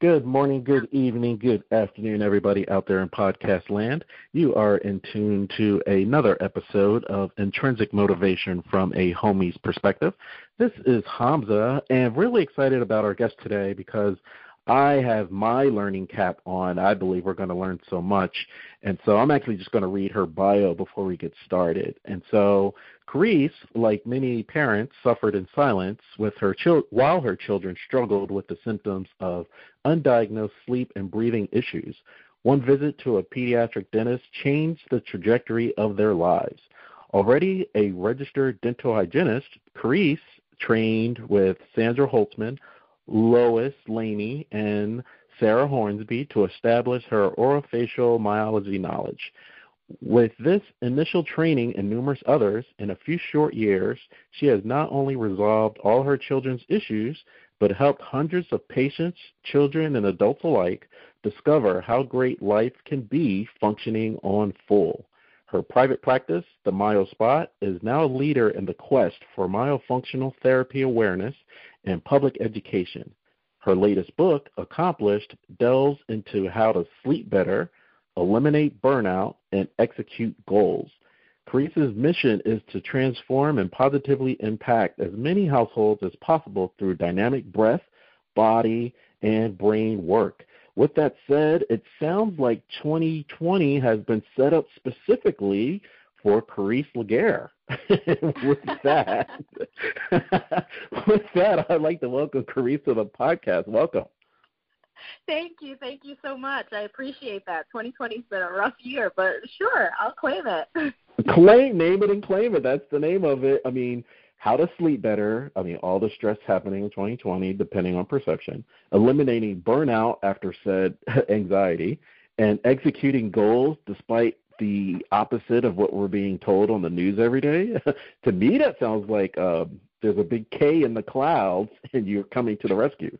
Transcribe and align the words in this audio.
Good 0.00 0.24
morning, 0.24 0.62
good 0.62 0.86
evening, 0.92 1.38
good 1.38 1.64
afternoon, 1.72 2.22
everybody 2.22 2.68
out 2.68 2.86
there 2.86 3.02
in 3.02 3.08
podcast 3.08 3.68
land. 3.68 4.04
You 4.32 4.54
are 4.54 4.76
in 4.76 5.00
tune 5.12 5.48
to 5.56 5.82
another 5.88 6.40
episode 6.40 7.02
of 7.06 7.32
Intrinsic 7.36 7.92
Motivation 7.92 8.62
from 8.70 8.92
a 8.94 9.12
Homie's 9.14 9.56
Perspective. 9.56 10.14
This 10.56 10.70
is 10.86 11.02
Hamza, 11.18 11.82
and 11.90 12.16
really 12.16 12.44
excited 12.44 12.80
about 12.80 13.04
our 13.04 13.12
guest 13.12 13.34
today 13.42 13.72
because 13.72 14.16
I 14.68 15.00
have 15.00 15.30
my 15.30 15.64
learning 15.64 16.08
cap 16.08 16.40
on. 16.44 16.78
I 16.78 16.92
believe 16.92 17.24
we're 17.24 17.32
going 17.32 17.48
to 17.48 17.54
learn 17.54 17.80
so 17.88 18.02
much. 18.02 18.34
And 18.82 18.98
so 19.06 19.16
I'm 19.16 19.30
actually 19.30 19.56
just 19.56 19.70
going 19.70 19.82
to 19.82 19.88
read 19.88 20.12
her 20.12 20.26
bio 20.26 20.74
before 20.74 21.06
we 21.06 21.16
get 21.16 21.32
started. 21.46 21.98
And 22.04 22.22
so 22.30 22.74
Carice, 23.08 23.50
like 23.74 24.04
many 24.04 24.42
parents, 24.42 24.92
suffered 25.02 25.34
in 25.34 25.48
silence 25.54 26.00
with 26.18 26.34
her 26.36 26.52
chil- 26.52 26.82
while 26.90 27.20
her 27.22 27.34
children 27.34 27.74
struggled 27.86 28.30
with 28.30 28.46
the 28.46 28.58
symptoms 28.62 29.08
of 29.20 29.46
undiagnosed 29.86 30.50
sleep 30.66 30.92
and 30.96 31.10
breathing 31.10 31.48
issues. 31.50 31.96
One 32.42 32.60
visit 32.60 32.98
to 32.98 33.16
a 33.16 33.22
pediatric 33.22 33.86
dentist 33.90 34.24
changed 34.44 34.82
the 34.90 35.00
trajectory 35.00 35.74
of 35.78 35.96
their 35.96 36.12
lives. 36.12 36.60
Already 37.14 37.66
a 37.74 37.90
registered 37.92 38.60
dental 38.60 38.94
hygienist, 38.94 39.48
Carice 39.74 40.18
trained 40.60 41.18
with 41.28 41.56
Sandra 41.74 42.06
Holtzman, 42.06 42.58
Lois 43.08 43.74
Laney, 43.88 44.46
and 44.52 45.02
Sarah 45.40 45.66
Hornsby 45.66 46.26
to 46.26 46.44
establish 46.44 47.04
her 47.04 47.30
orofacial 47.38 48.20
myology 48.20 48.78
knowledge. 48.78 49.32
With 50.02 50.32
this 50.38 50.62
initial 50.82 51.24
training 51.24 51.74
and 51.76 51.88
numerous 51.88 52.22
others 52.26 52.66
in 52.78 52.90
a 52.90 52.96
few 52.96 53.16
short 53.16 53.54
years, 53.54 53.98
she 54.32 54.46
has 54.46 54.60
not 54.64 54.92
only 54.92 55.16
resolved 55.16 55.78
all 55.78 56.02
her 56.02 56.18
children's 56.18 56.64
issues, 56.68 57.18
but 57.58 57.72
helped 57.72 58.02
hundreds 58.02 58.52
of 58.52 58.68
patients, 58.68 59.18
children, 59.44 59.96
and 59.96 60.06
adults 60.06 60.44
alike 60.44 60.88
discover 61.22 61.80
how 61.80 62.02
great 62.02 62.42
life 62.42 62.74
can 62.84 63.00
be 63.00 63.48
functioning 63.60 64.18
on 64.22 64.52
full. 64.66 65.06
Her 65.46 65.62
private 65.62 66.02
practice, 66.02 66.44
the 66.64 66.70
MyoSpot, 66.70 67.48
is 67.62 67.82
now 67.82 68.04
a 68.04 68.06
leader 68.06 68.50
in 68.50 68.66
the 68.66 68.74
quest 68.74 69.16
for 69.34 69.48
myofunctional 69.48 70.34
therapy 70.42 70.82
awareness 70.82 71.34
and 71.84 72.04
public 72.04 72.36
education. 72.40 73.10
Her 73.60 73.74
latest 73.74 74.16
book, 74.16 74.48
Accomplished, 74.56 75.34
delves 75.58 75.98
into 76.08 76.48
how 76.48 76.72
to 76.72 76.86
sleep 77.02 77.28
better, 77.28 77.70
eliminate 78.16 78.80
burnout, 78.80 79.36
and 79.52 79.68
execute 79.78 80.34
goals. 80.46 80.90
Carice's 81.50 81.94
mission 81.96 82.42
is 82.44 82.60
to 82.72 82.80
transform 82.80 83.58
and 83.58 83.72
positively 83.72 84.36
impact 84.40 85.00
as 85.00 85.12
many 85.12 85.46
households 85.46 86.02
as 86.02 86.14
possible 86.20 86.74
through 86.78 86.94
dynamic 86.96 87.44
breath, 87.52 87.82
body, 88.34 88.94
and 89.22 89.56
brain 89.56 90.06
work. 90.06 90.44
With 90.76 90.94
that 90.94 91.16
said, 91.28 91.64
it 91.70 91.82
sounds 91.98 92.38
like 92.38 92.62
2020 92.82 93.80
has 93.80 93.98
been 94.00 94.22
set 94.36 94.52
up 94.52 94.66
specifically 94.76 95.82
for 96.22 96.40
Carice 96.42 96.86
Laguerre. 96.94 97.50
with 97.88 98.58
that, 98.82 99.28
with 101.06 101.22
that, 101.34 101.70
I'd 101.70 101.80
like 101.80 102.00
to 102.00 102.08
welcome 102.08 102.44
Carice 102.44 102.84
to 102.84 102.94
the 102.94 103.04
podcast. 103.04 103.68
Welcome. 103.68 104.04
Thank 105.26 105.58
you, 105.60 105.76
thank 105.76 106.00
you 106.04 106.16
so 106.24 106.36
much. 106.36 106.66
I 106.72 106.80
appreciate 106.80 107.44
that. 107.46 107.66
2020's 107.74 108.24
been 108.30 108.42
a 108.42 108.50
rough 108.50 108.74
year, 108.80 109.12
but 109.16 109.34
sure, 109.56 109.90
I'll 109.98 110.12
claim 110.12 110.44
it. 110.46 110.94
claim, 111.28 111.78
name 111.78 112.02
it, 112.02 112.10
and 112.10 112.24
claim 112.24 112.54
it. 112.54 112.62
That's 112.62 112.84
the 112.90 112.98
name 112.98 113.24
of 113.24 113.44
it. 113.44 113.60
I 113.64 113.70
mean, 113.70 114.04
how 114.38 114.56
to 114.56 114.68
sleep 114.78 115.02
better. 115.02 115.52
I 115.56 115.62
mean, 115.62 115.76
all 115.76 116.00
the 116.00 116.10
stress 116.16 116.38
happening 116.46 116.84
in 116.84 116.90
2020, 116.90 117.52
depending 117.54 117.96
on 117.96 118.06
perception, 118.06 118.64
eliminating 118.92 119.60
burnout 119.60 120.18
after 120.22 120.54
said 120.64 120.96
anxiety, 121.28 122.00
and 122.38 122.58
executing 122.64 123.30
goals 123.30 123.76
despite 123.86 124.38
the 124.58 125.04
opposite 125.12 125.64
of 125.64 125.76
what 125.76 125.92
we're 125.92 126.08
being 126.08 126.38
told 126.38 126.70
on 126.70 126.82
the 126.82 126.90
news 126.90 127.18
every 127.18 127.40
day. 127.40 127.80
to 128.24 128.32
me, 128.32 128.58
that 128.58 128.78
sounds 128.78 129.08
like 129.08 129.36
uh, 129.38 129.64
there's 130.02 130.18
a 130.18 130.24
big 130.24 130.50
K 130.50 130.82
in 130.82 130.94
the 130.94 131.02
clouds 131.02 131.70
and 131.92 132.06
you're 132.06 132.24
coming 132.24 132.56
to 132.58 132.68
the 132.68 132.74
rescue. 132.74 133.16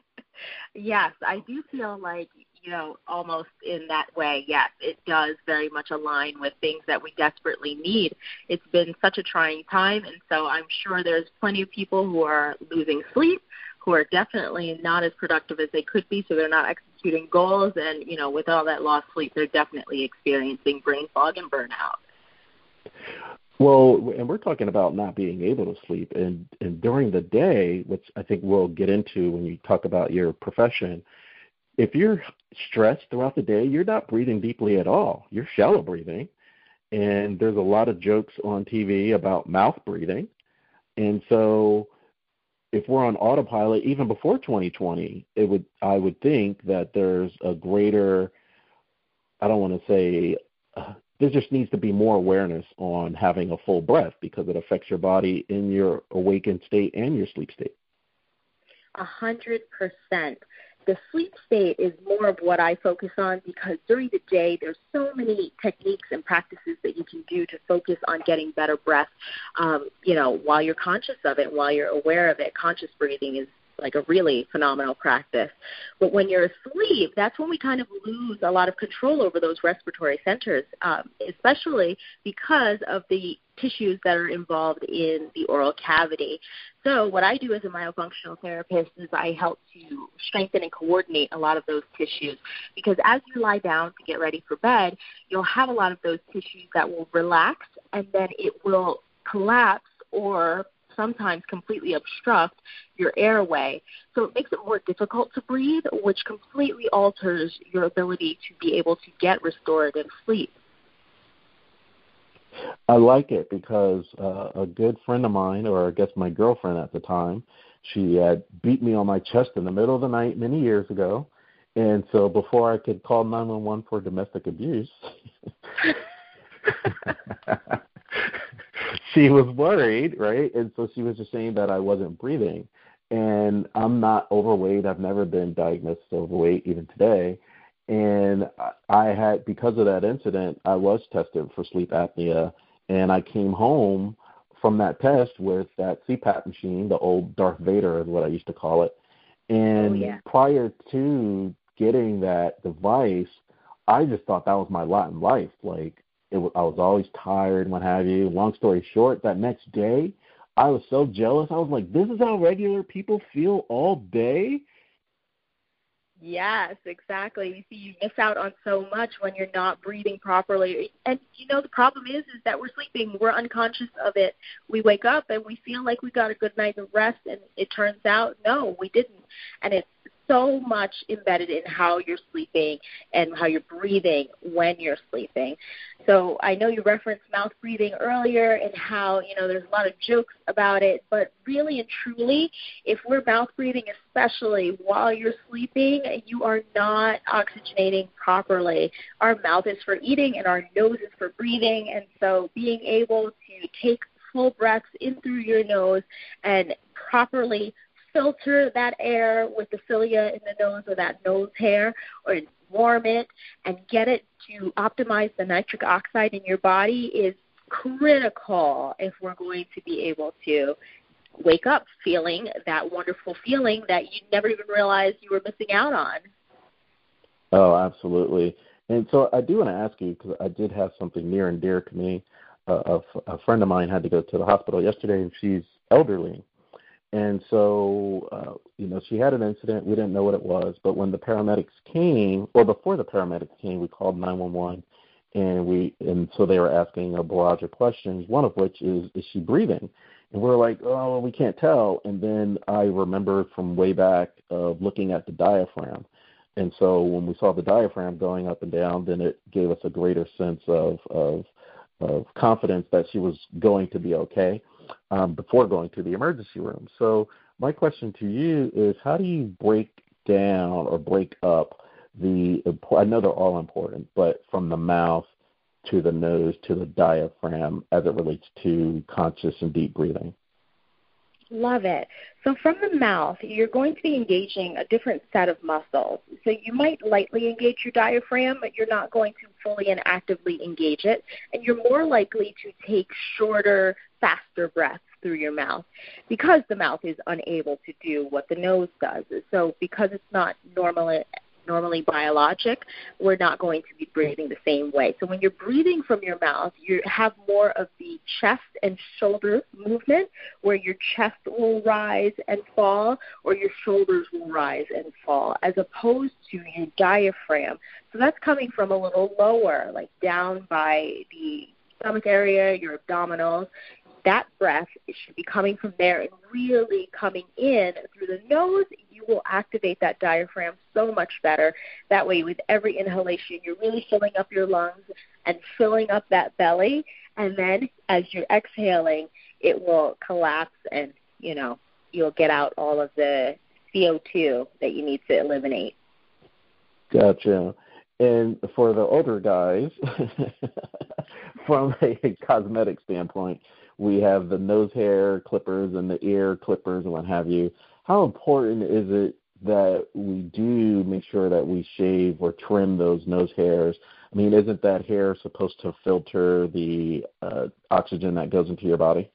yes, 0.74 1.12
I 1.26 1.42
do 1.46 1.62
feel 1.70 1.98
like 1.98 2.28
you 2.62 2.72
know, 2.72 2.96
almost 3.06 3.48
in 3.64 3.86
that 3.88 4.06
way, 4.16 4.44
yes, 4.46 4.70
it 4.80 4.98
does 5.06 5.36
very 5.46 5.68
much 5.68 5.90
align 5.90 6.40
with 6.40 6.52
things 6.60 6.82
that 6.86 7.02
we 7.02 7.12
desperately 7.16 7.76
need. 7.76 8.14
It's 8.48 8.66
been 8.72 8.94
such 9.00 9.18
a 9.18 9.22
trying 9.22 9.64
time, 9.70 10.04
and 10.04 10.16
so 10.28 10.46
I'm 10.46 10.64
sure 10.82 11.02
there's 11.02 11.28
plenty 11.40 11.62
of 11.62 11.70
people 11.70 12.04
who 12.04 12.22
are 12.24 12.56
losing 12.70 13.02
sleep, 13.14 13.42
who 13.78 13.94
are 13.94 14.04
definitely 14.10 14.78
not 14.82 15.02
as 15.02 15.12
productive 15.18 15.60
as 15.60 15.68
they 15.72 15.82
could 15.82 16.08
be, 16.08 16.24
so 16.28 16.34
they're 16.34 16.48
not 16.48 16.70
executing 16.98 17.28
goals, 17.30 17.72
and 17.76 18.04
you 18.06 18.16
know, 18.16 18.30
with 18.30 18.48
all 18.48 18.64
that 18.64 18.82
lost 18.82 19.06
sleep, 19.14 19.32
they're 19.34 19.46
definitely 19.46 20.04
experiencing 20.04 20.80
brain 20.84 21.06
fog 21.14 21.36
and 21.36 21.50
burnout. 21.50 21.98
Well, 23.58 24.12
and 24.16 24.28
we're 24.28 24.38
talking 24.38 24.68
about 24.68 24.94
not 24.94 25.16
being 25.16 25.42
able 25.42 25.66
to 25.66 25.80
sleep, 25.86 26.12
and 26.14 26.46
and 26.60 26.80
during 26.80 27.10
the 27.10 27.20
day, 27.20 27.84
which 27.86 28.04
I 28.16 28.22
think 28.22 28.40
we'll 28.42 28.68
get 28.68 28.88
into 28.88 29.30
when 29.30 29.44
you 29.44 29.58
talk 29.66 29.84
about 29.84 30.12
your 30.12 30.32
profession 30.32 31.02
if 31.78 31.94
you're 31.94 32.22
stressed 32.68 33.04
throughout 33.08 33.36
the 33.36 33.42
day, 33.42 33.64
you're 33.64 33.84
not 33.84 34.08
breathing 34.08 34.40
deeply 34.40 34.78
at 34.78 34.88
all. 34.88 35.26
You're 35.30 35.48
shallow 35.54 35.80
breathing. 35.80 36.28
And 36.90 37.38
there's 37.38 37.56
a 37.56 37.60
lot 37.60 37.88
of 37.88 38.00
jokes 38.00 38.34
on 38.42 38.64
TV 38.64 39.14
about 39.14 39.48
mouth 39.48 39.78
breathing. 39.86 40.26
And 40.96 41.22
so 41.28 41.86
if 42.72 42.88
we're 42.88 43.04
on 43.04 43.16
autopilot 43.16 43.82
even 43.84 44.08
before 44.08 44.38
2020, 44.38 45.26
it 45.36 45.44
would 45.48 45.64
I 45.82 45.96
would 45.96 46.20
think 46.20 46.62
that 46.66 46.92
there's 46.92 47.32
a 47.44 47.54
greater 47.54 48.30
I 49.40 49.48
don't 49.48 49.60
want 49.60 49.80
to 49.80 49.92
say 49.92 50.36
uh, 50.76 50.94
there 51.20 51.30
just 51.30 51.50
needs 51.50 51.70
to 51.70 51.76
be 51.76 51.92
more 51.92 52.16
awareness 52.16 52.64
on 52.76 53.14
having 53.14 53.50
a 53.50 53.58
full 53.58 53.80
breath 53.80 54.14
because 54.20 54.48
it 54.48 54.56
affects 54.56 54.90
your 54.90 54.98
body 54.98 55.44
in 55.48 55.70
your 55.70 56.02
awakened 56.10 56.60
state 56.66 56.94
and 56.94 57.16
your 57.16 57.26
sleep 57.34 57.50
state. 57.52 57.74
A 58.96 59.04
hundred 59.04 59.62
percent 59.70 60.38
the 60.88 60.96
sleep 61.12 61.34
state 61.44 61.76
is 61.78 61.92
more 62.02 62.28
of 62.28 62.38
what 62.40 62.58
I 62.58 62.74
focus 62.76 63.10
on 63.18 63.42
because 63.44 63.76
during 63.86 64.08
the 64.10 64.22
day 64.30 64.56
there's 64.58 64.78
so 64.90 65.10
many 65.14 65.52
techniques 65.60 66.08
and 66.10 66.24
practices 66.24 66.78
that 66.82 66.96
you 66.96 67.04
can 67.04 67.22
do 67.28 67.44
to 67.44 67.58
focus 67.68 67.98
on 68.08 68.20
getting 68.24 68.52
better 68.52 68.78
breath. 68.78 69.08
Um, 69.56 69.90
you 70.02 70.14
know, 70.14 70.38
while 70.44 70.62
you're 70.62 70.74
conscious 70.74 71.18
of 71.26 71.38
it, 71.38 71.52
while 71.52 71.70
you're 71.70 71.88
aware 71.88 72.30
of 72.30 72.40
it, 72.40 72.54
conscious 72.54 72.88
breathing 72.98 73.36
is 73.36 73.46
like 73.80 73.94
a 73.94 74.02
really 74.08 74.46
phenomenal 74.50 74.94
practice. 74.94 75.50
But 76.00 76.12
when 76.12 76.28
you're 76.28 76.50
asleep, 76.66 77.12
that's 77.16 77.38
when 77.38 77.48
we 77.48 77.58
kind 77.58 77.80
of 77.80 77.86
lose 78.04 78.38
a 78.42 78.50
lot 78.50 78.68
of 78.68 78.76
control 78.76 79.22
over 79.22 79.40
those 79.40 79.58
respiratory 79.62 80.18
centers, 80.24 80.64
um, 80.82 81.10
especially 81.28 81.96
because 82.24 82.78
of 82.88 83.02
the 83.10 83.38
tissues 83.60 83.98
that 84.04 84.16
are 84.16 84.28
involved 84.28 84.84
in 84.84 85.30
the 85.34 85.44
oral 85.46 85.74
cavity. 85.84 86.40
So 86.84 87.08
what 87.08 87.24
I 87.24 87.36
do 87.36 87.52
as 87.54 87.64
a 87.64 87.68
myofunctional 87.68 88.40
therapist 88.40 88.90
is 88.96 89.08
I 89.12 89.36
help 89.38 89.58
to 89.74 90.08
strengthen 90.28 90.62
and 90.62 90.72
coordinate 90.72 91.28
a 91.32 91.38
lot 91.38 91.56
of 91.56 91.64
those 91.66 91.82
tissues 91.96 92.38
because 92.74 92.96
as 93.04 93.20
you 93.34 93.42
lie 93.42 93.58
down 93.58 93.90
to 93.90 94.04
get 94.06 94.20
ready 94.20 94.42
for 94.46 94.56
bed, 94.58 94.96
you'll 95.28 95.42
have 95.42 95.68
a 95.68 95.72
lot 95.72 95.92
of 95.92 95.98
those 96.02 96.18
tissues 96.32 96.68
that 96.74 96.88
will 96.88 97.08
relax 97.12 97.66
and 97.92 98.06
then 98.12 98.28
it 98.38 98.54
will 98.64 99.02
collapse 99.28 99.84
or 100.12 100.66
sometimes 100.98 101.42
completely 101.48 101.94
obstruct 101.94 102.60
your 102.96 103.12
airway. 103.16 103.80
So 104.14 104.24
it 104.24 104.34
makes 104.34 104.52
it 104.52 104.58
more 104.66 104.82
difficult 104.86 105.30
to 105.34 105.40
breathe, 105.42 105.84
which 106.02 106.18
completely 106.26 106.88
alters 106.92 107.56
your 107.72 107.84
ability 107.84 108.38
to 108.48 108.54
be 108.60 108.76
able 108.76 108.96
to 108.96 109.10
get 109.20 109.42
restorative 109.42 110.06
sleep. 110.26 110.50
I 112.88 112.96
like 112.96 113.30
it 113.30 113.48
because 113.50 114.04
uh, 114.20 114.50
a 114.54 114.66
good 114.66 114.96
friend 115.06 115.24
of 115.24 115.30
mine, 115.30 115.66
or 115.66 115.86
I 115.86 115.92
guess 115.92 116.08
my 116.16 116.28
girlfriend 116.28 116.78
at 116.78 116.92
the 116.92 117.00
time, 117.00 117.44
she 117.94 118.16
had 118.16 118.42
beat 118.62 118.82
me 118.82 118.94
on 118.94 119.06
my 119.06 119.20
chest 119.20 119.50
in 119.54 119.64
the 119.64 119.70
middle 119.70 119.94
of 119.94 120.00
the 120.00 120.08
night 120.08 120.36
many 120.36 120.60
years 120.60 120.90
ago. 120.90 121.26
And 121.76 122.02
so 122.10 122.28
before 122.28 122.72
I 122.72 122.78
could 122.78 123.04
call 123.04 123.22
911 123.22 123.84
for 123.88 124.00
domestic 124.00 124.48
abuse, 124.48 124.88
she 129.14 129.28
was 129.28 129.46
worried, 129.54 130.18
right? 130.18 130.54
And 130.54 130.70
so 130.76 130.88
she 130.94 131.02
was 131.02 131.16
just 131.16 131.32
saying 131.32 131.54
that 131.54 131.70
I 131.70 131.78
wasn't 131.78 132.18
breathing. 132.18 132.66
And 133.10 133.66
I'm 133.74 134.00
not 134.00 134.30
overweight. 134.30 134.84
I've 134.84 135.00
never 135.00 135.24
been 135.24 135.54
diagnosed 135.54 136.00
as 136.12 136.16
overweight, 136.16 136.66
even 136.66 136.86
today. 136.86 137.38
And 137.88 138.50
I 138.90 139.06
had, 139.06 139.46
because 139.46 139.78
of 139.78 139.86
that 139.86 140.04
incident, 140.04 140.60
I 140.66 140.74
was 140.74 141.00
tested 141.10 141.48
for 141.54 141.64
sleep 141.64 141.90
apnea. 141.90 142.52
And 142.90 143.10
I 143.10 143.22
came 143.22 143.52
home 143.52 144.16
from 144.60 144.78
that 144.78 145.00
test 145.00 145.38
with 145.38 145.68
that 145.76 146.06
CPAP 146.06 146.46
machine, 146.46 146.88
the 146.88 146.98
old 146.98 147.34
Darth 147.36 147.58
Vader 147.60 148.00
is 148.00 148.06
what 148.06 148.24
I 148.24 148.28
used 148.28 148.46
to 148.48 148.52
call 148.52 148.82
it. 148.82 148.96
And 149.48 149.92
oh, 149.92 149.94
yeah. 149.94 150.18
prior 150.26 150.72
to 150.90 151.54
getting 151.76 152.20
that 152.20 152.62
device, 152.62 153.28
I 153.86 154.04
just 154.04 154.24
thought 154.24 154.44
that 154.44 154.52
was 154.52 154.68
my 154.68 154.82
lot 154.82 155.10
in 155.10 155.20
life. 155.20 155.50
Like 155.62 156.04
it 156.30 156.36
was, 156.36 156.52
I 156.54 156.62
was 156.62 156.76
always 156.78 157.06
tired 157.22 157.62
and 157.62 157.72
what 157.72 157.82
have 157.82 158.06
you. 158.06 158.28
Long 158.28 158.54
story 158.54 158.86
short, 158.92 159.22
that 159.22 159.38
next 159.38 159.70
day, 159.72 160.12
I 160.56 160.68
was 160.68 160.82
so 160.90 161.06
jealous. 161.06 161.48
I 161.50 161.54
was 161.54 161.70
like, 161.70 161.92
this 161.92 162.08
is 162.08 162.18
how 162.18 162.36
regular 162.36 162.82
people 162.82 163.20
feel 163.32 163.64
all 163.68 163.96
day. 163.96 164.60
Yes, 166.20 166.74
exactly. 166.84 167.48
You 167.48 167.62
see, 167.70 167.76
you 167.76 167.94
miss 168.02 168.10
out 168.18 168.36
on 168.36 168.52
so 168.64 168.88
much 168.90 169.10
when 169.20 169.36
you're 169.36 169.46
not 169.54 169.80
breathing 169.80 170.18
properly. 170.18 170.90
And 171.06 171.20
you 171.36 171.46
know, 171.46 171.60
the 171.60 171.68
problem 171.68 172.06
is, 172.08 172.24
is 172.34 172.42
that 172.44 172.58
we're 172.58 172.70
sleeping. 172.74 173.16
We're 173.20 173.30
unconscious 173.30 173.88
of 174.04 174.14
it. 174.16 174.34
We 174.68 174.80
wake 174.80 175.04
up 175.04 175.26
and 175.30 175.44
we 175.44 175.60
feel 175.64 175.84
like 175.84 176.02
we 176.02 176.10
got 176.10 176.32
a 176.32 176.34
good 176.34 176.56
night 176.56 176.76
of 176.76 176.88
rest, 176.92 177.20
and 177.26 177.38
it 177.56 177.68
turns 177.74 178.04
out, 178.04 178.36
no, 178.44 178.76
we 178.80 178.88
didn't. 178.88 179.24
And 179.62 179.72
it's 179.72 179.86
so 180.28 180.60
much 180.60 180.94
embedded 181.08 181.50
in 181.50 181.62
how 181.66 181.98
you're 181.98 182.18
sleeping 182.30 182.78
and 183.12 183.36
how 183.36 183.46
you're 183.46 183.60
breathing 183.62 184.28
when 184.42 184.78
you're 184.78 184.98
sleeping. 185.10 185.56
So 186.06 186.38
I 186.40 186.54
know 186.54 186.68
you 186.68 186.82
referenced 186.82 187.24
mouth 187.32 187.52
breathing 187.60 187.92
earlier 188.00 188.54
and 188.54 188.74
how, 188.76 189.20
you 189.20 189.34
know, 189.34 189.48
there's 189.48 189.64
a 189.64 189.70
lot 189.70 189.86
of 189.86 189.92
jokes 189.98 190.34
about 190.46 190.82
it, 190.82 191.04
but 191.10 191.32
really 191.46 191.80
and 191.80 191.88
truly, 192.02 192.50
if 192.84 192.98
we're 193.06 193.22
mouth 193.26 193.48
breathing, 193.56 193.84
especially 194.06 194.78
while 194.82 195.12
you're 195.12 195.34
sleeping, 195.48 196.02
you 196.24 196.44
are 196.44 196.60
not 196.74 197.20
oxygenating 197.32 198.08
properly. 198.22 198.90
Our 199.20 199.36
mouth 199.42 199.66
is 199.66 199.76
for 199.84 199.98
eating 200.02 200.38
and 200.38 200.46
our 200.46 200.64
nose 200.76 200.96
is 200.96 201.12
for 201.18 201.30
breathing, 201.30 201.92
and 201.94 202.04
so 202.20 202.50
being 202.54 202.80
able 202.80 203.30
to 203.30 203.68
take 203.82 204.00
full 204.32 204.50
breaths 204.52 204.86
in 205.00 205.20
through 205.20 205.40
your 205.40 205.64
nose 205.64 206.02
and 206.44 206.74
properly 206.94 207.74
filter 208.12 208.70
that 208.74 208.94
air 208.98 209.48
with 209.56 209.70
the 209.70 209.78
cilia 209.86 210.32
in 210.34 210.40
the 210.44 210.54
nose 210.58 210.82
or 210.86 210.94
that 210.94 211.20
nose 211.24 211.50
hair 211.56 211.94
or 212.26 212.36
warm 212.70 213.06
it 213.06 213.28
and 213.64 213.78
get 213.90 214.08
it 214.08 214.24
to 214.46 214.72
optimize 214.76 215.30
the 215.38 215.44
nitric 215.44 215.82
oxide 215.82 216.34
in 216.34 216.44
your 216.44 216.58
body 216.58 217.06
is 217.14 217.34
critical 217.68 218.94
if 218.98 219.12
we're 219.20 219.34
going 219.34 219.64
to 219.74 219.82
be 219.82 220.02
able 220.04 220.34
to 220.44 220.74
wake 221.44 221.66
up 221.66 221.84
feeling 222.02 222.48
that 222.66 222.90
wonderful 222.90 223.36
feeling 223.44 223.82
that 223.88 224.04
you 224.12 224.20
never 224.32 224.48
even 224.48 224.66
realized 224.68 225.16
you 225.20 225.28
were 225.30 225.42
missing 225.44 225.72
out 225.72 225.92
on. 225.92 226.18
Oh, 227.52 227.74
absolutely. 227.76 228.56
And 228.88 229.06
so 229.10 229.28
I 229.32 229.40
do 229.40 229.58
want 229.58 229.68
to 229.68 229.74
ask 229.74 230.00
you 230.00 230.14
because 230.14 230.36
I 230.40 230.48
did 230.48 230.72
have 230.72 230.90
something 230.98 231.30
near 231.30 231.48
and 231.48 231.60
dear 231.60 231.80
to 231.80 231.96
me. 231.96 232.24
A, 232.66 233.00
a 233.26 233.38
friend 233.46 233.62
of 233.62 233.68
mine 233.68 233.88
had 233.88 234.02
to 234.02 234.10
go 234.10 234.20
to 234.20 234.38
the 234.38 234.44
hospital 234.44 234.82
yesterday, 234.82 235.22
and 235.22 235.32
she's 235.40 235.62
elderly, 235.90 236.44
and 237.12 237.42
so, 237.48 238.28
uh, 238.32 238.54
you 238.76 238.86
know, 238.86 239.00
she 239.08 239.16
had 239.16 239.32
an 239.32 239.42
incident. 239.42 239.86
We 239.86 239.94
didn't 239.94 240.12
know 240.12 240.24
what 240.24 240.34
it 240.34 240.42
was, 240.42 240.76
but 240.82 240.96
when 240.96 241.10
the 241.10 241.18
paramedics 241.18 241.66
came, 241.90 242.48
or 242.52 242.64
before 242.64 242.96
the 242.96 243.04
paramedics 243.04 243.58
came, 243.60 243.80
we 243.80 243.88
called 243.88 244.18
911, 244.18 244.82
and 245.34 245.66
we, 245.66 245.94
and 246.00 246.28
so 246.36 246.44
they 246.44 246.58
were 246.58 246.70
asking 246.70 247.16
a 247.16 247.22
barrage 247.22 247.62
of 247.62 247.70
questions. 247.70 248.28
One 248.28 248.44
of 248.44 248.54
which 248.56 248.82
is, 248.82 249.10
is 249.14 249.24
she 249.32 249.40
breathing? 249.40 249.88
And 250.32 250.42
we're 250.42 250.56
like, 250.56 250.80
oh, 250.82 251.18
we 251.18 251.32
can't 251.32 251.56
tell. 251.56 252.02
And 252.04 252.20
then 252.20 252.58
I 252.68 252.82
remember 252.82 253.46
from 253.54 253.74
way 253.74 253.94
back 253.94 254.30
of 254.50 254.82
looking 254.82 255.12
at 255.12 255.24
the 255.24 255.32
diaphragm. 255.32 256.04
And 256.58 256.74
so 256.78 257.02
when 257.02 257.24
we 257.24 257.36
saw 257.38 257.54
the 257.54 257.62
diaphragm 257.62 258.18
going 258.18 258.48
up 258.48 258.62
and 258.62 258.72
down, 258.72 259.06
then 259.06 259.22
it 259.22 259.40
gave 259.50 259.70
us 259.70 259.78
a 259.84 259.90
greater 259.90 260.26
sense 260.36 260.60
of 260.66 260.98
of, 261.08 261.44
of 262.00 262.26
confidence 262.34 262.86
that 262.90 263.06
she 263.10 263.18
was 263.18 263.38
going 263.60 263.88
to 263.90 263.98
be 263.98 264.14
okay 264.14 264.60
um, 265.10 265.34
before 265.34 265.66
going 265.66 265.90
to 265.90 266.02
the 266.02 266.12
emergency 266.12 266.60
room. 266.60 266.88
So 266.98 267.28
my 267.58 267.72
question 267.72 268.14
to 268.20 268.26
you 268.26 268.70
is, 268.74 268.96
how 269.02 269.16
do 269.16 269.24
you 269.24 269.44
break 269.60 269.90
down 270.26 270.86
or 270.86 270.98
break 270.98 271.36
up 271.42 271.86
the? 272.20 272.62
I 272.96 273.04
know 273.04 273.20
they're 273.20 273.30
all 273.30 273.58
important, 273.58 274.06
but 274.14 274.42
from 274.50 274.68
the 274.68 274.76
mouth 274.76 275.26
to 275.90 276.02
the 276.02 276.12
nose 276.12 276.54
to 276.64 276.74
the 276.74 276.86
diaphragm 276.86 277.84
as 277.92 278.04
it 278.06 278.14
relates 278.14 278.46
to 278.62 279.02
conscious 279.08 279.54
and 279.60 279.72
deep 279.72 279.94
breathing. 279.94 280.34
Love 281.50 281.86
it. 281.86 282.06
So 282.44 282.54
from 282.62 282.76
the 282.82 282.94
mouth, 282.98 283.38
you're 283.40 283.68
going 283.68 283.94
to 283.94 284.02
be 284.02 284.14
engaging 284.14 284.76
a 284.76 284.84
different 284.84 285.22
set 285.32 285.48
of 285.48 285.56
muscles. 285.62 286.20
So 286.44 286.50
you 286.50 286.74
might 286.74 287.00
lightly 287.02 287.48
engage 287.48 287.76
your 287.84 287.92
diaphragm, 287.92 288.58
but 288.60 288.76
you're 288.76 288.86
not 288.86 289.10
going 289.10 289.32
to 289.40 289.48
fully 289.62 289.90
and 289.90 290.00
actively 290.04 290.62
engage 290.62 291.04
it. 291.04 291.24
And 291.54 291.62
you're 291.62 291.82
more 291.88 292.04
likely 292.04 292.54
to 292.62 292.86
take 292.86 293.08
shorter, 293.38 293.96
faster 294.20 294.68
breath 294.68 295.00
through 295.22 295.34
your 295.34 295.52
mouth 295.52 295.84
because 296.28 296.62
the 296.68 296.76
mouth 296.76 297.00
is 297.02 297.16
unable 297.26 297.78
to 297.86 297.92
do 298.02 298.26
what 298.30 298.48
the 298.48 298.54
nose 298.54 298.88
does. 299.00 299.24
So 299.50 299.74
because 299.80 300.10
it's 300.12 300.22
not 300.32 300.56
normal 300.76 301.24
normally 301.68 302.00
biologic, 302.00 302.82
we're 303.20 303.36
not 303.36 303.58
going 303.58 303.82
to 303.82 303.94
be 303.98 304.08
breathing 304.14 304.48
the 304.48 304.56
same 304.64 304.90
way. 304.92 305.14
So 305.20 305.26
when 305.26 305.40
you're 305.40 305.50
breathing 305.52 306.02
from 306.02 306.20
your 306.22 306.38
mouth, 306.40 306.72
you 306.80 307.00
have 307.04 307.34
more 307.46 307.70
of 307.72 307.88
the 308.00 308.18
chest 308.40 308.62
and 308.82 308.98
shoulder 309.20 309.62
movement 309.76 310.28
where 310.62 310.76
your 310.76 310.96
chest 311.14 311.36
will 311.46 311.82
rise 311.82 312.32
and 312.48 312.60
fall 312.74 313.18
or 313.44 313.54
your 313.54 313.70
shoulders 313.84 314.26
will 314.32 314.48
rise 314.48 314.86
and 314.94 315.12
fall 315.24 315.54
as 315.62 315.74
opposed 315.76 316.32
to 316.50 316.62
your 316.74 316.86
diaphragm. 316.96 317.78
So 318.12 318.18
that's 318.18 318.38
coming 318.40 318.70
from 318.74 318.90
a 318.90 318.96
little 318.96 319.34
lower, 319.38 319.90
like 319.92 320.10
down 320.22 320.66
by 320.70 321.12
the 321.30 321.68
stomach 322.00 322.26
area, 322.26 322.74
your 322.74 322.98
abdominals, 322.98 323.68
that 324.24 324.46
breath 324.58 324.88
should 325.12 325.36
be 325.36 325.42
coming 325.42 325.76
from 325.76 325.94
there 325.98 326.20
and 326.20 326.30
really 326.52 327.08
coming 327.12 327.44
in 327.56 327.92
through 328.14 328.26
the 328.26 328.40
nose. 328.48 328.84
You 329.10 329.24
will 329.28 329.42
activate 329.46 330.00
that 330.00 330.18
diaphragm 330.20 330.74
so 330.94 331.12
much 331.12 331.32
better. 331.42 331.74
That 332.10 332.26
way, 332.26 332.42
with 332.42 332.58
every 332.68 332.98
inhalation, 332.98 333.60
you're 333.62 333.76
really 333.76 334.06
filling 334.08 334.32
up 334.38 334.50
your 334.52 334.66
lungs 334.66 335.04
and 335.46 335.58
filling 335.76 336.10
up 336.10 336.24
that 336.30 336.56
belly. 336.56 337.04
And 337.36 337.56
then 337.56 337.88
as 338.08 338.24
you're 338.30 338.46
exhaling, 338.50 339.28
it 339.60 339.80
will 339.80 340.16
collapse 340.24 340.76
and, 340.92 341.12
you 341.40 341.54
know, 341.54 341.78
you'll 342.12 342.32
get 342.32 342.50
out 342.50 342.72
all 342.76 343.00
of 343.00 343.10
the 343.16 343.56
CO2 343.94 344.66
that 344.80 344.92
you 344.92 345.04
need 345.04 345.20
to 345.28 345.38
eliminate. 345.38 345.94
Gotcha. 347.12 347.74
And 348.20 348.58
for 348.74 348.92
the 348.92 349.00
older 349.00 349.38
guys, 349.40 349.90
from 351.66 351.94
a 352.02 352.36
cosmetic 352.44 352.98
standpoint, 353.04 353.60
we 353.98 354.20
have 354.20 354.48
the 354.48 354.58
nose 354.58 354.90
hair 354.94 355.40
clippers 355.40 355.94
and 355.94 356.08
the 356.08 356.24
ear 356.24 356.56
clippers 356.56 357.04
and 357.04 357.12
what 357.12 357.26
have 357.26 357.48
you. 357.48 357.70
How 358.04 358.24
important 358.24 358.84
is 358.84 359.06
it 359.10 359.34
that 359.62 360.06
we 360.14 360.42
do 360.42 361.02
make 361.04 361.24
sure 361.24 361.50
that 361.50 361.66
we 361.66 361.86
shave 361.96 362.36
or 362.40 362.52
trim 362.52 362.96
those 362.96 363.26
nose 363.26 363.50
hairs? 363.56 363.96
I 364.32 364.36
mean, 364.36 364.54
isn't 364.54 364.82
that 364.82 365.04
hair 365.04 365.36
supposed 365.42 365.80
to 365.80 365.94
filter 366.04 366.68
the 366.68 367.24
uh, 367.42 367.66
oxygen 367.90 368.34
that 368.36 368.50
goes 368.50 368.70
into 368.70 368.84
your 368.84 368.96
body? 368.96 369.30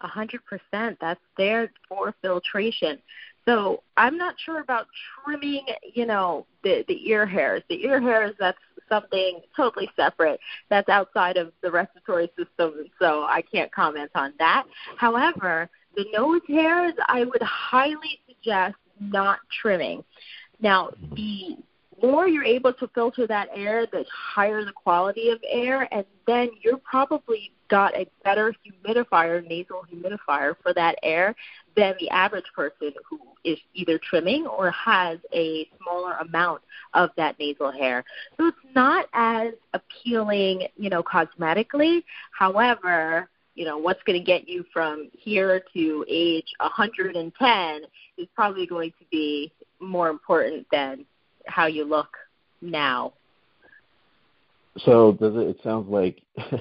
A 0.00 0.08
hundred 0.08 0.40
percent. 0.46 0.98
That's 1.00 1.20
there 1.36 1.70
for 1.88 2.14
filtration. 2.22 2.98
So 3.46 3.82
I'm 3.96 4.16
not 4.16 4.34
sure 4.44 4.60
about 4.60 4.86
trimming, 5.24 5.66
you 5.94 6.06
know, 6.06 6.46
the 6.62 6.84
the 6.88 7.08
ear 7.08 7.26
hairs. 7.26 7.62
The 7.68 7.84
ear 7.84 8.00
hairs 8.00 8.34
that's 8.38 8.58
something 8.88 9.40
totally 9.56 9.88
separate. 9.96 10.40
That's 10.68 10.88
outside 10.88 11.36
of 11.36 11.52
the 11.62 11.70
respiratory 11.70 12.30
system, 12.36 12.86
so 12.98 13.22
I 13.22 13.42
can't 13.42 13.72
comment 13.72 14.10
on 14.14 14.34
that. 14.38 14.64
However, 14.96 15.70
the 15.96 16.04
nose 16.12 16.42
hairs 16.48 16.94
I 17.06 17.24
would 17.24 17.42
highly 17.42 18.20
suggest 18.26 18.76
not 19.00 19.38
trimming. 19.60 20.04
Now, 20.60 20.90
the 21.14 21.56
more 22.02 22.28
you're 22.28 22.44
able 22.44 22.72
to 22.74 22.88
filter 22.88 23.26
that 23.26 23.48
air, 23.54 23.86
the 23.86 24.04
higher 24.10 24.64
the 24.64 24.72
quality 24.72 25.30
of 25.30 25.38
air, 25.48 25.88
and 25.92 26.04
then 26.26 26.50
you're 26.62 26.78
probably 26.78 27.52
got 27.68 27.94
a 27.96 28.06
better 28.24 28.52
humidifier, 28.66 29.46
nasal 29.46 29.84
humidifier 29.92 30.54
for 30.62 30.74
that 30.74 30.96
air 31.02 31.34
than 31.76 31.94
the 32.00 32.10
average 32.10 32.44
person 32.54 32.92
who 33.08 33.18
is 33.44 33.58
either 33.74 33.98
trimming 33.98 34.46
or 34.46 34.70
has 34.72 35.18
a 35.32 35.68
smaller 35.80 36.14
amount 36.14 36.60
of 36.94 37.10
that 37.16 37.38
nasal 37.38 37.70
hair. 37.70 38.04
So 38.36 38.48
it's 38.48 38.56
not 38.74 39.06
as 39.12 39.52
appealing, 39.72 40.66
you 40.76 40.90
know, 40.90 41.02
cosmetically. 41.02 42.02
However, 42.32 43.28
you 43.54 43.64
know, 43.64 43.78
what's 43.78 44.02
going 44.04 44.18
to 44.18 44.24
get 44.24 44.48
you 44.48 44.64
from 44.72 45.08
here 45.12 45.62
to 45.74 46.04
age 46.08 46.52
110 46.58 47.80
is 48.18 48.26
probably 48.34 48.66
going 48.66 48.90
to 48.98 49.04
be 49.10 49.52
more 49.80 50.08
important 50.08 50.66
than 50.70 51.04
how 51.46 51.66
you 51.66 51.84
look 51.84 52.16
now. 52.60 53.12
So 54.78 55.12
does 55.12 55.34
it? 55.34 55.48
It 55.48 55.60
sounds 55.64 55.88
like 55.88 56.22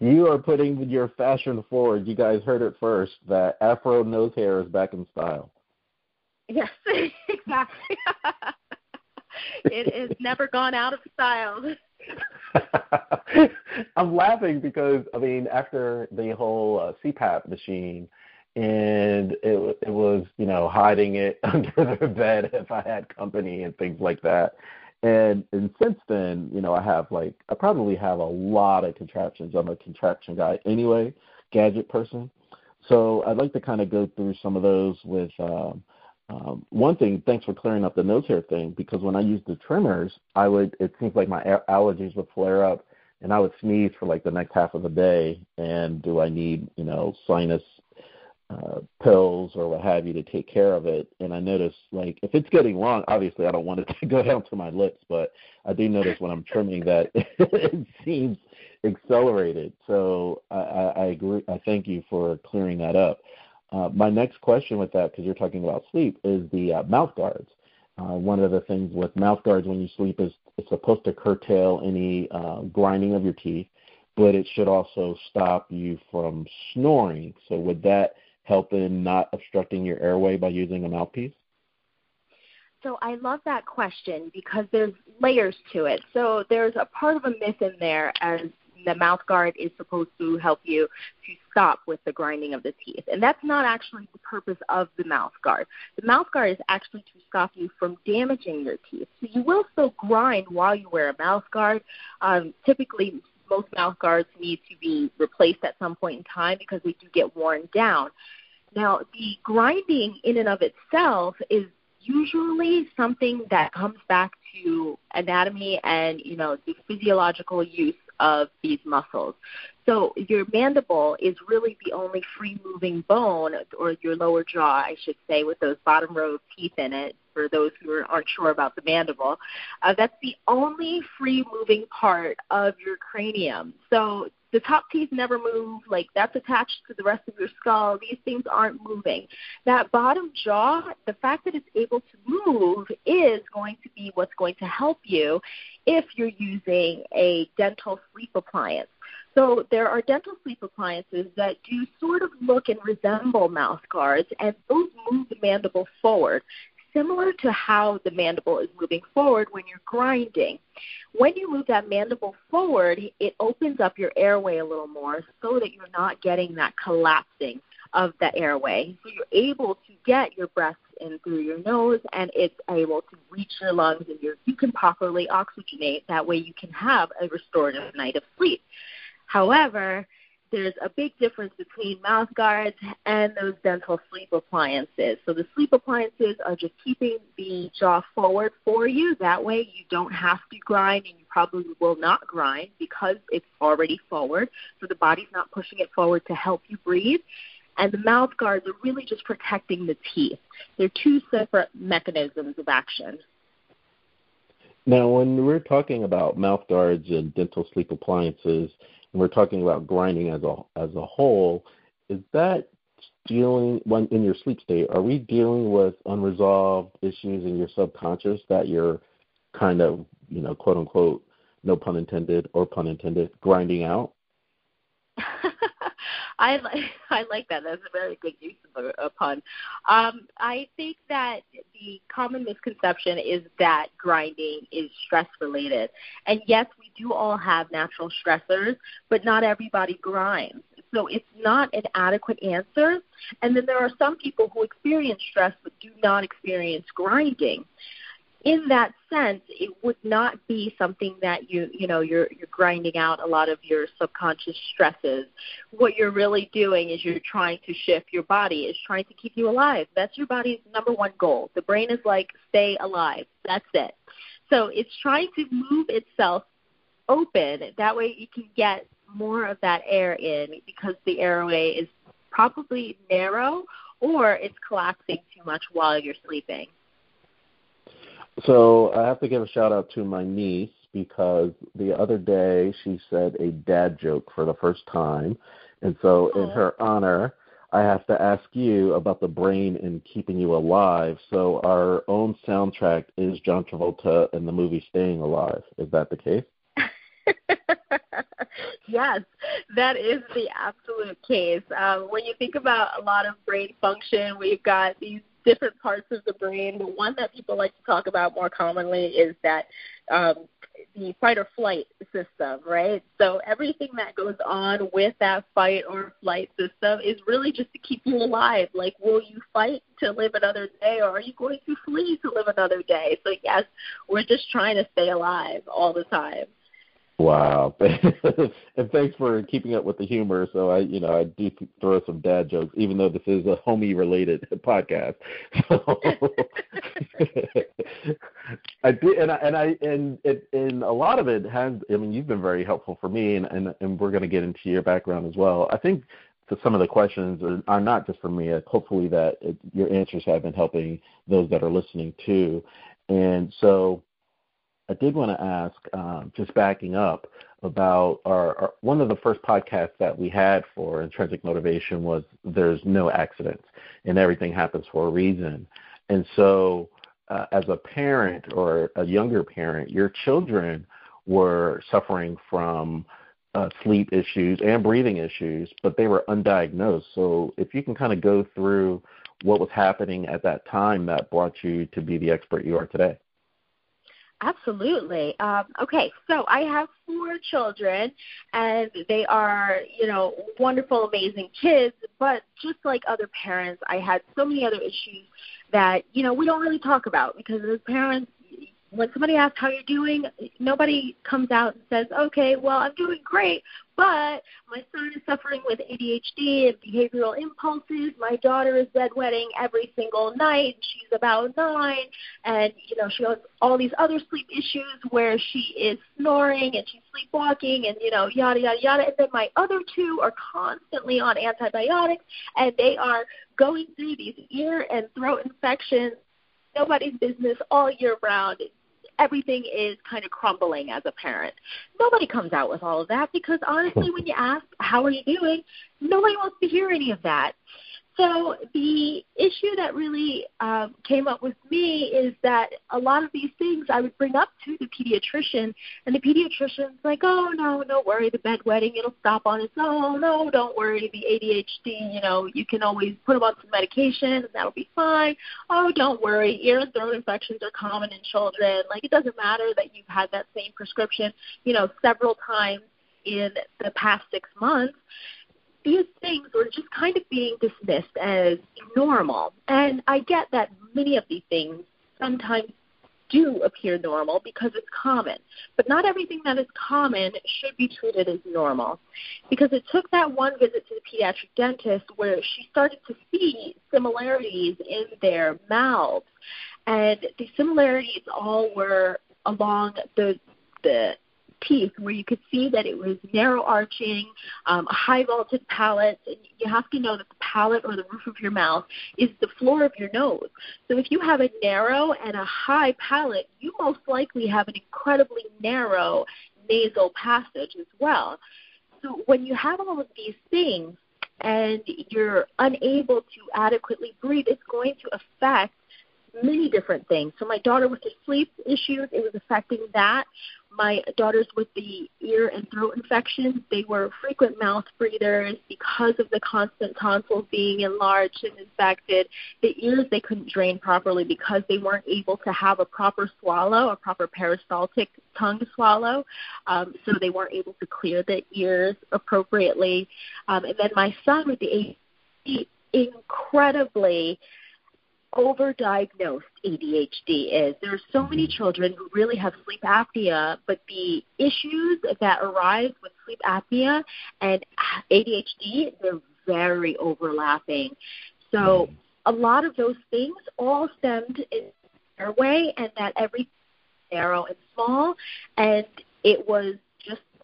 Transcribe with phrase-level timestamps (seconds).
[0.00, 2.06] you are putting your fashion forward.
[2.06, 3.12] You guys heard it first.
[3.28, 5.50] That Afro nose hair is back in style.
[6.48, 6.70] Yes,
[7.28, 7.96] exactly.
[9.64, 11.74] it has never gone out of style.
[13.96, 18.08] I'm laughing because I mean, after the whole uh, CPAP machine,
[18.58, 23.62] and it it was you know hiding it under the bed if I had company
[23.64, 24.48] and things like that.
[25.02, 28.96] And and since then, you know, I have like I probably have a lot of
[28.96, 29.54] contraptions.
[29.54, 31.14] I'm a contraption guy anyway,
[31.52, 32.30] gadget person.
[32.88, 35.82] So I'd like to kind of go through some of those with um,
[36.30, 39.46] Um, one thing, thanks for clearing up the nose hair thing, because when I used
[39.46, 42.84] the trimmers, I would it seems like my allergies would flare up,
[43.22, 45.40] and I would sneeze for like the next half of the day.
[45.56, 47.62] And do I need you know sinus
[48.50, 51.08] uh, pills or what have you to take care of it?
[51.20, 54.22] And I notice like if it's getting long, obviously I don't want it to go
[54.22, 55.32] down to my lips, but
[55.66, 58.38] I do notice when I'm trimming that it seems
[58.84, 59.72] accelerated.
[59.86, 61.42] So I, I, I agree.
[61.48, 63.20] I thank you for clearing that up.
[63.70, 67.14] Uh, my next question with that, because you're talking about sleep, is the uh, mouth
[67.16, 67.50] guards.
[67.98, 71.12] Uh, one of the things with mouth guards when you sleep is it's supposed to
[71.12, 73.66] curtail any uh, grinding of your teeth,
[74.16, 77.34] but it should also stop you from snoring.
[77.48, 78.14] So would that
[78.48, 81.34] help in not obstructing your airway by using a mouthpiece?
[82.82, 86.00] So I love that question because there's layers to it.
[86.14, 88.42] So there's a part of a myth in there as
[88.86, 92.72] the mouth guard is supposed to help you to stop with the grinding of the
[92.84, 93.04] teeth.
[93.10, 95.66] And that's not actually the purpose of the mouth guard.
[96.00, 99.08] The mouth guard is actually to stop you from damaging your teeth.
[99.20, 101.82] So you will still grind while you wear a mouth guard.
[102.20, 106.80] Um, typically, most mouth guards need to be replaced at some point in time because
[106.84, 108.10] they do get worn down.
[108.74, 111.64] Now, the grinding in and of itself is
[112.00, 118.80] usually something that comes back to anatomy and you know the physiological use of these
[118.84, 119.34] muscles.
[119.86, 124.96] So your mandible is really the only free moving bone, or your lower jaw, I
[125.02, 127.16] should say, with those bottom row of teeth in it.
[127.38, 129.38] For those who aren't sure about the mandible,
[129.82, 133.74] uh, that's the only free moving part of your cranium.
[133.90, 137.96] So the top teeth never move, like that's attached to the rest of your skull.
[138.00, 139.28] These things aren't moving.
[139.66, 144.34] That bottom jaw, the fact that it's able to move is going to be what's
[144.36, 145.40] going to help you
[145.86, 148.90] if you're using a dental sleep appliance.
[149.36, 154.28] So there are dental sleep appliances that do sort of look and resemble mouth guards,
[154.40, 156.42] and those move the mandible forward,
[156.98, 160.58] similar to how the mandible is moving forward when you're grinding.
[161.12, 165.58] When you move that mandible forward, it opens up your airway a little more so
[165.60, 167.60] that you're not getting that collapsing
[167.94, 168.96] of the airway.
[169.02, 173.16] So you're able to get your breath in through your nose and it's able to
[173.30, 176.02] reach your lungs and you you can properly oxygenate.
[176.08, 178.60] That way you can have a restorative night of sleep.
[179.26, 180.06] However,
[180.50, 182.76] there's a big difference between mouth guards
[183.06, 185.18] and those dental sleep appliances.
[185.26, 189.16] So the sleep appliances are just keeping the jaw forward for you.
[189.20, 193.46] That way you don't have to grind and you probably will not grind because it's
[193.60, 194.48] already forward.
[194.80, 197.20] So the body's not pushing it forward to help you breathe.
[197.76, 200.40] And the mouth guards are really just protecting the teeth.
[200.76, 203.18] They're two separate mechanisms of action.
[204.84, 208.70] Now, when we're talking about mouth guards and dental sleep appliances,
[209.12, 211.64] and we're talking about grinding as a as a whole,
[212.08, 212.68] is that
[213.26, 214.86] dealing when in your sleep state?
[214.90, 219.00] Are we dealing with unresolved issues in your subconscious that you're
[219.54, 221.24] kind of you know quote unquote
[221.64, 224.12] no pun intended or pun intended grinding out?
[226.38, 227.62] I like I like that.
[227.64, 229.42] That's a very good use of a, a pun.
[229.88, 231.40] Um, I think that
[231.74, 235.90] the common misconception is that grinding is stress related,
[236.26, 238.76] and yes, we do all have natural stressors,
[239.08, 240.62] but not everybody grinds.
[240.94, 243.00] So it's not an adequate answer.
[243.42, 247.64] And then there are some people who experience stress but do not experience grinding
[248.44, 252.96] in that sense, it would not be something that you you know you're you're grinding
[252.96, 255.26] out a lot of your subconscious stresses.
[255.70, 258.62] What you're really doing is you're trying to shift your body.
[258.62, 259.86] is trying to keep you alive.
[259.96, 261.50] That's your body's number one goal.
[261.54, 263.26] The brain is like stay alive.
[263.44, 263.94] That's it.
[264.50, 266.44] So it's trying to move itself
[267.08, 267.60] open.
[267.76, 271.88] That way you can get more of that air in because the airway is
[272.30, 273.64] probably narrow
[274.00, 276.68] or it's collapsing too much while you're sleeping.
[278.44, 282.72] So I have to give a shout out to my niece because the other day
[282.84, 285.36] she said a dad joke for the first time.
[285.82, 287.34] And so in her honor,
[287.72, 291.18] I have to ask you about the brain and keeping you alive.
[291.30, 295.62] So our own soundtrack is John Travolta in the movie Staying Alive.
[295.76, 296.44] Is that the case?
[298.88, 299.20] yes,
[299.76, 301.62] that is the absolute case.
[301.76, 306.06] Um, when you think about a lot of brain function, we've got these different parts
[306.10, 306.78] of the brain.
[306.78, 309.66] The one that people like to talk about more commonly is that
[310.10, 310.46] um,
[310.94, 313.02] the fight or flight system, right?
[313.18, 317.78] So everything that goes on with that fight or flight system is really just to
[317.78, 318.68] keep you alive.
[318.74, 322.32] Like, will you fight to live another day, or are you going to flee to
[322.34, 323.18] live another day?
[323.24, 323.64] So yes,
[324.08, 326.46] we're just trying to stay alive all the time.
[327.18, 330.46] Wow, and thanks for keeping up with the humor.
[330.52, 333.58] So I, you know, I do throw some dad jokes, even though this is a
[333.66, 335.16] homie-related podcast.
[335.68, 336.00] So
[338.84, 341.72] I do, and I, and I, and it, and a lot of it has.
[341.92, 344.44] I mean, you've been very helpful for me, and and, and we're going to get
[344.44, 345.68] into your background as well.
[345.72, 346.04] I think
[346.62, 348.52] some of the questions are, are not just for me.
[348.52, 352.62] Uh, hopefully, that it, your answers have been helping those that are listening too.
[353.08, 354.02] And so
[354.88, 357.26] I did want to ask, um, just backing up,
[357.62, 362.22] about our, our, one of the first podcasts that we had for intrinsic motivation was
[362.44, 363.64] there's no accidents
[364.04, 365.66] and everything happens for a reason.
[366.08, 366.88] And so,
[367.28, 370.86] uh, as a parent or a younger parent, your children
[371.26, 373.04] were suffering from
[373.54, 377.04] uh, sleep issues and breathing issues, but they were undiagnosed.
[377.14, 379.02] So, if you can kind of go through
[379.42, 382.86] what was happening at that time that brought you to be the expert you are
[382.86, 383.18] today.
[384.40, 385.38] Absolutely.
[385.40, 388.12] Um, okay, so I have four children,
[388.52, 391.94] and they are, you know, wonderful, amazing kids.
[392.20, 395.26] But just like other parents, I had so many other issues
[395.72, 398.30] that you know we don't really talk about because as parents,
[398.90, 400.24] when somebody asks how you're doing,
[400.58, 403.62] nobody comes out and says, "Okay, well, I'm doing great."
[403.96, 408.12] But my son is suffering with ADHD and behavioral impulses.
[408.18, 410.76] My daughter is bedwetting every single night.
[410.80, 412.06] She's about nine,
[412.44, 416.88] and you know she has all these other sleep issues where she is snoring and
[416.88, 419.06] she's sleepwalking, and you know yada yada yada.
[419.06, 422.24] And then my other two are constantly on antibiotics,
[422.56, 423.26] and they are
[423.56, 426.14] going through these ear and throat infections
[426.76, 428.60] nobody's business all year round
[429.18, 431.54] everything is kind of crumbling as a parent.
[431.98, 434.14] Nobody comes out with all of that because honestly, hmm.
[434.14, 435.62] when you ask, how are you doing?
[436.00, 437.52] Nobody wants to hear any of that.
[438.18, 443.30] So the issue that really um, came up with me is that a lot of
[443.32, 445.72] these things I would bring up to the pediatrician,
[446.04, 450.20] and the pediatrician's like, "Oh no, don't worry, the bedwetting it'll stop on its own.
[450.20, 454.32] No, don't worry, the ADHD, you know, you can always put them on some medication
[454.32, 455.36] and that'll be fine.
[455.70, 458.82] Oh, don't worry, ear and throat infections are common in children.
[458.90, 462.82] Like it doesn't matter that you've had that same prescription, you know, several times
[463.24, 464.94] in the past six months."
[465.88, 468.58] These things were just kind of being dismissed as
[468.94, 469.54] normal.
[469.68, 471.80] And I get that many of these things
[472.18, 472.70] sometimes
[473.30, 475.38] do appear normal because it's common.
[475.76, 479.00] But not everything that is common should be treated as normal.
[479.48, 483.74] Because it took that one visit to the pediatric dentist where she started to see
[483.92, 486.26] similarities in their mouths.
[486.86, 490.38] And the similarities all were along the
[490.84, 491.14] the
[491.66, 494.30] teeth where you could see that it was narrow arching,
[494.66, 496.18] um, high vaulted palate.
[496.26, 498.84] And you have to know that the palate or the roof of your mouth
[499.16, 500.48] is the floor of your nose.
[500.88, 504.74] So if you have a narrow and a high palate, you most likely have an
[504.76, 506.24] incredibly narrow
[506.68, 508.38] nasal passage as well.
[509.02, 510.96] So when you have all of these things
[511.40, 515.72] and you're unable to adequately breathe, it's going to affect
[516.42, 517.32] many different things.
[517.38, 520.24] So my daughter with the sleep issues, it was affecting that
[520.70, 526.30] my daughters with the ear and throat infections, they were frequent mouth breathers because of
[526.30, 529.28] the constant tonsils being enlarged and infected.
[529.62, 533.90] The ears they couldn't drain properly because they weren't able to have a proper swallow,
[533.90, 536.24] a proper peristaltic tongue swallow,
[536.66, 540.08] um, so they weren't able to clear the ears appropriately.
[540.48, 541.96] Um, and then my son with the
[542.46, 544.38] ADHD, incredibly
[545.34, 547.74] overdiagnosed ADHD is.
[547.82, 548.56] There are so many mm-hmm.
[548.56, 554.02] children who really have sleep apnea, but the issues that arise with sleep apnea
[554.40, 554.64] and
[555.10, 557.90] ADHD, they're very overlapping.
[558.50, 558.94] So mm-hmm.
[559.26, 561.64] a lot of those things all stemmed in
[562.16, 563.48] their way and that every
[564.10, 565.14] narrow and small
[565.56, 565.86] and
[566.24, 566.74] it was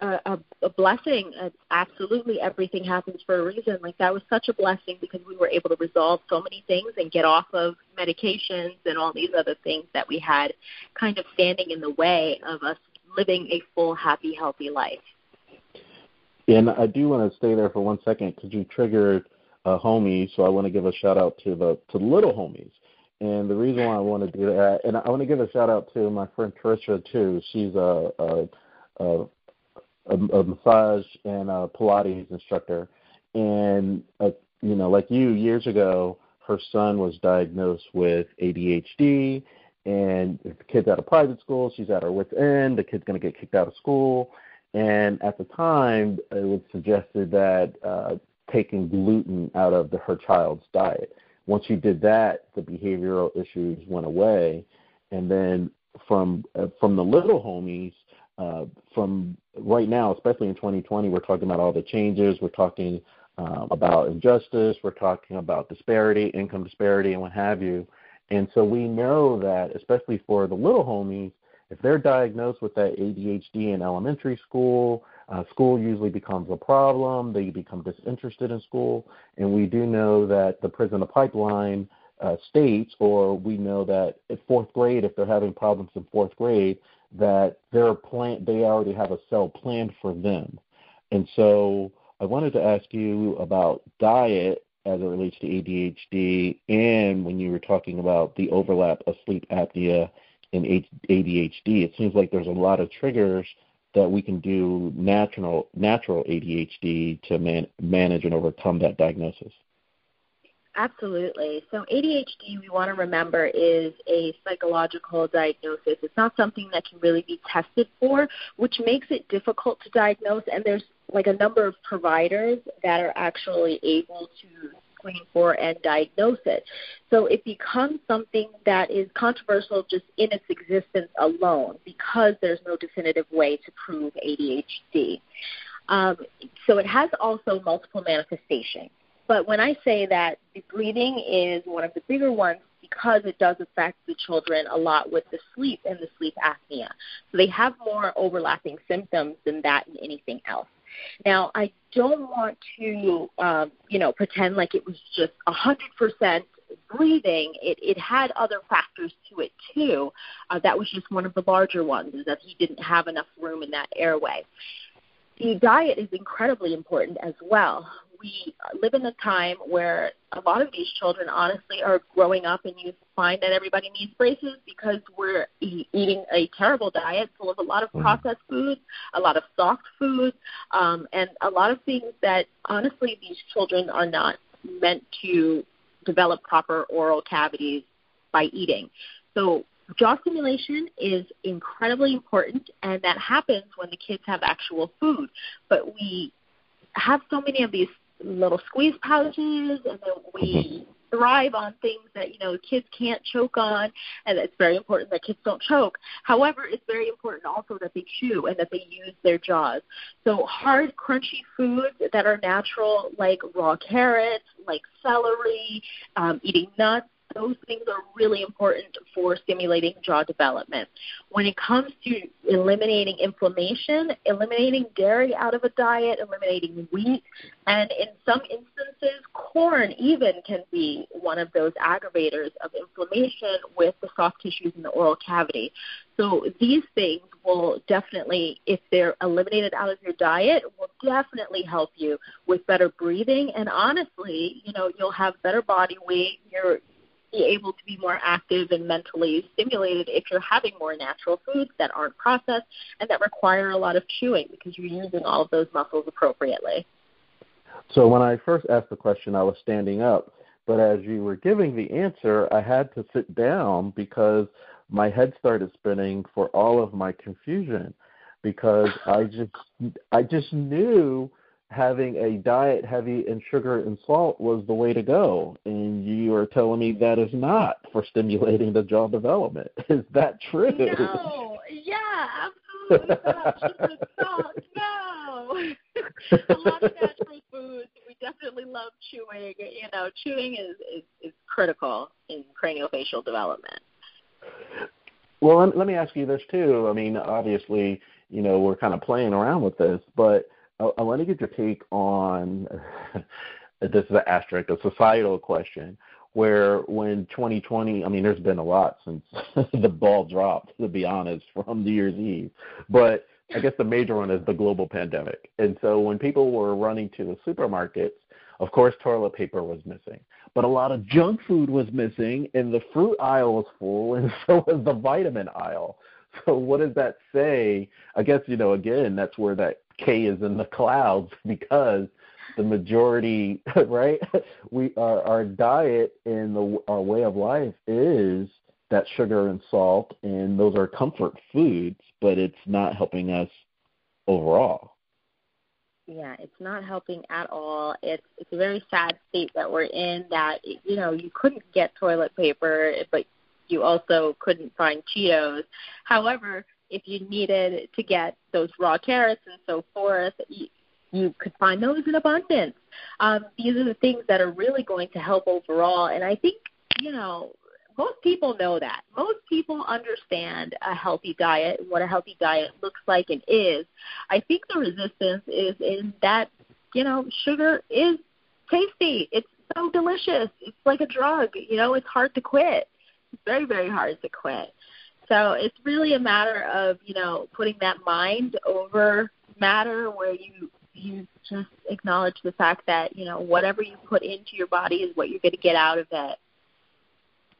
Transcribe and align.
a, 0.04 0.38
a, 0.62 0.70
blessing. 0.70 1.32
It's 1.34 1.56
absolutely 1.70 2.40
everything 2.40 2.84
happens 2.84 3.22
for 3.24 3.38
a 3.40 3.44
reason. 3.44 3.78
Like 3.82 3.96
that 3.98 4.12
was 4.12 4.22
such 4.28 4.48
a 4.48 4.54
blessing 4.54 4.98
because 5.00 5.20
we 5.26 5.36
were 5.36 5.48
able 5.48 5.70
to 5.70 5.76
resolve 5.78 6.20
so 6.28 6.42
many 6.42 6.64
things 6.66 6.92
and 6.96 7.10
get 7.10 7.24
off 7.24 7.46
of 7.52 7.74
medications 7.98 8.76
and 8.84 8.98
all 8.98 9.12
these 9.12 9.30
other 9.36 9.54
things 9.64 9.84
that 9.94 10.06
we 10.08 10.18
had 10.18 10.52
kind 10.98 11.18
of 11.18 11.24
standing 11.34 11.70
in 11.70 11.80
the 11.80 11.90
way 11.92 12.40
of 12.46 12.62
us 12.62 12.76
living 13.16 13.48
a 13.50 13.62
full, 13.74 13.94
happy, 13.94 14.34
healthy 14.34 14.70
life. 14.70 14.98
And 16.48 16.68
I 16.68 16.86
do 16.86 17.08
want 17.08 17.30
to 17.30 17.36
stay 17.38 17.54
there 17.54 17.70
for 17.70 17.80
one 17.80 17.98
second 18.04 18.34
because 18.34 18.52
you 18.52 18.64
triggered 18.64 19.26
a 19.64 19.78
homie, 19.78 20.28
so 20.36 20.42
I 20.42 20.48
want 20.50 20.66
to 20.66 20.70
give 20.70 20.84
a 20.84 20.92
shout 20.92 21.16
out 21.16 21.38
to 21.44 21.54
the 21.54 21.78
to 21.90 21.98
the 21.98 22.04
little 22.04 22.32
homies. 22.32 22.70
And 23.20 23.48
the 23.48 23.54
reason 23.54 23.86
why 23.86 23.94
I 23.94 24.00
want 24.00 24.30
to 24.30 24.38
do 24.38 24.46
that, 24.46 24.80
and 24.84 24.96
I 24.96 25.08
want 25.08 25.22
to 25.22 25.26
give 25.26 25.40
a 25.40 25.50
shout 25.50 25.70
out 25.70 25.90
to 25.94 26.10
my 26.10 26.26
friend 26.36 26.52
Trisha 26.62 27.02
too. 27.10 27.40
She's 27.52 27.74
a, 27.74 28.10
a, 28.18 28.48
a 29.00 29.26
a, 30.06 30.14
a 30.14 30.44
massage 30.44 31.06
and 31.24 31.50
a 31.50 31.68
Pilates 31.68 32.30
instructor, 32.30 32.88
and 33.34 34.02
uh, 34.20 34.30
you 34.62 34.74
know, 34.74 34.88
like 34.88 35.10
you, 35.10 35.30
years 35.30 35.66
ago, 35.66 36.18
her 36.46 36.58
son 36.72 36.98
was 36.98 37.18
diagnosed 37.18 37.86
with 37.92 38.26
ADHD, 38.42 39.42
and 39.86 40.38
the 40.44 40.54
kid's 40.68 40.88
at 40.88 40.98
a 40.98 41.02
private 41.02 41.40
school. 41.40 41.72
She's 41.76 41.90
at 41.90 42.02
her 42.02 42.12
wit's 42.12 42.32
end. 42.32 42.78
The 42.78 42.84
kid's 42.84 43.04
going 43.04 43.20
to 43.20 43.24
get 43.26 43.38
kicked 43.38 43.54
out 43.54 43.68
of 43.68 43.74
school, 43.76 44.30
and 44.72 45.22
at 45.22 45.38
the 45.38 45.44
time, 45.44 46.18
it 46.30 46.44
was 46.44 46.60
suggested 46.72 47.30
that 47.30 47.74
uh, 47.84 48.16
taking 48.50 48.88
gluten 48.88 49.50
out 49.54 49.72
of 49.72 49.90
the, 49.90 49.98
her 49.98 50.16
child's 50.16 50.64
diet. 50.72 51.16
Once 51.46 51.64
she 51.66 51.76
did 51.76 52.00
that, 52.00 52.46
the 52.54 52.62
behavioral 52.62 53.30
issues 53.36 53.78
went 53.86 54.06
away, 54.06 54.64
and 55.10 55.30
then 55.30 55.70
from 56.08 56.44
uh, 56.58 56.66
from 56.80 56.96
the 56.96 57.04
little 57.04 57.42
homies, 57.42 57.92
uh, 58.38 58.64
from 58.94 59.36
right 59.64 59.88
now, 59.88 60.14
especially 60.14 60.48
in 60.48 60.54
2020, 60.54 61.08
we're 61.08 61.20
talking 61.20 61.44
about 61.44 61.60
all 61.60 61.72
the 61.72 61.82
changes. 61.82 62.38
We're 62.40 62.48
talking 62.50 63.00
um, 63.38 63.68
about 63.70 64.08
injustice. 64.08 64.76
We're 64.82 64.92
talking 64.92 65.36
about 65.36 65.68
disparity, 65.68 66.26
income 66.28 66.64
disparity, 66.64 67.12
and 67.12 67.22
what 67.22 67.32
have 67.32 67.62
you. 67.62 67.86
And 68.30 68.48
so 68.54 68.64
we 68.64 68.86
know 68.86 69.38
that, 69.40 69.74
especially 69.74 70.22
for 70.26 70.46
the 70.46 70.54
little 70.54 70.84
homies, 70.84 71.32
if 71.70 71.80
they're 71.80 71.98
diagnosed 71.98 72.62
with 72.62 72.74
that 72.74 72.96
ADHD 72.98 73.74
in 73.74 73.82
elementary 73.82 74.38
school, 74.46 75.04
uh, 75.28 75.44
school 75.50 75.78
usually 75.78 76.10
becomes 76.10 76.48
a 76.50 76.56
problem. 76.56 77.32
They 77.32 77.50
become 77.50 77.82
disinterested 77.82 78.50
in 78.50 78.60
school. 78.60 79.06
And 79.38 79.52
we 79.52 79.66
do 79.66 79.86
know 79.86 80.26
that 80.26 80.60
the 80.60 80.68
prison 80.68 81.04
pipeline 81.06 81.88
uh, 82.20 82.36
states, 82.48 82.94
or 83.00 83.36
we 83.36 83.56
know 83.56 83.84
that 83.84 84.16
at 84.30 84.38
fourth 84.46 84.72
grade, 84.72 85.04
if 85.04 85.16
they're 85.16 85.26
having 85.26 85.52
problems 85.52 85.90
in 85.94 86.06
fourth 86.12 86.34
grade, 86.36 86.78
that 87.14 87.58
they're 87.72 87.94
plan- 87.94 88.44
they 88.44 88.64
already 88.64 88.92
have 88.92 89.12
a 89.12 89.18
cell 89.30 89.48
planned 89.48 89.94
for 90.00 90.12
them. 90.14 90.58
And 91.10 91.28
so 91.36 91.92
I 92.20 92.24
wanted 92.24 92.52
to 92.54 92.62
ask 92.62 92.92
you 92.92 93.36
about 93.36 93.82
diet 93.98 94.64
as 94.86 95.00
it 95.00 95.04
relates 95.04 95.38
to 95.38 95.46
ADHD 95.46 96.58
and 96.68 97.24
when 97.24 97.38
you 97.38 97.50
were 97.50 97.58
talking 97.58 97.98
about 97.98 98.34
the 98.36 98.50
overlap 98.50 99.02
of 99.06 99.16
sleep 99.24 99.46
apnea 99.50 100.10
and 100.52 100.64
ADHD. 100.64 101.82
It 101.84 101.94
seems 101.96 102.14
like 102.14 102.30
there's 102.30 102.46
a 102.46 102.50
lot 102.50 102.80
of 102.80 102.90
triggers 102.90 103.46
that 103.94 104.10
we 104.10 104.20
can 104.20 104.40
do 104.40 104.92
natural 104.96 105.68
natural 105.74 106.24
ADHD 106.24 107.22
to 107.22 107.38
man, 107.38 107.66
manage 107.80 108.24
and 108.24 108.34
overcome 108.34 108.78
that 108.80 108.96
diagnosis. 108.96 109.52
Absolutely. 110.76 111.62
So 111.70 111.84
ADHD, 111.92 112.60
we 112.60 112.68
want 112.68 112.88
to 112.88 112.94
remember, 112.94 113.46
is 113.46 113.92
a 114.08 114.34
psychological 114.42 115.28
diagnosis. 115.28 115.98
It's 116.02 116.16
not 116.16 116.34
something 116.36 116.68
that 116.72 116.84
can 116.84 116.98
really 117.00 117.24
be 117.26 117.40
tested 117.50 117.88
for, 118.00 118.28
which 118.56 118.80
makes 118.84 119.06
it 119.10 119.28
difficult 119.28 119.78
to 119.84 119.90
diagnose. 119.90 120.42
And 120.52 120.64
there's 120.64 120.82
like 121.12 121.28
a 121.28 121.34
number 121.34 121.64
of 121.64 121.76
providers 121.84 122.58
that 122.82 123.00
are 123.00 123.12
actually 123.14 123.78
able 123.84 124.28
to 124.42 124.70
screen 125.04 125.22
for 125.32 125.52
and 125.60 125.80
diagnose 125.82 126.38
it. 126.44 126.64
So 127.10 127.26
it 127.26 127.44
becomes 127.44 128.00
something 128.08 128.48
that 128.66 128.90
is 128.90 129.08
controversial 129.14 129.86
just 129.88 130.04
in 130.16 130.32
its 130.32 130.44
existence 130.48 131.10
alone 131.20 131.76
because 131.84 132.34
there's 132.40 132.60
no 132.66 132.76
definitive 132.76 133.26
way 133.30 133.58
to 133.58 133.72
prove 133.72 134.12
ADHD. 134.26 135.20
Um, 135.88 136.16
so 136.66 136.78
it 136.78 136.86
has 136.86 137.10
also 137.20 137.60
multiple 137.60 138.02
manifestations. 138.06 138.90
But 139.26 139.46
when 139.46 139.60
I 139.60 139.76
say 139.84 140.06
that 140.06 140.38
the 140.54 140.62
breathing 140.68 141.18
is 141.18 141.62
one 141.64 141.84
of 141.84 141.94
the 141.94 142.02
bigger 142.08 142.32
ones 142.32 142.60
because 142.80 143.22
it 143.24 143.38
does 143.38 143.56
affect 143.60 143.96
the 144.06 144.14
children 144.26 144.66
a 144.70 144.76
lot 144.76 145.10
with 145.10 145.24
the 145.30 145.38
sleep 145.54 145.80
and 145.84 145.98
the 145.98 146.08
sleep 146.18 146.34
apnea. 146.44 146.88
So 147.30 147.38
they 147.38 147.46
have 147.48 147.74
more 147.84 148.12
overlapping 148.16 148.76
symptoms 148.88 149.36
than 149.44 149.62
that 149.62 149.86
and 149.86 149.96
anything 150.02 150.40
else. 150.46 150.68
Now, 151.26 151.50
I 151.54 151.72
don't 151.92 152.22
want 152.22 152.56
to, 152.78 153.28
um, 153.38 153.72
you 153.88 153.98
know, 153.98 154.12
pretend 154.12 154.56
like 154.56 154.74
it 154.74 154.86
was 154.86 154.96
just 155.16 155.32
a 155.46 155.52
100% 155.52 156.42
breathing. 156.88 157.52
It, 157.62 157.78
it 157.82 157.98
had 157.98 158.30
other 158.32 158.60
factors 158.68 159.12
to 159.30 159.40
it, 159.40 159.52
too. 159.74 160.12
Uh, 160.50 160.60
that 160.62 160.78
was 160.78 160.88
just 160.90 161.10
one 161.10 161.26
of 161.26 161.34
the 161.34 161.42
larger 161.46 161.84
ones, 161.84 162.14
is 162.14 162.24
that 162.26 162.38
he 162.40 162.54
didn't 162.64 162.82
have 162.82 163.08
enough 163.08 163.26
room 163.40 163.62
in 163.62 163.70
that 163.70 163.88
airway. 163.96 164.44
The 165.38 165.56
diet 165.56 165.98
is 165.98 166.08
incredibly 166.12 166.74
important 166.74 167.18
as 167.22 167.34
well 167.42 167.90
we 168.24 168.54
live 168.80 168.94
in 168.94 169.04
a 169.04 169.12
time 169.22 169.56
where 169.68 170.12
a 170.32 170.40
lot 170.40 170.62
of 170.62 170.72
these 170.72 170.90
children 170.98 171.28
honestly 171.28 171.82
are 171.84 172.00
growing 172.14 172.46
up 172.46 172.64
and 172.64 172.74
you 172.78 172.94
find 173.14 173.40
that 173.42 173.52
everybody 173.52 173.90
needs 173.90 174.12
braces 174.14 174.56
because 174.66 174.96
we're 175.16 175.46
e- 175.60 175.86
eating 175.92 176.24
a 176.32 176.48
terrible 176.56 176.90
diet 176.90 177.28
full 177.38 177.50
of 177.50 177.58
a 177.58 177.62
lot 177.62 177.82
of 177.82 177.90
mm-hmm. 177.90 178.00
processed 178.00 178.40
foods, 178.48 178.80
a 179.12 179.20
lot 179.20 179.36
of 179.36 179.42
soft 179.56 179.82
foods, 179.98 180.36
um, 180.70 181.06
and 181.12 181.28
a 181.42 181.50
lot 181.50 181.70
of 181.70 181.82
things 181.82 182.14
that 182.22 182.46
honestly 182.64 183.18
these 183.20 183.36
children 183.52 183.90
are 183.90 184.06
not 184.06 184.36
meant 184.80 185.04
to 185.20 185.62
develop 186.06 186.42
proper 186.42 186.84
oral 186.84 187.20
cavities 187.20 187.82
by 188.32 188.44
eating. 188.44 188.88
So 189.34 189.66
jaw 189.98 190.16
stimulation 190.22 190.88
is 190.96 191.26
incredibly 191.44 192.14
important, 192.14 192.70
and 192.82 193.02
that 193.02 193.18
happens 193.18 193.64
when 193.76 193.90
the 193.90 193.98
kids 193.98 194.22
have 194.26 194.40
actual 194.42 194.90
food. 194.98 195.28
But 195.68 195.94
we 195.94 196.32
have 196.94 197.20
so 197.28 197.40
many 197.40 197.62
of 197.62 197.70
these 197.70 197.88
little 198.22 198.60
squeeze 198.66 198.94
pouches, 199.02 199.80
and 199.84 199.98
then 200.00 200.14
we 200.34 200.86
thrive 201.10 201.54
on 201.54 201.74
things 201.80 202.02
that 202.14 202.32
you 202.32 202.38
know 202.40 202.56
kids 202.68 202.86
can't 202.96 203.22
choke 203.24 203.56
on, 203.56 203.90
and 204.26 204.38
it's 204.38 204.54
very 204.58 204.76
important 204.76 205.10
that 205.10 205.22
kids 205.22 205.38
don't 205.44 205.62
choke. 205.62 205.98
However, 206.22 206.64
it's 206.64 206.82
very 206.86 207.08
important 207.08 207.44
also 207.44 207.78
that 207.80 207.92
they 207.94 208.04
chew 208.20 208.46
and 208.46 208.56
that 208.56 208.68
they 208.70 208.86
use 208.88 209.14
their 209.22 209.38
jaws. 209.38 209.82
So 210.24 210.44
hard, 210.46 210.94
crunchy 210.96 211.42
foods 211.56 211.96
that 212.12 212.26
are 212.26 212.38
natural, 212.42 213.10
like 213.18 213.40
raw 213.54 213.76
carrots, 213.76 214.44
like 214.66 214.82
celery, 215.02 215.82
um, 216.16 216.40
eating 216.42 216.68
nuts, 216.78 217.06
those 217.34 217.56
things 217.66 217.82
are 217.88 218.02
really 218.16 218.42
important 218.42 218.96
for 219.14 219.36
stimulating 219.36 219.94
jaw 220.02 220.22
development. 220.22 220.88
When 221.30 221.46
it 221.46 221.56
comes 221.56 221.92
to 222.04 222.20
eliminating 222.48 223.18
inflammation, 223.18 224.12
eliminating 224.24 224.86
dairy 224.96 225.34
out 225.34 225.54
of 225.54 225.64
a 225.64 225.70
diet, 225.70 226.18
eliminating 226.20 226.88
wheat, 226.92 227.22
and 227.66 227.90
in 227.92 228.08
some 228.24 228.40
instances, 228.42 229.20
corn 229.32 229.92
even 229.98 230.34
can 230.46 230.60
be 230.70 231.06
one 231.10 231.38
of 231.38 231.48
those 231.52 231.72
aggravators 231.74 232.50
of 232.62 232.70
inflammation 232.78 233.56
with 233.76 233.94
the 234.00 234.08
soft 234.16 234.40
tissues 234.40 234.72
in 234.76 234.82
the 234.82 234.90
oral 234.90 235.16
cavity. 235.16 235.72
So 236.16 236.46
these 236.60 236.84
things 236.94 237.22
will 237.44 237.82
definitely, 237.88 238.60
if 238.66 238.80
they're 238.90 239.14
eliminated 239.20 239.74
out 239.74 239.90
of 239.90 239.98
your 240.02 240.14
diet, 240.14 240.62
will 240.78 240.90
definitely 241.02 241.62
help 241.62 241.90
you 241.96 242.18
with 242.46 242.66
better 242.66 242.88
breathing. 242.88 243.50
And 243.56 243.68
honestly, 243.68 244.62
you 244.64 244.72
know, 244.72 244.90
you'll 244.98 245.12
have 245.12 245.34
better 245.42 245.62
body 245.62 245.96
weight. 246.06 246.40
Your 246.50 246.78
be 247.34 247.44
able 247.44 247.72
to 247.72 247.84
be 247.86 247.96
more 248.00 248.18
active 248.22 248.68
and 248.70 248.86
mentally 248.86 249.48
stimulated 249.54 250.08
if 250.10 250.24
you're 250.30 250.40
having 250.40 250.72
more 250.78 250.96
natural 250.96 251.40
foods 251.44 251.70
that 251.78 251.90
aren't 251.94 252.16
processed 252.16 252.66
and 253.00 253.10
that 253.10 253.20
require 253.20 253.70
a 253.70 253.76
lot 253.76 253.96
of 253.96 254.04
chewing 254.20 254.46
because 254.50 254.78
you're 254.78 254.86
using 254.86 255.24
all 255.24 255.42
of 255.42 255.50
those 255.50 255.66
muscles 255.74 256.04
appropriately. 256.06 256.86
So 257.92 258.08
when 258.08 258.22
I 258.22 258.36
first 258.44 258.66
asked 258.70 258.90
the 258.90 258.96
question, 258.96 259.34
I 259.34 259.42
was 259.42 259.56
standing 259.60 260.00
up, 260.00 260.32
but 260.66 260.80
as 260.80 261.00
you 261.02 261.22
were 261.22 261.36
giving 261.36 261.76
the 261.76 261.90
answer, 261.90 262.48
I 262.52 262.60
had 262.60 262.94
to 262.94 263.04
sit 263.12 263.34
down 263.34 263.92
because 263.96 264.46
my 264.90 265.10
head 265.10 265.34
started 265.38 265.70
spinning 265.74 266.24
for 266.34 266.48
all 266.48 266.82
of 266.82 266.94
my 266.94 267.12
confusion 267.12 267.92
because 268.42 268.90
I 269.06 269.24
just 269.24 269.50
I 270.12 270.22
just 270.22 270.52
knew 270.52 271.30
having 271.74 272.16
a 272.16 272.38
diet 272.38 272.84
heavy 272.84 273.24
in 273.26 273.42
sugar 273.50 273.80
and 273.80 273.98
salt 274.06 274.40
was 274.40 274.64
the 274.66 274.74
way 274.74 274.92
to 274.92 275.02
go. 275.02 275.56
And 275.64 276.06
you 276.06 276.34
are 276.34 276.46
telling 276.46 276.80
me 276.80 276.92
that 276.92 277.18
is 277.18 277.30
not 277.32 277.76
for 277.92 278.04
stimulating 278.04 278.72
the 278.72 278.82
jaw 278.82 279.08
development. 279.08 279.70
Is 279.88 280.04
that 280.12 280.40
true? 280.50 280.70
No. 280.78 281.58
Yeah, 281.68 282.26
absolutely 282.88 283.16
not. 283.24 283.60
Sugar 283.60 283.74
and 283.80 283.98
salt. 284.20 284.46
No. 284.76 285.74
a 286.32 286.58
lot 286.58 286.82
of 286.82 286.92
natural 287.00 287.40
foods. 287.50 287.88
We 288.06 288.16
definitely 288.20 288.64
love 288.64 288.92
chewing. 289.10 289.54
You 289.58 289.88
know, 289.92 290.10
chewing 290.22 290.54
is, 290.54 290.76
is, 290.96 291.02
is 291.22 291.32
critical 291.52 292.10
in 292.28 292.44
craniofacial 292.62 293.24
development. 293.24 293.80
Well, 295.40 295.58
let, 295.58 295.76
let 295.76 295.86
me 295.86 295.94
ask 295.94 296.14
you 296.16 296.24
this 296.24 296.42
too. 296.50 296.88
I 296.88 296.92
mean, 296.92 297.16
obviously, 297.16 298.00
you 298.30 298.42
know, 298.42 298.60
we're 298.60 298.76
kind 298.76 298.94
of 298.94 299.00
playing 299.00 299.32
around 299.32 299.62
with 299.62 299.76
this, 299.76 300.00
but 300.16 300.46
I, 300.80 300.90
I 300.98 301.02
want 301.02 301.20
to 301.20 301.26
get 301.26 301.40
your 301.40 301.48
take 301.48 301.82
on 301.90 302.68
this 303.80 304.04
is 304.04 304.10
an 304.10 304.22
asterisk, 304.26 304.70
a 304.70 304.80
societal 304.82 305.38
question, 305.38 305.96
where 306.32 306.78
when 306.80 307.26
2020, 307.30 308.04
I 308.04 308.08
mean, 308.08 308.22
there's 308.22 308.40
been 308.40 308.58
a 308.58 308.64
lot 308.64 308.98
since 309.04 309.22
the 309.72 309.88
ball 309.88 310.24
dropped, 310.24 310.72
to 310.80 310.88
be 310.88 311.04
honest, 311.04 311.44
from 311.54 311.84
New 311.84 311.92
Year's 311.92 312.14
Eve. 312.14 312.50
But 312.88 313.26
I 313.54 313.60
guess 313.60 313.72
the 313.78 313.84
major 313.84 314.16
one 314.16 314.30
is 314.30 314.44
the 314.46 314.52
global 314.52 314.88
pandemic. 314.88 315.50
And 315.58 315.76
so 315.80 316.00
when 316.00 316.18
people 316.18 316.50
were 316.50 316.74
running 316.74 317.10
to 317.16 317.24
the 317.24 317.52
supermarkets, 317.52 318.12
of 318.60 318.70
course, 318.72 318.94
toilet 319.02 319.34
paper 319.34 319.62
was 319.62 319.80
missing, 319.84 320.20
but 320.54 320.64
a 320.64 320.68
lot 320.68 320.92
of 320.92 321.06
junk 321.06 321.40
food 321.46 321.68
was 321.68 321.86
missing, 321.92 322.48
and 322.54 322.72
the 322.72 322.80
fruit 322.92 323.16
aisle 323.20 323.54
was 323.54 323.66
full, 323.78 324.14
and 324.16 324.32
so 324.46 324.64
was 324.66 324.84
the 324.84 324.92
vitamin 324.92 325.48
aisle. 325.54 325.98
So 326.44 326.56
what 326.56 326.80
does 326.80 326.94
that 326.94 327.16
say? 327.32 327.88
I 328.16 328.22
guess 328.22 328.40
you 328.46 328.56
know 328.56 328.72
again 328.72 329.16
that's 329.16 329.38
where 329.38 329.54
that 329.54 329.80
K 329.98 330.24
is 330.24 330.42
in 330.42 330.56
the 330.56 330.64
clouds 330.64 331.30
because 331.46 332.08
the 332.56 332.62
majority, 332.62 333.60
right? 333.86 334.20
We 334.70 334.92
our 334.96 335.22
our 335.22 335.44
diet 335.44 336.14
and 336.24 336.54
the 336.54 336.78
our 336.88 337.00
way 337.00 337.24
of 337.24 337.36
life 337.36 337.74
is 337.86 338.48
that 338.90 339.06
sugar 339.16 339.48
and 339.48 339.60
salt, 339.70 340.16
and 340.22 340.58
those 340.58 340.76
are 340.76 340.86
comfort 340.86 341.34
foods, 341.52 342.00
but 342.20 342.38
it's 342.38 342.54
not 342.66 342.94
helping 342.94 343.30
us 343.30 343.48
overall. 344.26 344.92
Yeah, 346.06 346.36
it's 346.38 346.60
not 346.60 346.84
helping 346.84 347.22
at 347.30 347.48
all. 347.50 347.96
It's 348.02 348.26
it's 348.36 348.52
a 348.52 348.56
very 348.56 348.84
sad 348.90 349.16
state 349.30 349.50
that 349.54 349.70
we're 349.70 349.84
in. 349.84 350.26
That 350.30 350.58
you 350.62 350.96
know 350.96 351.12
you 351.12 351.30
couldn't 351.34 351.62
get 351.72 351.94
toilet 351.96 352.36
paper, 352.36 352.92
but 353.10 353.24
you 353.68 353.82
also 353.82 354.36
couldn't 354.38 354.72
find 354.76 355.02
Cheetos. 355.14 355.62
However, 356.04 356.64
if 356.90 357.02
you 357.06 357.26
needed 357.28 357.88
to 357.94 358.02
get 358.02 358.36
those 358.52 358.70
raw 358.78 358.98
carrots 358.98 359.42
and 359.46 359.58
so 359.66 359.84
forth, 359.92 360.34
you, 360.48 360.66
you 361.12 361.34
could 361.38 361.52
find 361.58 361.82
those 361.82 362.02
in 362.06 362.14
abundance. 362.14 362.74
Um, 363.20 363.46
these 363.58 363.76
are 363.76 363.84
the 363.84 363.94
things 363.94 364.24
that 364.28 364.40
are 364.40 364.52
really 364.52 364.82
going 364.82 365.08
to 365.12 365.18
help 365.18 365.44
overall. 365.46 366.06
And 366.06 366.22
I 366.22 366.36
think, 366.36 366.56
you 367.00 367.12
know, 367.12 367.52
most 367.96 368.20
people 368.22 368.56
know 368.58 368.78
that. 368.78 369.02
Most 369.16 369.38
people 369.48 369.84
understand 369.86 370.74
a 370.82 370.94
healthy 370.94 371.36
diet, 371.38 371.80
and 371.80 371.90
what 371.90 372.02
a 372.02 372.06
healthy 372.06 372.36
diet 372.40 372.70
looks 372.82 373.00
like 373.06 373.26
and 373.30 373.42
is. 373.46 373.86
I 374.30 374.40
think 374.40 374.62
the 374.68 374.80
resistance 374.80 375.42
is 375.46 375.76
in 375.80 376.12
that, 376.22 376.50
you 376.94 377.04
know, 377.04 377.24
sugar 377.44 377.82
is 377.90 378.18
tasty. 378.70 379.28
It's 379.30 379.46
so 379.76 379.90
delicious. 379.90 380.50
It's 380.60 380.76
like 380.84 381.00
a 381.00 381.06
drug. 381.06 381.50
You 381.54 381.76
know, 381.76 381.94
it's 381.94 382.06
hard 382.06 382.34
to 382.34 382.40
quit. 382.40 382.88
Very, 383.44 383.64
very 383.64 383.88
hard 383.88 384.20
to 384.22 384.28
quit. 384.28 384.72
So 385.28 385.52
it's 385.52 385.76
really 385.84 386.14
a 386.14 386.18
matter 386.18 386.64
of, 386.64 386.98
you 387.04 387.14
know, 387.14 387.48
putting 387.52 387.76
that 387.80 387.96
mind 388.04 388.58
over 388.66 389.30
matter 389.58 390.10
where 390.10 390.34
you 390.34 390.70
you 390.92 391.26
just 391.48 391.68
acknowledge 391.90 392.36
the 392.44 392.52
fact 392.52 392.82
that, 392.86 393.16
you 393.16 393.24
know, 393.24 393.40
whatever 393.40 393.82
you 393.82 393.96
put 394.08 394.22
into 394.22 394.54
your 394.54 394.68
body 394.68 394.96
is 394.96 395.16
what 395.16 395.28
you're 395.28 395.40
going 395.40 395.52
to 395.52 395.58
get 395.58 395.74
out 395.74 395.98
of 395.98 396.06
it. 396.12 396.38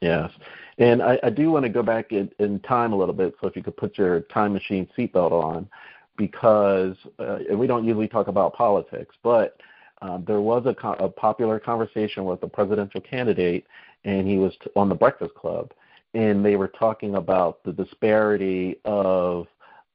Yes. 0.00 0.30
And 0.78 1.02
I, 1.02 1.18
I 1.22 1.30
do 1.30 1.50
want 1.50 1.64
to 1.64 1.68
go 1.68 1.82
back 1.82 2.12
in, 2.12 2.30
in 2.38 2.60
time 2.60 2.92
a 2.92 2.96
little 2.96 3.14
bit. 3.14 3.34
So 3.40 3.48
if 3.48 3.56
you 3.56 3.62
could 3.62 3.76
put 3.76 3.98
your 3.98 4.20
time 4.20 4.52
machine 4.52 4.88
seatbelt 4.96 5.32
on, 5.32 5.68
because 6.16 6.94
uh, 7.18 7.38
we 7.56 7.66
don't 7.66 7.84
usually 7.84 8.06
talk 8.06 8.28
about 8.28 8.54
politics, 8.54 9.16
but 9.22 9.56
um, 10.00 10.22
there 10.26 10.40
was 10.40 10.64
a, 10.66 10.88
a 11.04 11.08
popular 11.08 11.58
conversation 11.58 12.24
with 12.24 12.42
a 12.44 12.48
presidential 12.48 13.00
candidate, 13.00 13.66
and 14.04 14.26
he 14.26 14.38
was 14.38 14.52
on 14.76 14.88
the 14.88 14.94
Breakfast 14.94 15.34
Club, 15.34 15.72
and 16.14 16.44
they 16.44 16.56
were 16.56 16.68
talking 16.68 17.16
about 17.16 17.62
the 17.64 17.72
disparity 17.72 18.78
of 18.84 19.46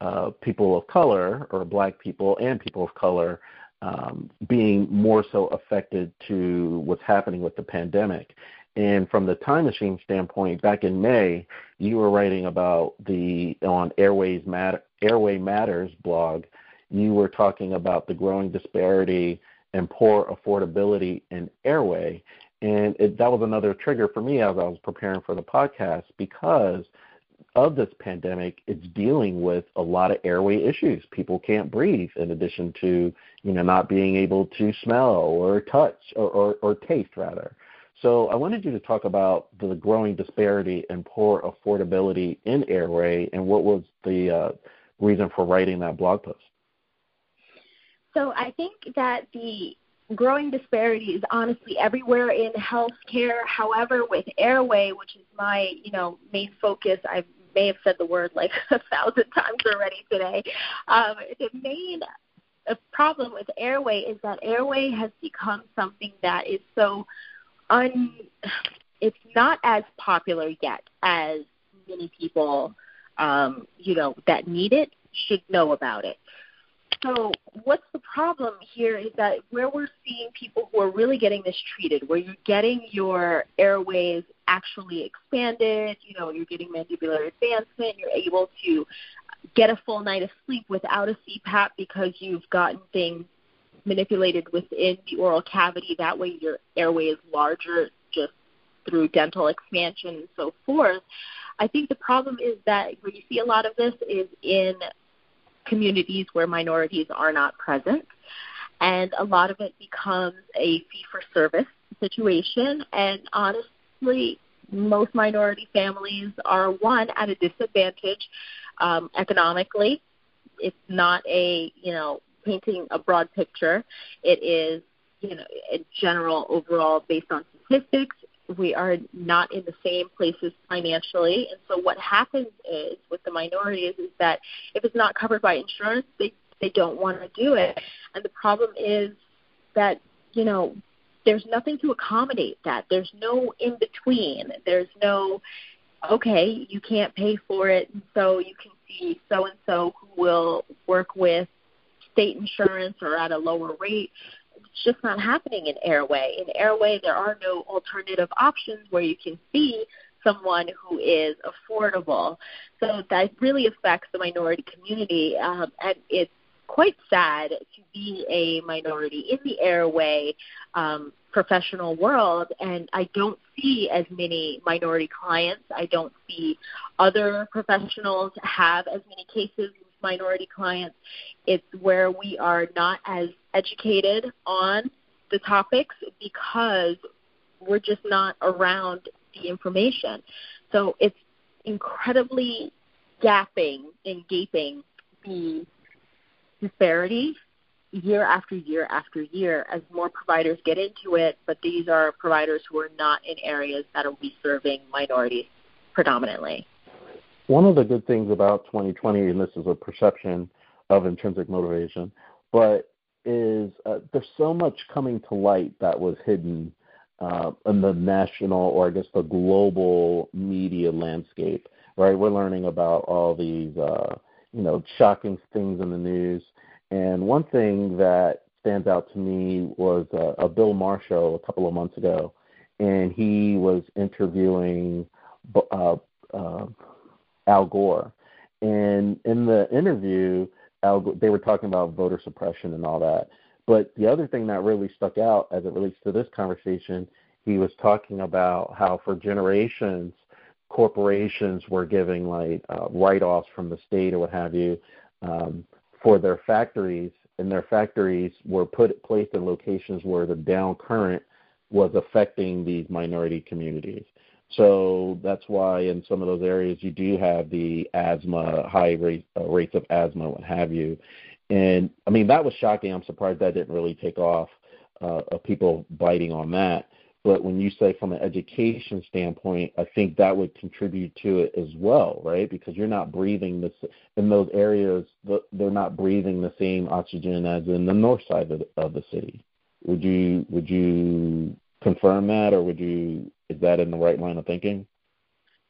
uh, 0.02 0.32
people 0.42 0.78
of 0.78 0.88
color 0.88 1.48
or 1.52 1.66
black 1.66 2.00
people 2.00 2.38
and 2.40 2.60
people 2.60 2.84
of 2.84 2.94
color 2.96 3.42
um, 3.82 4.30
being 4.48 4.88
more 4.90 5.24
so 5.32 5.48
affected 5.48 6.12
to 6.28 6.80
what's 6.86 7.02
happening 7.04 7.42
with 7.42 7.56
the 7.56 7.64
pandemic. 7.64 8.36
And 8.76 9.10
from 9.10 9.26
the 9.26 9.36
time 9.36 9.66
machine 9.66 10.00
standpoint, 10.04 10.62
back 10.62 10.84
in 10.84 11.02
May, 11.02 11.46
you 11.80 11.98
were 11.98 12.10
writing 12.10 12.46
about 12.46 12.94
the 13.06 13.58
on 13.62 13.92
Airways 13.98 14.46
Matter, 14.46 14.84
Airway 15.02 15.38
Matters 15.38 15.92
blog. 16.04 16.46
You 16.92 17.14
were 17.14 17.28
talking 17.28 17.74
about 17.74 18.08
the 18.08 18.14
growing 18.14 18.52
disparity 18.52 19.42
and 19.74 19.90
poor 19.90 20.26
affordability 20.26 21.22
in 21.32 21.50
airway. 21.66 22.24
And 22.62 22.96
it, 23.00 23.18
that 23.18 23.32
was 23.32 23.42
another 23.42 23.74
trigger 23.74 24.10
for 24.10 24.22
me 24.22 24.42
as 24.42 24.58
I 24.58 24.64
was 24.64 24.78
preparing 24.84 25.22
for 25.22 25.34
the 25.34 25.42
podcast 25.42 26.04
because 26.18 26.84
of 27.56 27.76
this 27.76 27.90
pandemic, 28.00 28.60
it's 28.68 28.86
dealing 28.90 29.42
with 29.42 29.66
a 29.76 29.82
lot 29.82 30.12
of 30.12 30.18
airway 30.24 30.64
issues. 30.64 31.04
People 31.12 31.40
can't 31.40 31.72
breathe, 31.72 32.10
in 32.18 32.32
addition 32.32 32.74
to 32.82 33.14
you 33.44 33.54
know 33.54 33.64
not 33.64 33.90
being 33.90 34.16
able 34.16 34.46
to 34.58 34.74
smell 34.84 35.16
or 35.16 35.62
touch 35.62 35.98
or, 36.16 36.30
or, 36.30 36.56
or 36.62 36.76
taste 36.76 37.16
rather. 37.16 37.56
So 38.02 38.28
I 38.28 38.36
wanted 38.36 38.64
you 38.64 38.72
to 38.72 38.80
talk 38.80 39.04
about 39.04 39.48
the 39.60 39.76
growing 39.76 40.16
disparity 40.16 40.86
and 40.90 41.06
poor 41.06 41.42
affordability 41.42 42.38
in 42.46 42.70
airway, 42.70 43.30
and 43.34 43.46
what 43.46 43.64
was 43.64 43.84
the 44.04 44.30
uh, 44.30 44.50
reason 45.00 45.30
for 45.36 45.46
writing 45.46 45.80
that 45.80 45.98
blog 45.98 46.24
post. 46.24 46.40
So 48.14 48.34
I 48.36 48.52
think 48.52 48.74
that 48.96 49.28
the 49.34 49.76
growing 50.16 50.50
disparity 50.50 51.14
is 51.14 51.24
honestly 51.32 51.78
everywhere 51.78 52.30
in 52.30 52.52
healthcare. 52.54 53.40
However, 53.46 54.04
with 54.10 54.26
airway, 54.38 54.92
which 54.92 55.16
is 55.16 55.24
my 55.38 55.74
you 55.84 55.92
know 55.92 56.18
main 56.34 56.52
focus, 56.62 57.00
I 57.06 57.24
may 57.56 57.68
have 57.68 57.78
said 57.84 57.96
the 57.98 58.06
word 58.06 58.32
like 58.36 58.52
a 58.72 58.80
thousand 58.92 59.30
times 59.32 59.60
already 59.74 60.06
today. 60.12 60.44
Um, 60.88 61.16
the 61.40 61.50
main 61.62 62.02
uh, 62.70 62.76
problem 62.92 63.34
with 63.34 63.48
airway 63.58 64.00
is 64.02 64.18
that 64.24 64.40
airway 64.42 64.92
has 64.92 65.12
become 65.22 65.64
something 65.76 66.14
that 66.22 66.48
is 66.48 66.60
so 66.76 67.06
un. 67.70 68.14
It's 69.02 69.18
not 69.34 69.60
as 69.64 69.84
popular 69.98 70.52
yet 70.62 70.82
as 71.04 71.40
many 71.88 72.12
people, 72.20 72.76
um, 73.18 73.66
you 73.78 73.96
know, 73.96 74.14
that 74.28 74.48
need 74.48 74.74
it 74.74 74.92
should 75.28 75.42
know 75.50 75.72
about 75.72 76.06
it. 76.06 76.18
So 77.04 77.32
what's 77.64 77.84
the 77.94 78.00
problem 78.00 78.56
here 78.74 78.98
is 78.98 79.12
that 79.16 79.38
where 79.52 79.70
we're 79.70 79.88
seeing 80.06 80.30
people 80.38 80.70
who 80.72 80.82
are 80.82 80.92
really 80.92 81.18
getting 81.18 81.42
this 81.46 81.56
treated, 81.76 82.08
where 82.10 82.20
you're 82.20 82.36
getting 82.46 82.88
your 82.92 83.46
airways 83.58 84.24
actually 84.48 85.04
expanded, 85.04 85.98
you 86.02 86.20
know, 86.20 86.32
you're 86.32 86.46
getting 86.46 86.70
mandibular 86.70 87.28
advancement, 87.28 87.98
you're 87.98 88.10
able 88.10 88.50
to 88.66 88.86
get 89.56 89.70
a 89.70 89.80
full 89.86 90.02
night 90.02 90.24
of 90.24 90.30
sleep 90.46 90.66
without 90.68 91.08
a 91.08 91.18
CPAP 91.28 91.70
because 91.78 92.14
you've 92.20 92.48
gotten 92.50 92.80
things 92.92 93.24
manipulated 93.86 94.52
within 94.52 94.98
the 95.10 95.18
oral 95.18 95.42
cavity. 95.42 95.96
That 95.98 96.18
way 96.20 96.38
your 96.42 96.58
airway 96.76 97.06
is 97.06 97.18
larger 97.34 97.90
just 98.14 98.34
through 98.90 99.08
dental 99.10 99.48
expansion 99.48 100.16
and 100.16 100.28
so 100.36 100.54
forth. 100.66 101.02
I 101.60 101.68
think 101.68 101.90
the 101.90 101.96
problem 101.96 102.38
is 102.44 102.58
that 102.66 102.96
where 103.02 103.14
you 103.14 103.22
see 103.30 103.40
a 103.40 103.46
lot 103.46 103.66
of 103.66 103.76
this 103.78 103.94
is 104.08 104.28
in 104.42 104.76
communities 105.70 106.26
where 106.34 106.48
minorities 106.48 107.08
are 107.10 107.32
not 107.32 107.58
present. 107.58 108.06
And 108.82 109.14
a 109.18 109.24
lot 109.24 109.52
of 109.52 109.58
it 109.60 109.74
becomes 109.80 110.36
a 110.56 110.80
fee 110.80 111.06
for 111.12 111.22
service 111.34 111.68
situation. 112.00 112.84
And 112.94 113.22
honestly, 113.34 114.40
most 114.72 115.14
minority 115.14 115.68
families 115.74 116.32
are 116.46 116.72
one 116.72 117.08
at 117.16 117.30
a 117.30 117.36
disadvantage 117.36 118.30
um, 118.80 119.10
economically. 119.18 120.02
It's 120.60 120.76
not 120.88 121.24
a, 121.28 121.72
you 121.82 121.92
know, 121.94 122.22
painting 122.46 122.88
a 122.92 123.00
broad 123.00 123.32
picture. 123.34 123.84
It 124.24 124.44
is, 124.44 124.82
you 125.22 125.36
know, 125.36 125.44
a 125.74 125.84
general 126.00 126.46
overall 126.50 127.04
based 127.08 127.28
on 127.32 127.46
statistics 127.66 128.16
we 128.58 128.74
are 128.74 128.98
not 129.14 129.54
in 129.54 129.64
the 129.66 129.74
same 129.84 130.08
places 130.18 130.52
financially. 130.68 131.48
And 131.52 131.60
so 131.68 131.80
what 131.80 131.98
happens 132.00 132.48
is 132.70 132.96
with 133.12 133.24
the 133.24 133.32
minorities 133.32 133.96
is 134.00 134.10
that 134.20 134.40
if 134.74 134.84
it's 134.84 134.96
not 134.96 135.16
covered 135.16 135.42
by 135.42 135.56
insurance, 135.56 136.06
they 136.18 136.34
they 136.62 136.70
don't 136.70 137.00
want 137.00 137.20
to 137.22 137.42
do 137.42 137.54
it. 137.54 137.80
And 138.16 138.24
the 138.24 138.30
problem 138.30 138.72
is 138.78 139.12
that 139.76 140.02
you 140.34 140.46
know 140.46 140.76
there's 141.26 141.46
nothing 141.50 141.78
to 141.80 141.92
accommodate 141.92 142.58
that. 142.66 142.86
There's 142.90 143.12
no 143.20 143.54
in 143.60 143.78
between. 143.80 144.50
There's 144.66 144.90
no 145.02 145.42
okay, 146.10 146.66
you 146.70 146.80
can't 146.80 147.14
pay 147.14 147.38
for 147.48 147.68
it, 147.68 147.90
so 148.14 148.40
you 148.40 148.56
can 148.62 148.72
see 148.88 149.20
so 149.30 149.46
and 149.46 149.56
so 149.66 149.94
who 150.00 150.22
will 150.22 150.66
work 150.88 151.16
with 151.16 151.48
state 152.12 152.38
insurance 152.38 152.96
or 153.02 153.18
at 153.18 153.32
a 153.32 153.38
lower 153.38 153.76
rate 153.80 154.12
it's 154.72 154.84
just 154.84 155.04
not 155.04 155.20
happening 155.20 155.68
in 155.68 155.76
airway. 155.84 156.38
In 156.40 156.46
airway, 156.56 157.00
there 157.02 157.16
are 157.16 157.38
no 157.42 157.62
alternative 157.64 158.30
options 158.40 158.80
where 158.90 159.04
you 159.04 159.16
can 159.22 159.38
see 159.52 159.86
someone 160.24 160.68
who 160.82 161.00
is 161.00 161.36
affordable. 161.46 162.38
So 162.80 163.04
that 163.10 163.32
really 163.40 163.68
affects 163.68 164.08
the 164.12 164.20
minority 164.20 164.64
community, 164.74 165.36
um, 165.38 165.72
and 165.82 165.96
it's 166.10 166.32
quite 166.68 166.96
sad 167.10 167.50
to 167.50 167.82
be 167.94 168.26
a 168.30 168.66
minority 168.66 169.26
in 169.32 169.40
the 169.44 169.60
airway 169.60 170.36
um, 170.76 171.12
professional 171.32 171.96
world, 171.96 172.48
and 172.60 172.90
I 172.94 173.10
don't 173.14 173.40
see 173.60 173.90
as 173.92 174.06
many 174.10 174.62
minority 174.66 175.10
clients. 175.10 175.64
I 175.76 175.86
don't 175.88 176.14
see 176.28 176.58
other 176.98 177.48
professionals 177.52 178.32
have 178.44 178.88
as 178.88 179.02
many 179.10 179.26
cases 179.34 179.72
with 179.78 179.88
minority 180.02 180.48
clients. 180.54 180.96
It's 181.46 181.64
where 181.82 182.12
we 182.12 182.38
are 182.40 182.68
not 182.76 183.00
as 183.06 183.30
educated 183.54 184.32
on 184.46 184.90
the 185.32 185.40
topics 185.40 185.96
because 186.22 186.96
we're 187.60 187.80
just 187.80 188.02
not 188.06 188.36
around 188.42 189.02
the 189.34 189.50
information. 189.50 190.22
So 190.72 190.96
it's 191.00 191.18
incredibly 191.66 192.72
gapping 193.22 193.84
and 194.06 194.28
gaping 194.28 194.84
the 195.26 195.66
disparity 196.62 197.36
year 197.92 198.24
after 198.24 198.56
year 198.56 198.88
after 198.90 199.24
year 199.24 199.66
as 199.72 199.82
more 199.92 200.10
providers 200.10 200.60
get 200.64 200.78
into 200.78 201.16
it, 201.16 201.38
but 201.46 201.58
these 201.64 201.88
are 201.88 202.12
providers 202.14 202.62
who 202.70 202.80
are 202.80 202.92
not 202.98 203.20
in 203.26 203.36
areas 203.44 203.84
that 203.94 204.06
will 204.06 204.18
be 204.22 204.36
serving 204.44 204.82
minorities 204.92 205.46
predominantly. 205.94 206.66
One 207.48 207.66
of 207.66 207.76
the 207.76 207.84
good 207.84 208.06
things 208.06 208.32
about 208.32 208.66
2020, 208.66 209.22
and 209.22 209.42
this 209.42 209.50
is 209.56 209.66
a 209.66 209.74
perception 209.74 210.50
of 210.92 211.08
intrinsic 211.08 211.50
motivation, 211.50 212.12
but 212.52 212.90
is 213.26 213.72
uh, 213.86 214.00
there's 214.12 214.28
so 214.38 214.54
much 214.54 214.78
coming 214.94 215.22
to 215.30 215.36
light 215.36 215.74
that 215.80 216.00
was 216.00 216.16
hidden 216.26 216.72
uh, 217.20 217.52
in 217.66 217.82
the 217.82 217.94
national 217.94 218.60
or 218.60 218.88
I 218.88 218.92
guess 218.92 219.06
the 219.14 219.22
global 219.22 220.30
media 220.34 220.92
landscape. 220.92 221.68
Right, 221.98 222.18
we're 222.18 222.30
learning 222.30 222.66
about 222.66 223.04
all 223.06 223.36
these 223.36 223.76
uh, 223.78 224.16
you 224.54 224.62
know 224.62 224.84
shocking 224.98 225.38
things 225.52 225.82
in 225.82 225.90
the 225.90 225.98
news, 225.98 226.42
and 226.92 227.22
one 227.22 227.44
thing 227.46 227.98
that 227.98 228.44
stands 228.62 228.88
out 228.88 229.12
to 229.14 229.20
me 229.20 229.74
was 229.78 230.06
uh, 230.14 230.34
a 230.44 230.48
Bill 230.48 230.74
Marshall 230.74 231.36
a 231.36 231.46
couple 231.46 231.68
of 231.68 231.74
months 231.74 231.98
ago, 231.98 232.34
and 232.80 233.12
he 233.12 233.58
was 233.58 233.84
interviewing 233.96 235.06
uh, 235.72 235.96
uh, 236.34 236.66
Al 237.48 237.66
Gore, 237.66 238.12
And 238.62 239.20
in 239.26 239.46
the 239.46 239.68
interview, 239.72 240.48
they 240.82 241.30
were 241.30 241.40
talking 241.40 241.70
about 241.70 241.94
voter 241.94 242.20
suppression 242.24 242.74
and 242.74 242.86
all 242.86 243.00
that. 243.00 243.30
But 243.66 243.94
the 243.96 244.08
other 244.08 244.28
thing 244.28 244.48
that 244.48 244.64
really 244.64 244.90
stuck 244.96 245.18
out 245.18 245.48
as 245.52 245.66
it 245.66 245.74
relates 245.74 245.98
to 246.04 246.12
this 246.12 246.28
conversation, 246.36 247.08
he 247.46 247.58
was 247.58 247.72
talking 247.82 248.22
about 248.22 248.74
how 248.78 249.00
for 249.04 249.16
generations, 249.16 250.14
corporations 250.70 251.64
were 251.70 251.86
giving 251.86 252.28
like 252.28 252.64
uh, 252.70 252.88
write-offs 252.90 253.50
from 253.56 253.70
the 253.70 253.78
state 253.88 254.14
or 254.14 254.20
what 254.20 254.32
have 254.32 254.56
you 254.56 254.78
um, 255.22 255.64
for 256.02 256.18
their 256.18 256.42
factories, 256.48 257.12
and 257.38 257.52
their 257.52 257.64
factories 257.64 258.32
were 258.46 258.66
put 258.66 259.02
placed 259.04 259.34
in 259.34 259.46
locations 259.46 260.04
where 260.04 260.26
the 260.26 260.36
down 260.36 260.76
current 260.76 261.22
was 261.70 261.92
affecting 261.94 262.66
these 262.66 262.86
minority 262.90 263.42
communities. 263.42 264.04
So 264.52 265.20
that's 265.24 265.44
why 265.48 265.82
in 265.82 266.04
some 266.08 266.22
of 266.22 266.28
those 266.28 266.42
areas 266.42 266.80
you 266.82 266.92
do 266.92 267.18
have 267.18 267.50
the 267.50 267.90
asthma, 267.94 268.68
high 268.68 268.94
rate, 268.94 269.26
uh, 269.38 269.44
rates 269.44 269.76
of 269.76 269.86
asthma, 269.90 270.30
what 270.30 270.44
have 270.44 270.74
you. 270.74 270.98
And 271.50 271.90
I 272.08 272.10
mean 272.10 272.28
that 272.28 272.44
was 272.44 272.54
shocking. 272.56 272.94
I'm 272.94 273.04
surprised 273.04 273.40
that 273.40 273.54
didn't 273.54 273.74
really 273.74 273.96
take 273.96 274.18
off. 274.18 274.50
Uh, 275.02 275.22
of 275.32 275.42
people 275.44 275.86
biting 275.92 276.34
on 276.34 276.52
that. 276.52 276.90
But 277.24 277.42
when 277.42 277.58
you 277.58 277.70
say 277.80 277.94
from 278.02 278.12
an 278.12 278.22
education 278.22 279.02
standpoint, 279.08 279.72
I 279.78 279.86
think 279.96 280.18
that 280.18 280.36
would 280.36 280.54
contribute 280.56 281.16
to 281.24 281.40
it 281.40 281.54
as 281.58 281.70
well, 281.78 282.22
right? 282.22 282.50
Because 282.50 282.76
you're 282.76 282.86
not 282.86 283.10
breathing 283.10 283.62
this 283.62 283.72
in 284.18 284.28
those 284.28 284.50
areas. 284.54 285.06
They're 285.54 285.72
not 285.72 285.96
breathing 285.96 286.42
the 286.42 286.52
same 286.60 286.90
oxygen 286.90 287.46
as 287.46 287.66
in 287.68 287.86
the 287.86 287.94
north 287.94 288.24
side 288.30 288.52
of 288.52 288.60
the, 288.60 288.68
of 288.76 288.94
the 288.94 289.04
city. 289.10 289.42
Would 289.86 290.04
you 290.04 290.46
would 290.50 290.70
you 290.70 291.56
confirm 291.82 292.28
that, 292.28 292.54
or 292.54 292.62
would 292.62 292.78
you 292.78 293.32
is 293.50 293.60
that 293.62 293.80
in 293.80 293.92
the 293.92 293.98
right 293.98 294.20
line 294.20 294.38
of 294.38 294.46
thinking? 294.46 294.86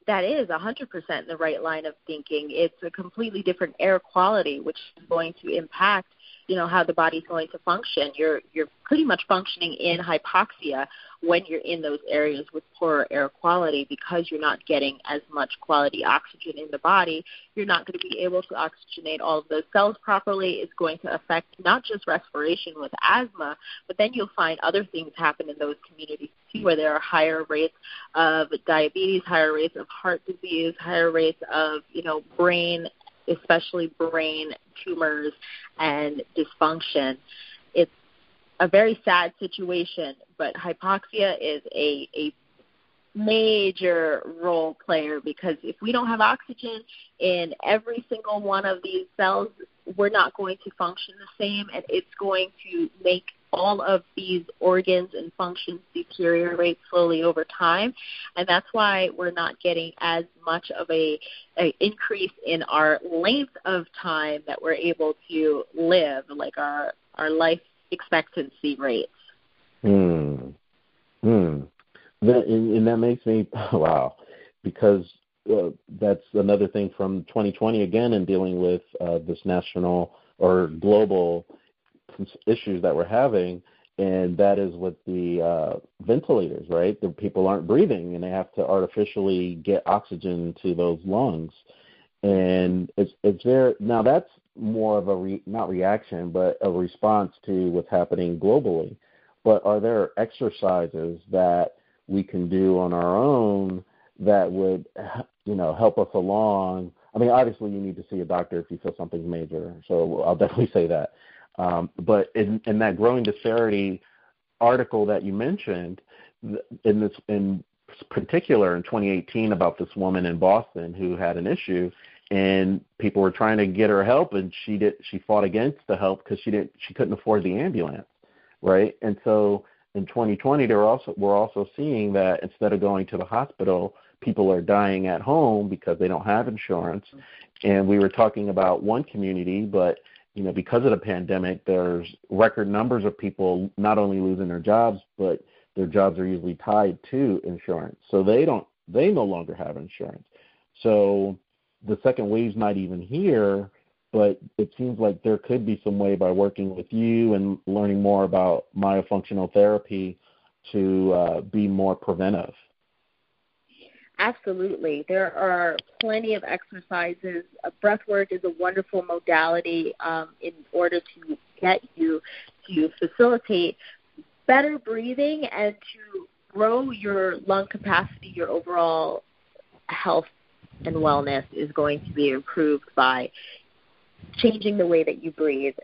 That 0.08 0.24
is 0.24 0.48
100% 0.48 0.88
in 1.20 1.28
the 1.28 1.38
right 1.38 1.62
line 1.62 1.86
of 1.86 1.94
thinking. 2.08 2.48
It's 2.50 2.82
a 2.84 2.92
completely 2.92 3.44
different 3.44 3.76
air 3.80 4.00
quality, 4.00 4.60
which 4.60 4.78
is 4.98 5.06
going 5.08 5.34
to 5.42 5.56
impact, 5.56 6.14
you 6.50 6.56
know, 6.56 6.66
how 6.66 6.84
the 6.84 6.94
body's 6.94 7.24
going 7.30 7.48
to 7.50 7.60
function. 7.60 8.12
You're 8.16 8.42
you're 8.54 8.68
pretty 8.84 9.06
much 9.06 9.22
functioning 9.28 9.74
in 9.74 10.00
hypoxia 10.00 10.88
when 11.22 11.46
you're 11.46 11.62
in 11.62 11.80
those 11.82 12.00
areas 12.10 12.46
with 12.54 12.64
poorer 12.78 13.06
air 13.12 13.30
quality 13.30 13.86
because 13.88 14.30
you're 14.32 14.42
not 14.42 14.66
getting 14.66 14.98
as 15.06 15.22
much 15.32 15.52
quality 15.62 16.04
oxygen 16.04 16.54
in 16.58 16.68
the 16.72 16.80
body. 16.80 17.24
You're 17.54 17.68
not 17.68 17.86
going 17.86 18.00
to 18.00 18.08
be 18.10 18.20
able 18.20 18.42
to 18.42 18.56
oxygenate 18.56 19.20
all 19.22 19.38
of 19.38 19.48
those 19.50 19.64
cells 19.72 19.96
properly. 20.02 20.54
It's 20.54 20.74
going 20.74 20.98
to 21.00 21.14
affect 21.14 21.48
not 21.64 21.84
just 21.84 22.08
respiration 22.08 22.74
with 22.78 22.92
asthma, 23.04 23.56
but 23.88 23.98
then 23.98 24.12
you'll 24.14 24.32
find 24.36 24.60
other 24.62 24.84
things 24.86 25.12
happen 25.16 25.50
in 25.50 25.56
those 25.60 25.76
communities 25.88 26.30
too, 26.52 26.64
where 26.64 26.76
there 26.76 26.94
are 26.94 27.00
higher 27.00 27.46
rates 27.48 27.76
of 28.16 28.48
diabetes, 28.66 29.22
higher 29.24 29.54
rates 29.54 29.76
of 29.76 29.88
heart 29.88 30.22
disease, 30.26 30.74
higher 30.80 31.12
rates 31.12 31.42
of 31.54 31.82
you 31.92 32.02
know 32.02 32.24
brain 32.38 32.88
especially 33.30 33.92
brain 33.98 34.52
tumors 34.84 35.34
and 35.78 36.24
dysfunction. 36.38 37.18
It's 37.74 37.92
a 38.60 38.68
very 38.68 39.00
sad 39.06 39.34
situation, 39.40 40.16
but 40.38 40.54
hypoxia 40.56 41.36
is 41.40 41.62
a, 41.74 42.10
a 42.16 42.34
major 43.16 44.22
role 44.42 44.78
player 44.86 45.20
because 45.20 45.56
if 45.64 45.76
we 45.82 45.92
don't 45.92 46.08
have 46.08 46.22
oxygen 46.22 46.82
in 47.20 47.54
every 47.66 48.06
single 48.10 48.42
one 48.42 48.66
of 48.66 48.80
these 48.84 49.08
cells, 49.18 49.50
we're 49.98 50.10
not 50.10 50.34
going 50.36 50.58
to 50.64 50.72
function 50.78 51.16
the 51.18 51.44
same 51.44 51.68
and 51.74 51.84
it's 51.90 52.14
going 52.20 52.50
to 52.72 52.90
make 53.04 53.26
all 53.52 53.82
of 53.82 54.04
these 54.16 54.44
organs 54.60 55.10
and 55.14 55.32
functions 55.38 55.80
deteriorate 55.94 56.78
slowly 56.90 57.24
over 57.24 57.46
time 57.58 57.94
and 58.36 58.48
that's 58.48 58.68
why 58.72 59.10
we're 59.18 59.32
not 59.32 59.60
getting 59.60 59.92
as 60.00 60.24
much 60.46 60.70
of 60.72 60.90
a, 60.90 61.20
a 61.58 61.74
increase 61.80 62.32
in 62.46 62.64
our 62.64 63.00
length 63.12 63.54
of 63.66 63.86
time 64.02 64.42
that 64.48 64.62
we're 64.62 64.74
able 64.74 65.16
to 65.30 65.64
live 65.74 66.24
like 66.30 66.58
our 66.58 66.94
our 67.16 67.30
life 67.30 67.60
expectancy 67.92 68.76
rates 68.78 69.12
Hmm. 69.82 70.36
Hmm. 71.22 71.62
And, 72.22 72.76
and 72.76 72.88
that 72.88 72.98
makes 72.98 73.26
me 73.26 73.48
wow, 73.74 74.16
because 74.64 75.06
uh, 75.52 75.70
that's 76.00 76.24
another 76.34 76.68
thing 76.68 76.92
from 76.96 77.24
2020 77.26 77.84
again, 77.84 78.14
in 78.14 78.26
dealing 78.26 78.62
with 78.62 78.82
uh, 79.02 79.20
this 79.20 79.40
national 79.46 80.12
or 80.38 80.68
global 80.80 81.46
issues 82.48 82.82
that 82.82 82.96
we're 82.96 83.06
having, 83.06 83.62
and 83.98 84.38
that 84.38 84.60
is 84.60 84.74
with 84.76 84.96
the 85.06 85.42
uh, 85.42 85.80
ventilators, 86.06 86.66
right? 86.70 87.00
The 87.02 87.10
people 87.10 87.48
aren't 87.48 87.68
breathing, 87.68 88.16
and 88.16 88.24
they 88.24 88.30
have 88.30 88.54
to 88.54 88.66
artificially 88.66 89.56
get 89.56 89.84
oxygen 89.86 90.56
to 90.62 90.74
those 90.74 91.00
lungs, 91.04 91.52
and 92.24 92.92
it's 92.98 93.12
it's 93.24 93.44
there 93.44 93.76
now 93.80 94.02
that's 94.02 94.30
more 94.56 94.98
of 94.98 95.08
a 95.08 95.16
re, 95.16 95.42
not 95.46 95.70
reaction, 95.70 96.32
but 96.32 96.58
a 96.62 96.70
response 96.70 97.34
to 97.46 97.70
what's 97.70 97.90
happening 97.90 98.40
globally. 98.40 98.96
But 99.44 99.66
are 99.66 99.80
there 99.80 100.12
exercises 100.18 101.20
that 101.32 101.76
we 102.08 102.24
can 102.24 102.50
do 102.50 102.80
on 102.80 102.94
our 102.94 103.18
own 103.18 103.84
that 104.20 104.52
would 104.52 104.86
you 105.46 105.56
know 105.56 105.74
help 105.74 105.98
us 105.98 106.10
along? 106.14 106.92
I 107.14 107.18
mean 107.18 107.30
obviously 107.30 107.72
you 107.72 107.80
need 107.80 107.96
to 107.96 108.06
see 108.10 108.22
a 108.22 108.26
doctor 108.26 108.60
if 108.60 108.70
you 108.70 108.78
feel 108.78 108.94
something's 108.98 109.28
major 109.28 109.74
so 109.88 110.22
i'll 110.22 110.36
definitely 110.36 110.70
say 110.74 110.88
that 110.88 111.14
um, 111.60 111.90
but 112.00 112.32
in, 112.36 112.60
in 112.66 112.80
that 112.80 112.98
growing 112.98 113.24
disparity 113.24 114.02
article 114.60 115.06
that 115.06 115.24
you 115.24 115.32
mentioned 115.32 116.02
in 116.84 117.00
this 117.00 117.12
in 117.28 117.64
particular 118.10 118.76
in 118.76 118.84
2018 118.84 119.52
about 119.52 119.78
this 119.78 119.90
woman 119.96 120.26
in 120.26 120.38
boston 120.38 120.94
who 120.94 121.16
had 121.16 121.38
an 121.38 121.48
issue 121.48 121.92
and 122.32 122.82
people 122.98 123.22
were 123.22 123.32
trying 123.32 123.58
to 123.58 123.68
get 123.68 123.90
her 123.90 124.04
help 124.04 124.34
and 124.34 124.54
she 124.66 124.78
did 124.78 124.94
she 125.02 125.20
fought 125.20 125.44
against 125.44 125.80
the 125.88 125.96
help 125.96 126.24
because 126.24 126.40
she 126.40 126.52
didn't 126.52 126.72
she 126.88 126.94
couldn't 126.94 127.14
afford 127.14 127.44
the 127.44 127.56
ambulance 127.56 128.06
right? 128.62 128.96
And 129.02 129.18
so 129.24 129.66
in 129.96 130.06
2020, 130.06 130.68
we're 130.68 130.84
also 130.84 131.14
we're 131.18 131.36
also 131.36 131.68
seeing 131.76 132.14
that 132.14 132.44
instead 132.44 132.74
of 132.74 132.80
going 132.80 133.06
to 133.08 133.18
the 133.18 133.26
hospital, 133.26 133.96
people 134.22 134.52
are 134.52 134.62
dying 134.62 135.08
at 135.08 135.22
home 135.22 135.70
because 135.70 135.98
they 136.00 136.08
don't 136.08 136.26
have 136.26 136.48
insurance. 136.48 137.06
And 137.64 137.88
we 137.88 138.00
were 138.00 138.10
talking 138.10 138.50
about 138.50 138.84
one 138.84 139.04
community, 139.04 139.62
but 139.62 140.00
you 140.40 140.46
know, 140.46 140.54
because 140.54 140.86
of 140.86 140.92
the 140.92 140.98
pandemic, 140.98 141.66
there's 141.66 142.08
record 142.30 142.70
numbers 142.70 143.04
of 143.04 143.18
people 143.18 143.70
not 143.78 143.98
only 143.98 144.22
losing 144.22 144.48
their 144.48 144.62
jobs, 144.62 145.02
but 145.18 145.44
their 145.76 145.86
jobs 145.86 146.18
are 146.18 146.26
usually 146.26 146.56
tied 146.56 146.98
to 147.12 147.42
insurance. 147.44 147.98
So 148.10 148.24
they 148.24 148.46
don't 148.46 148.66
they 148.88 149.12
no 149.12 149.26
longer 149.26 149.54
have 149.54 149.76
insurance. 149.76 150.24
So 150.82 151.38
the 151.86 152.00
second 152.04 152.30
wave's 152.30 152.56
not 152.56 152.78
even 152.78 153.02
here 153.02 153.70
but 154.12 154.40
it 154.58 154.74
seems 154.78 154.98
like 154.98 155.22
there 155.22 155.38
could 155.38 155.66
be 155.66 155.80
some 155.84 156.00
way 156.00 156.16
by 156.16 156.32
working 156.32 156.76
with 156.76 156.92
you 156.92 157.36
and 157.36 157.60
learning 157.68 158.02
more 158.02 158.24
about 158.24 158.66
myofunctional 158.76 159.54
therapy 159.54 160.18
to 160.72 161.14
uh, 161.14 161.42
be 161.42 161.68
more 161.68 161.96
preventive. 161.96 162.54
Absolutely. 164.20 165.06
There 165.08 165.34
are 165.36 165.78
plenty 166.02 166.36
of 166.36 166.44
exercises. 166.44 167.46
Uh, 167.64 167.70
breath 167.82 168.02
work 168.08 168.32
is 168.32 168.42
a 168.44 168.52
wonderful 168.60 169.02
modality 169.02 169.94
um, 170.02 170.30
in 170.42 170.52
order 170.74 171.00
to 171.00 171.38
get 171.62 171.82
you 171.96 172.22
to 172.68 172.90
facilitate 173.00 173.78
better 174.46 174.78
breathing 174.78 175.46
and 175.46 175.74
to 175.74 176.28
grow 176.52 176.92
your 176.92 177.38
lung 177.48 177.68
capacity, 177.70 178.34
your 178.36 178.50
overall 178.50 179.24
health 179.88 180.26
and 180.86 180.96
wellness 180.96 181.46
is 181.54 181.72
going 181.72 182.04
to 182.06 182.12
be 182.12 182.32
improved 182.32 182.86
by 182.96 183.30
changing 184.36 184.78
the 184.78 184.86
way 184.86 185.04
that 185.04 185.24
you 185.24 185.32
breathe. 185.32 185.76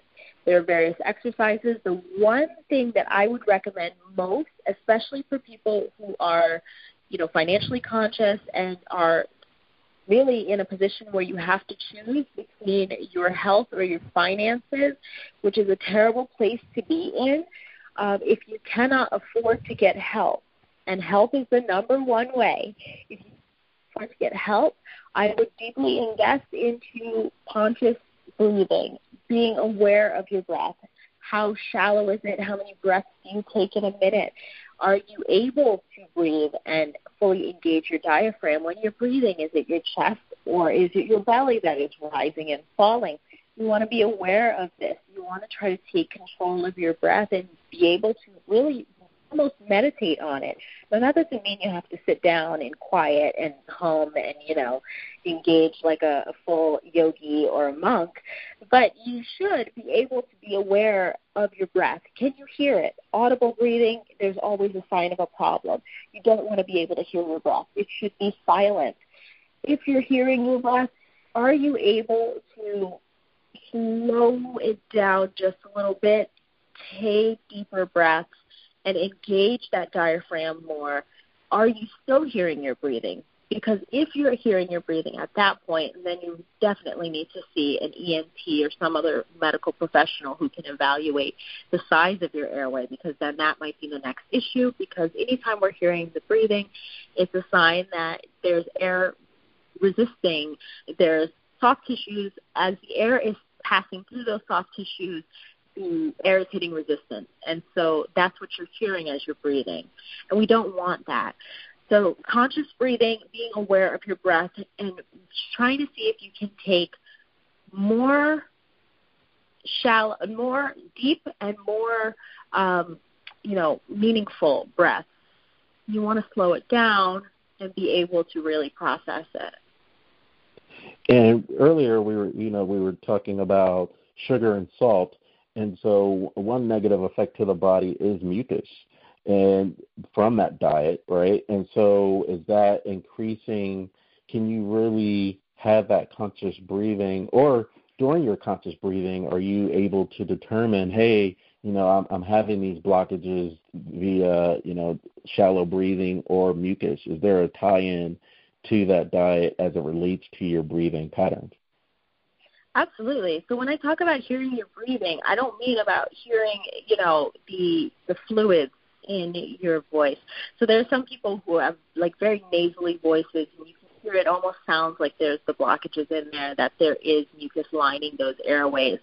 There 0.45 0.58
are 0.60 0.63
various 0.63 0.95
exercises. 1.06 1.78
The 1.84 2.02
one 2.17 2.48
thing 2.69 2.91
that 2.95 3.08
I 3.10 3.28
would 3.28 3.48
recommend 3.48 3.93
most, 4.15 4.50
especially 4.67 5.24
for 5.30 5.39
people 5.39 5.88
who 5.98 6.15
are, 6.19 6.62
you 7.10 7.18
know, 7.18 7.28
financially 7.28 7.80
conscious 7.80 8.39
and 8.54 8.78
are 8.91 9.26
really 10.08 10.52
in 10.52 10.60
a 10.60 10.65
position 10.65 11.08
where 11.12 11.24
you 11.24 11.36
have 11.36 11.65
to 11.68 11.76
choose 11.91 12.26
between 12.36 12.91
your 13.12 13.30
health 13.30 13.68
or 13.72 13.84
your 13.84 14.02
finances, 14.13 14.94
which 15.41 15.58
is 15.58 15.70
a 15.70 15.78
terrible 15.91 16.30
place 16.38 16.60
to 16.76 16.84
be 16.84 17.12
in. 17.18 17.43
Um, 17.97 18.20
if 18.22 18.39
you 18.47 18.60
cannot 18.72 19.10
afford 19.12 19.66
to 19.66 19.76
get 19.76 19.95
help, 19.95 20.43
and 20.88 21.01
help 21.01 21.34
is 21.34 21.47
the 21.49 21.62
number 21.62 22.01
one 22.01 22.28
way, 22.36 22.76
if 23.10 23.20
you 23.20 23.32
afford 23.95 24.12
to 24.12 24.18
get 24.20 24.36
help, 24.36 24.76
I 25.16 25.34
would 25.38 25.49
deeply 25.58 26.08
invest 26.10 26.45
into 26.51 27.32
conscious 27.51 27.95
breathing, 28.38 28.97
being 29.28 29.58
aware 29.58 30.14
of 30.14 30.26
your 30.30 30.43
breath. 30.43 30.76
How 31.20 31.56
shallow 31.72 32.10
is 32.10 32.20
it? 32.24 32.39
How 32.39 32.56
many 32.56 32.76
breaths 32.84 33.08
do 33.24 33.38
you 33.38 33.43
take 33.51 33.76
in 33.76 33.86
a 33.86 33.97
minute? 33.99 34.32
Are 34.80 34.97
you 34.97 35.23
able 35.30 35.84
to 35.95 36.03
breathe 36.15 36.51
and 36.65 36.95
fully 37.19 37.49
engage 37.49 37.89
your 37.89 37.99
diaphragm 37.99 38.63
when 38.63 38.76
you're 38.82 38.91
breathing? 38.91 39.36
Is 39.39 39.51
it 39.53 39.69
your 39.69 39.82
chest 39.95 40.19
or 40.45 40.71
is 40.71 40.89
it 40.93 41.05
your 41.05 41.21
belly 41.21 41.59
that 41.63 41.80
is 41.80 41.91
rising 42.13 42.51
and 42.51 42.61
falling? 42.76 43.17
You 43.57 43.65
want 43.65 43.84
to 43.84 43.88
be 43.88 44.01
aware 44.01 44.55
of 44.61 44.69
this. 44.80 44.97
You 45.13 45.23
want 45.23 45.43
to 45.43 45.47
try 45.47 45.76
to 45.76 45.82
take 45.91 46.09
control 46.09 46.65
of 46.65 46.78
your 46.78 46.93
breath 46.95 47.30
and 47.32 47.47
be 47.71 47.88
able 47.88 48.13
to 48.13 48.32
really 48.47 48.86
almost 49.32 49.55
meditate 49.67 50.19
on 50.19 50.43
it. 50.43 50.57
Now 50.91 50.99
that 50.99 51.15
doesn't 51.15 51.43
mean 51.43 51.59
you 51.61 51.69
have 51.69 51.88
to 51.89 51.97
sit 52.05 52.21
down 52.21 52.61
in 52.61 52.73
quiet 52.76 53.36
and 53.39 53.53
hum 53.67 54.13
and 54.15 54.36
you 54.45 54.55
know 54.55 54.82
engage 55.26 55.76
like 55.84 56.03
a, 56.03 56.23
a 56.28 56.34
full 56.45 56.80
yogi 56.84 57.47
or 57.51 57.69
a 57.69 57.73
monk, 57.73 58.11
but 58.71 58.91
you 59.05 59.23
should 59.38 59.71
be 59.76 59.89
able 59.91 60.21
to 60.21 60.36
be 60.41 60.55
aware 60.55 61.15
of 61.36 61.51
your 61.55 61.67
breath. 61.67 62.01
Can 62.17 62.34
you 62.38 62.45
hear 62.55 62.80
it? 62.80 62.95
Audible 63.13 63.55
breathing, 63.59 64.03
there's 64.19 64.38
always 64.38 64.73
a 64.76 64.84
sign 64.89 65.11
of 65.11 65.19
a 65.19 65.26
problem. 65.26 65.82
You 66.11 66.21
don't 66.23 66.45
want 66.45 66.59
to 66.59 66.63
be 66.63 66.80
able 66.80 66.95
to 66.95 67.03
hear 67.03 67.21
your 67.21 67.39
breath. 67.39 67.67
It 67.76 67.88
should 67.99 68.13
be 68.19 68.36
silent. 68.45 68.95
If 69.63 69.82
you're 69.88 70.01
hearing 70.01 70.45
your 70.45 70.59
breath, 70.59 70.89
are 71.34 71.53
you 71.53 71.76
able 71.78 72.36
to 72.55 72.93
slow 73.71 74.57
it 74.61 74.80
down 74.93 75.32
just 75.36 75.57
a 75.65 75.78
little 75.78 75.97
bit? 76.01 76.32
Take 76.99 77.39
deeper 77.49 77.86
breaths 77.88 78.30
and 78.86 78.95
engage 78.95 79.67
that 79.71 79.91
diaphragm 79.91 80.63
more, 80.65 81.03
are 81.51 81.67
you 81.67 81.88
still 82.03 82.23
hearing 82.23 82.63
your 82.63 82.75
breathing? 82.75 83.23
Because 83.49 83.79
if 83.91 84.09
you're 84.15 84.33
hearing 84.33 84.71
your 84.71 84.81
breathing 84.81 85.19
at 85.19 85.29
that 85.36 85.65
point, 85.67 85.95
then 86.03 86.17
you 86.21 86.43
definitely 86.61 87.09
need 87.09 87.27
to 87.33 87.41
see 87.53 87.79
an 87.79 87.93
ENT 87.93 88.65
or 88.65 88.71
some 88.79 88.95
other 88.95 89.25
medical 89.39 89.71
professional 89.71 90.33
who 90.33 90.49
can 90.49 90.65
evaluate 90.65 91.36
the 91.71 91.79
size 91.88 92.17
of 92.21 92.33
your 92.33 92.47
airway 92.47 92.88
because 92.88 93.13
then 93.19 93.38
that 93.38 93.59
might 93.59 93.79
be 93.79 93.88
the 93.88 93.99
next 93.99 94.23
issue. 94.31 94.71
Because 94.79 95.11
anytime 95.17 95.59
we're 95.61 95.71
hearing 95.71 96.09
the 96.13 96.21
breathing, 96.27 96.67
it's 97.15 97.33
a 97.36 97.45
sign 97.51 97.86
that 97.91 98.21
there's 98.41 98.65
air 98.79 99.13
resisting, 99.79 100.55
there's 100.97 101.29
soft 101.59 101.86
tissues. 101.86 102.31
As 102.55 102.75
the 102.81 102.97
air 102.97 103.19
is 103.19 103.36
passing 103.63 104.05
through 104.09 104.23
those 104.23 104.41
soft 104.47 104.69
tissues, 104.75 105.23
the 105.76 106.13
air 106.23 106.39
is 106.39 106.47
hitting 106.51 106.71
resistance. 106.71 107.28
And 107.47 107.61
so 107.73 108.05
that's 108.15 108.39
what 108.39 108.49
you're 108.57 108.67
hearing 108.80 109.09
as 109.09 109.21
you're 109.26 109.36
breathing. 109.41 109.86
And 110.30 110.39
we 110.39 110.45
don't 110.45 110.76
want 110.76 111.05
that. 111.07 111.36
So 111.89 112.17
conscious 112.28 112.65
breathing, 112.80 113.19
being 113.32 113.51
aware 113.55 113.93
of 113.93 114.01
your 114.07 114.15
breath, 114.17 114.51
and 114.80 114.93
trying 115.55 115.78
to 115.80 115.86
see 115.95 116.03
if 116.03 116.17
you 116.19 116.32
can 116.38 116.49
take 116.65 116.91
more 117.71 118.43
shallow, 119.82 120.15
more 120.28 120.73
deep, 120.99 121.21
and 121.41 121.55
more, 121.65 122.15
um, 122.53 122.97
you 123.43 123.55
know, 123.55 123.82
meaningful 123.89 124.67
breaths. 124.76 125.07
You 125.88 126.01
want 126.01 126.19
to 126.19 126.26
slow 126.34 126.53
it 126.53 126.67
down 126.69 127.23
and 127.59 127.73
be 127.76 127.91
able 127.91 128.23
to 128.23 128.41
really 128.41 128.69
process 128.69 129.26
it. 129.36 129.53
And 131.07 131.47
earlier 131.59 132.01
we 132.01 132.15
were, 132.15 132.30
you 132.30 132.49
know, 132.49 132.63
we 132.63 132.80
were 132.80 132.93
talking 133.05 133.41
about 133.41 133.91
sugar 134.28 134.55
and 134.55 134.67
salt, 134.80 135.15
and 135.56 135.78
so 135.82 136.32
one 136.36 136.68
negative 136.68 137.01
effect 137.01 137.38
to 137.38 137.45
the 137.45 137.53
body 137.53 137.97
is 137.99 138.22
mucus 138.22 138.68
and 139.26 139.76
from 140.14 140.36
that 140.38 140.60
diet, 140.60 141.03
right? 141.08 141.43
And 141.49 141.68
so 141.74 142.26
is 142.28 142.41
that 142.47 142.86
increasing 142.86 143.89
can 144.30 144.49
you 144.49 144.66
really 144.66 145.39
have 145.56 145.88
that 145.88 146.14
conscious 146.16 146.56
breathing 146.68 147.28
or 147.32 147.70
during 147.97 148.24
your 148.24 148.36
conscious 148.36 148.76
breathing 148.76 149.28
are 149.30 149.39
you 149.39 149.72
able 149.72 150.08
to 150.18 150.26
determine, 150.26 150.91
hey, 150.91 151.36
you 151.64 151.72
know, 151.72 151.88
I'm, 151.88 152.06
I'm 152.12 152.22
having 152.22 152.62
these 152.62 152.82
blockages 152.84 153.58
via, 153.74 154.58
you 154.64 154.74
know, 154.74 154.99
shallow 155.26 155.66
breathing 155.66 156.22
or 156.26 156.53
mucus. 156.53 156.99
Is 157.06 157.22
there 157.22 157.43
a 157.43 157.47
tie-in 157.47 158.18
to 158.70 158.86
that 158.88 159.12
diet 159.12 159.56
as 159.60 159.76
it 159.76 159.82
relates 159.82 160.26
to 160.38 160.45
your 160.45 160.62
breathing 160.62 161.10
patterns? 161.10 161.53
Absolutely. 162.76 163.45
So 163.47 163.55
when 163.55 163.69
I 163.69 163.78
talk 163.78 164.01
about 164.01 164.19
hearing 164.19 164.55
your 164.55 164.67
breathing, 164.76 165.19
I 165.26 165.36
don't 165.36 165.57
mean 165.59 165.80
about 165.80 166.09
hearing, 166.11 166.61
you 166.88 166.97
know, 166.97 167.32
the 167.47 167.91
the 168.07 168.15
fluids 168.28 168.71
in 169.07 169.34
your 169.59 169.82
voice. 169.91 170.17
So 170.59 170.65
there 170.65 170.80
are 170.80 170.86
some 170.89 171.05
people 171.05 171.41
who 171.45 171.57
have 171.57 171.76
like 171.95 172.19
very 172.19 172.43
nasally 172.51 172.99
voices 173.01 173.47
and 173.57 173.67
you 173.67 173.73
can 173.80 173.89
hear 174.01 174.13
it 174.15 174.28
almost 174.28 174.57
sounds 174.65 174.97
like 174.99 175.13
there's 175.19 175.39
the 175.47 175.53
blockages 175.53 176.11
in 176.11 176.30
there, 176.32 176.55
that 176.55 176.73
there 176.80 176.97
is 177.03 177.26
mucus 177.38 177.67
lining 177.71 178.15
those 178.17 178.36
airways. 178.43 178.99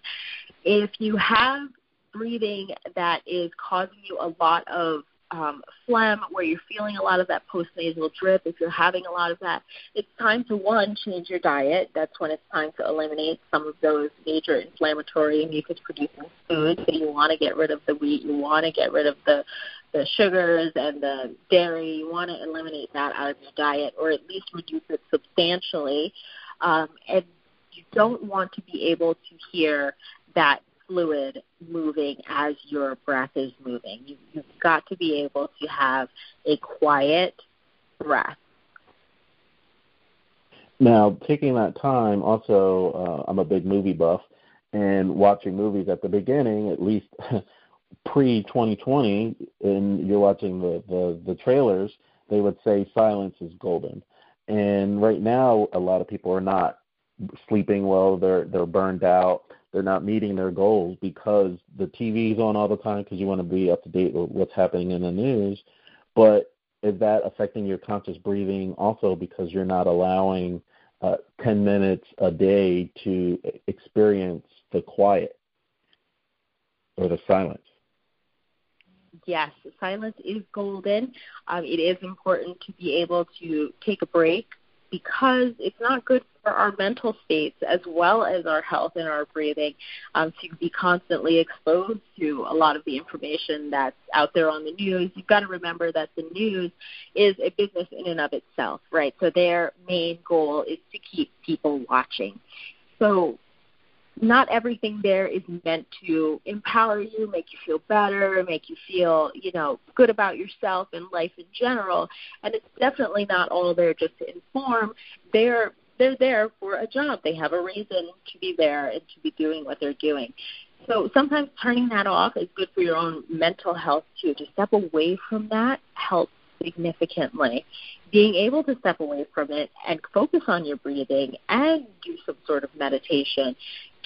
If 0.64 0.90
you 0.98 1.16
have 1.16 1.68
breathing 2.12 2.68
that 2.94 3.22
is 3.26 3.50
causing 3.56 3.98
you 4.04 4.18
a 4.20 4.34
lot 4.42 4.66
of 4.68 5.02
um, 5.32 5.62
phlegm, 5.86 6.20
where 6.30 6.44
you're 6.44 6.60
feeling 6.68 6.96
a 6.96 7.02
lot 7.02 7.20
of 7.20 7.26
that 7.28 7.42
postnasal 7.52 8.10
drip, 8.20 8.42
if 8.44 8.60
you're 8.60 8.70
having 8.70 9.04
a 9.06 9.10
lot 9.10 9.30
of 9.30 9.38
that, 9.40 9.62
it's 9.94 10.08
time 10.18 10.44
to 10.44 10.56
one 10.56 10.94
change 11.04 11.28
your 11.30 11.38
diet. 11.38 11.90
That's 11.94 12.12
when 12.20 12.30
it's 12.30 12.42
time 12.52 12.70
to 12.78 12.86
eliminate 12.86 13.40
some 13.50 13.66
of 13.66 13.74
those 13.82 14.10
major 14.26 14.60
inflammatory 14.60 15.46
mucus 15.46 15.78
producing 15.82 16.24
foods. 16.48 16.80
So 16.86 16.94
you 16.94 17.10
want 17.10 17.32
to 17.32 17.38
get 17.38 17.56
rid 17.56 17.70
of 17.70 17.80
the 17.86 17.94
wheat, 17.94 18.22
you 18.22 18.36
want 18.36 18.64
to 18.66 18.72
get 18.72 18.92
rid 18.92 19.06
of 19.06 19.16
the 19.26 19.44
the 19.92 20.06
sugars 20.16 20.72
and 20.74 21.02
the 21.02 21.36
dairy. 21.50 21.96
You 21.96 22.10
want 22.10 22.30
to 22.30 22.42
eliminate 22.42 22.90
that 22.94 23.14
out 23.14 23.30
of 23.30 23.36
your 23.42 23.52
diet, 23.56 23.94
or 24.00 24.10
at 24.10 24.26
least 24.26 24.46
reduce 24.54 24.80
it 24.88 25.00
substantially. 25.10 26.14
Um, 26.62 26.88
and 27.08 27.24
you 27.72 27.84
don't 27.92 28.24
want 28.24 28.52
to 28.52 28.62
be 28.62 28.88
able 28.88 29.14
to 29.14 29.36
hear 29.50 29.94
that 30.34 30.60
fluid 30.86 31.42
moving 31.68 32.16
as 32.28 32.54
your 32.64 32.96
breath 33.06 33.30
is 33.34 33.52
moving. 33.64 34.02
You, 34.06 34.16
you've 34.32 34.44
got 34.62 34.86
to 34.88 34.96
be 34.96 35.22
able 35.22 35.50
to 35.60 35.66
have 35.68 36.08
a 36.46 36.56
quiet 36.58 37.34
breath. 37.98 38.36
Now, 40.80 41.16
taking 41.26 41.54
that 41.54 41.80
time, 41.80 42.22
also, 42.22 42.92
uh, 42.92 43.30
I'm 43.30 43.38
a 43.38 43.44
big 43.44 43.64
movie 43.64 43.92
buff, 43.92 44.22
and 44.72 45.14
watching 45.14 45.56
movies 45.56 45.88
at 45.88 46.02
the 46.02 46.08
beginning, 46.08 46.70
at 46.70 46.82
least 46.82 47.06
pre 48.06 48.42
2020, 48.44 49.36
and 49.62 50.06
you're 50.06 50.18
watching 50.18 50.60
the, 50.60 50.82
the, 50.88 51.20
the 51.26 51.34
trailers, 51.36 51.92
they 52.30 52.40
would 52.40 52.56
say 52.64 52.90
silence 52.94 53.36
is 53.40 53.52
golden. 53.60 54.02
And 54.48 55.00
right 55.00 55.20
now, 55.20 55.68
a 55.72 55.78
lot 55.78 56.00
of 56.00 56.08
people 56.08 56.32
are 56.32 56.40
not 56.40 56.78
sleeping 57.48 57.86
well, 57.86 58.16
they're, 58.16 58.44
they're 58.44 58.66
burned 58.66 59.04
out 59.04 59.44
they're 59.72 59.82
not 59.82 60.04
meeting 60.04 60.36
their 60.36 60.50
goals 60.50 60.96
because 61.00 61.58
the 61.78 61.86
TV's 61.86 62.38
on 62.38 62.56
all 62.56 62.68
the 62.68 62.76
time 62.76 63.02
because 63.02 63.18
you 63.18 63.26
want 63.26 63.40
to 63.40 63.44
be 63.44 63.70
up 63.70 63.82
to 63.84 63.88
date 63.88 64.12
with 64.12 64.30
what's 64.30 64.52
happening 64.52 64.90
in 64.90 65.02
the 65.02 65.10
news. 65.10 65.62
But 66.14 66.54
is 66.82 66.98
that 67.00 67.22
affecting 67.24 67.64
your 67.64 67.78
conscious 67.78 68.18
breathing 68.18 68.72
also 68.74 69.16
because 69.16 69.50
you're 69.50 69.64
not 69.64 69.86
allowing 69.86 70.60
uh, 71.00 71.16
10 71.42 71.64
minutes 71.64 72.06
a 72.18 72.30
day 72.30 72.90
to 73.02 73.38
experience 73.66 74.46
the 74.72 74.82
quiet 74.82 75.38
or 76.98 77.08
the 77.08 77.18
silence? 77.26 77.62
Yes, 79.26 79.50
silence 79.80 80.16
is 80.24 80.42
golden. 80.52 81.12
Um, 81.46 81.64
it 81.64 81.78
is 81.78 81.96
important 82.02 82.60
to 82.66 82.72
be 82.72 82.96
able 82.96 83.26
to 83.40 83.72
take 83.84 84.02
a 84.02 84.06
break 84.06 84.48
because 84.92 85.52
it's 85.58 85.80
not 85.80 86.04
good 86.04 86.22
for 86.42 86.52
our 86.52 86.74
mental 86.78 87.16
states 87.24 87.56
as 87.68 87.80
well 87.86 88.24
as 88.24 88.46
our 88.46 88.60
health 88.62 88.92
and 88.96 89.08
our 89.08 89.24
breathing 89.26 89.74
um, 90.14 90.32
to 90.40 90.54
be 90.56 90.68
constantly 90.70 91.38
exposed 91.38 92.00
to 92.18 92.44
a 92.48 92.54
lot 92.54 92.76
of 92.76 92.84
the 92.84 92.96
information 92.96 93.70
that's 93.70 93.96
out 94.12 94.30
there 94.34 94.50
on 94.50 94.64
the 94.64 94.72
news. 94.72 95.10
You've 95.14 95.26
got 95.26 95.40
to 95.40 95.46
remember 95.46 95.90
that 95.92 96.10
the 96.16 96.28
news 96.32 96.70
is 97.14 97.34
a 97.42 97.50
business 97.50 97.88
in 97.90 98.06
and 98.06 98.20
of 98.20 98.32
itself, 98.32 98.80
right? 98.92 99.14
So 99.18 99.30
their 99.34 99.72
main 99.88 100.18
goal 100.28 100.62
is 100.62 100.78
to 100.92 100.98
keep 100.98 101.30
people 101.44 101.84
watching. 101.88 102.38
So 102.98 103.38
not 104.20 104.48
everything 104.50 105.00
there 105.02 105.26
is 105.26 105.42
meant 105.64 105.86
to 106.06 106.40
empower 106.44 107.00
you, 107.00 107.30
make 107.30 107.46
you 107.52 107.58
feel 107.64 107.80
better, 107.88 108.44
make 108.46 108.68
you 108.68 108.76
feel, 108.86 109.30
you 109.34 109.50
know, 109.52 109.80
good 109.94 110.10
about 110.10 110.36
yourself 110.36 110.88
and 110.92 111.06
life 111.12 111.32
in 111.38 111.46
general. 111.52 112.08
And 112.42 112.54
it's 112.54 112.66
definitely 112.78 113.26
not 113.28 113.48
all 113.48 113.74
there 113.74 113.94
just 113.94 114.16
to 114.18 114.30
inform. 114.30 114.94
They're 115.32 115.72
they're 115.98 116.16
there 116.18 116.50
for 116.58 116.76
a 116.76 116.86
job. 116.86 117.20
They 117.22 117.34
have 117.36 117.52
a 117.52 117.62
reason 117.62 117.86
to 118.32 118.38
be 118.40 118.54
there 118.56 118.88
and 118.88 119.00
to 119.00 119.20
be 119.22 119.32
doing 119.32 119.64
what 119.64 119.78
they're 119.78 119.94
doing. 119.94 120.32
So 120.88 121.10
sometimes 121.14 121.48
turning 121.62 121.88
that 121.90 122.06
off 122.06 122.36
is 122.36 122.48
good 122.56 122.68
for 122.74 122.80
your 122.80 122.96
own 122.96 123.22
mental 123.28 123.74
health 123.74 124.04
too. 124.20 124.34
To 124.34 124.44
step 124.52 124.72
away 124.72 125.16
from 125.28 125.48
that 125.50 125.80
helps 125.94 126.32
significantly. 126.64 127.64
Being 128.10 128.34
able 128.34 128.62
to 128.64 128.76
step 128.78 129.00
away 129.00 129.26
from 129.34 129.50
it 129.50 129.70
and 129.88 130.00
focus 130.12 130.42
on 130.46 130.64
your 130.64 130.76
breathing 130.76 131.36
and 131.48 131.86
do 132.04 132.16
some 132.26 132.36
sort 132.46 132.64
of 132.64 132.70
meditation 132.76 133.56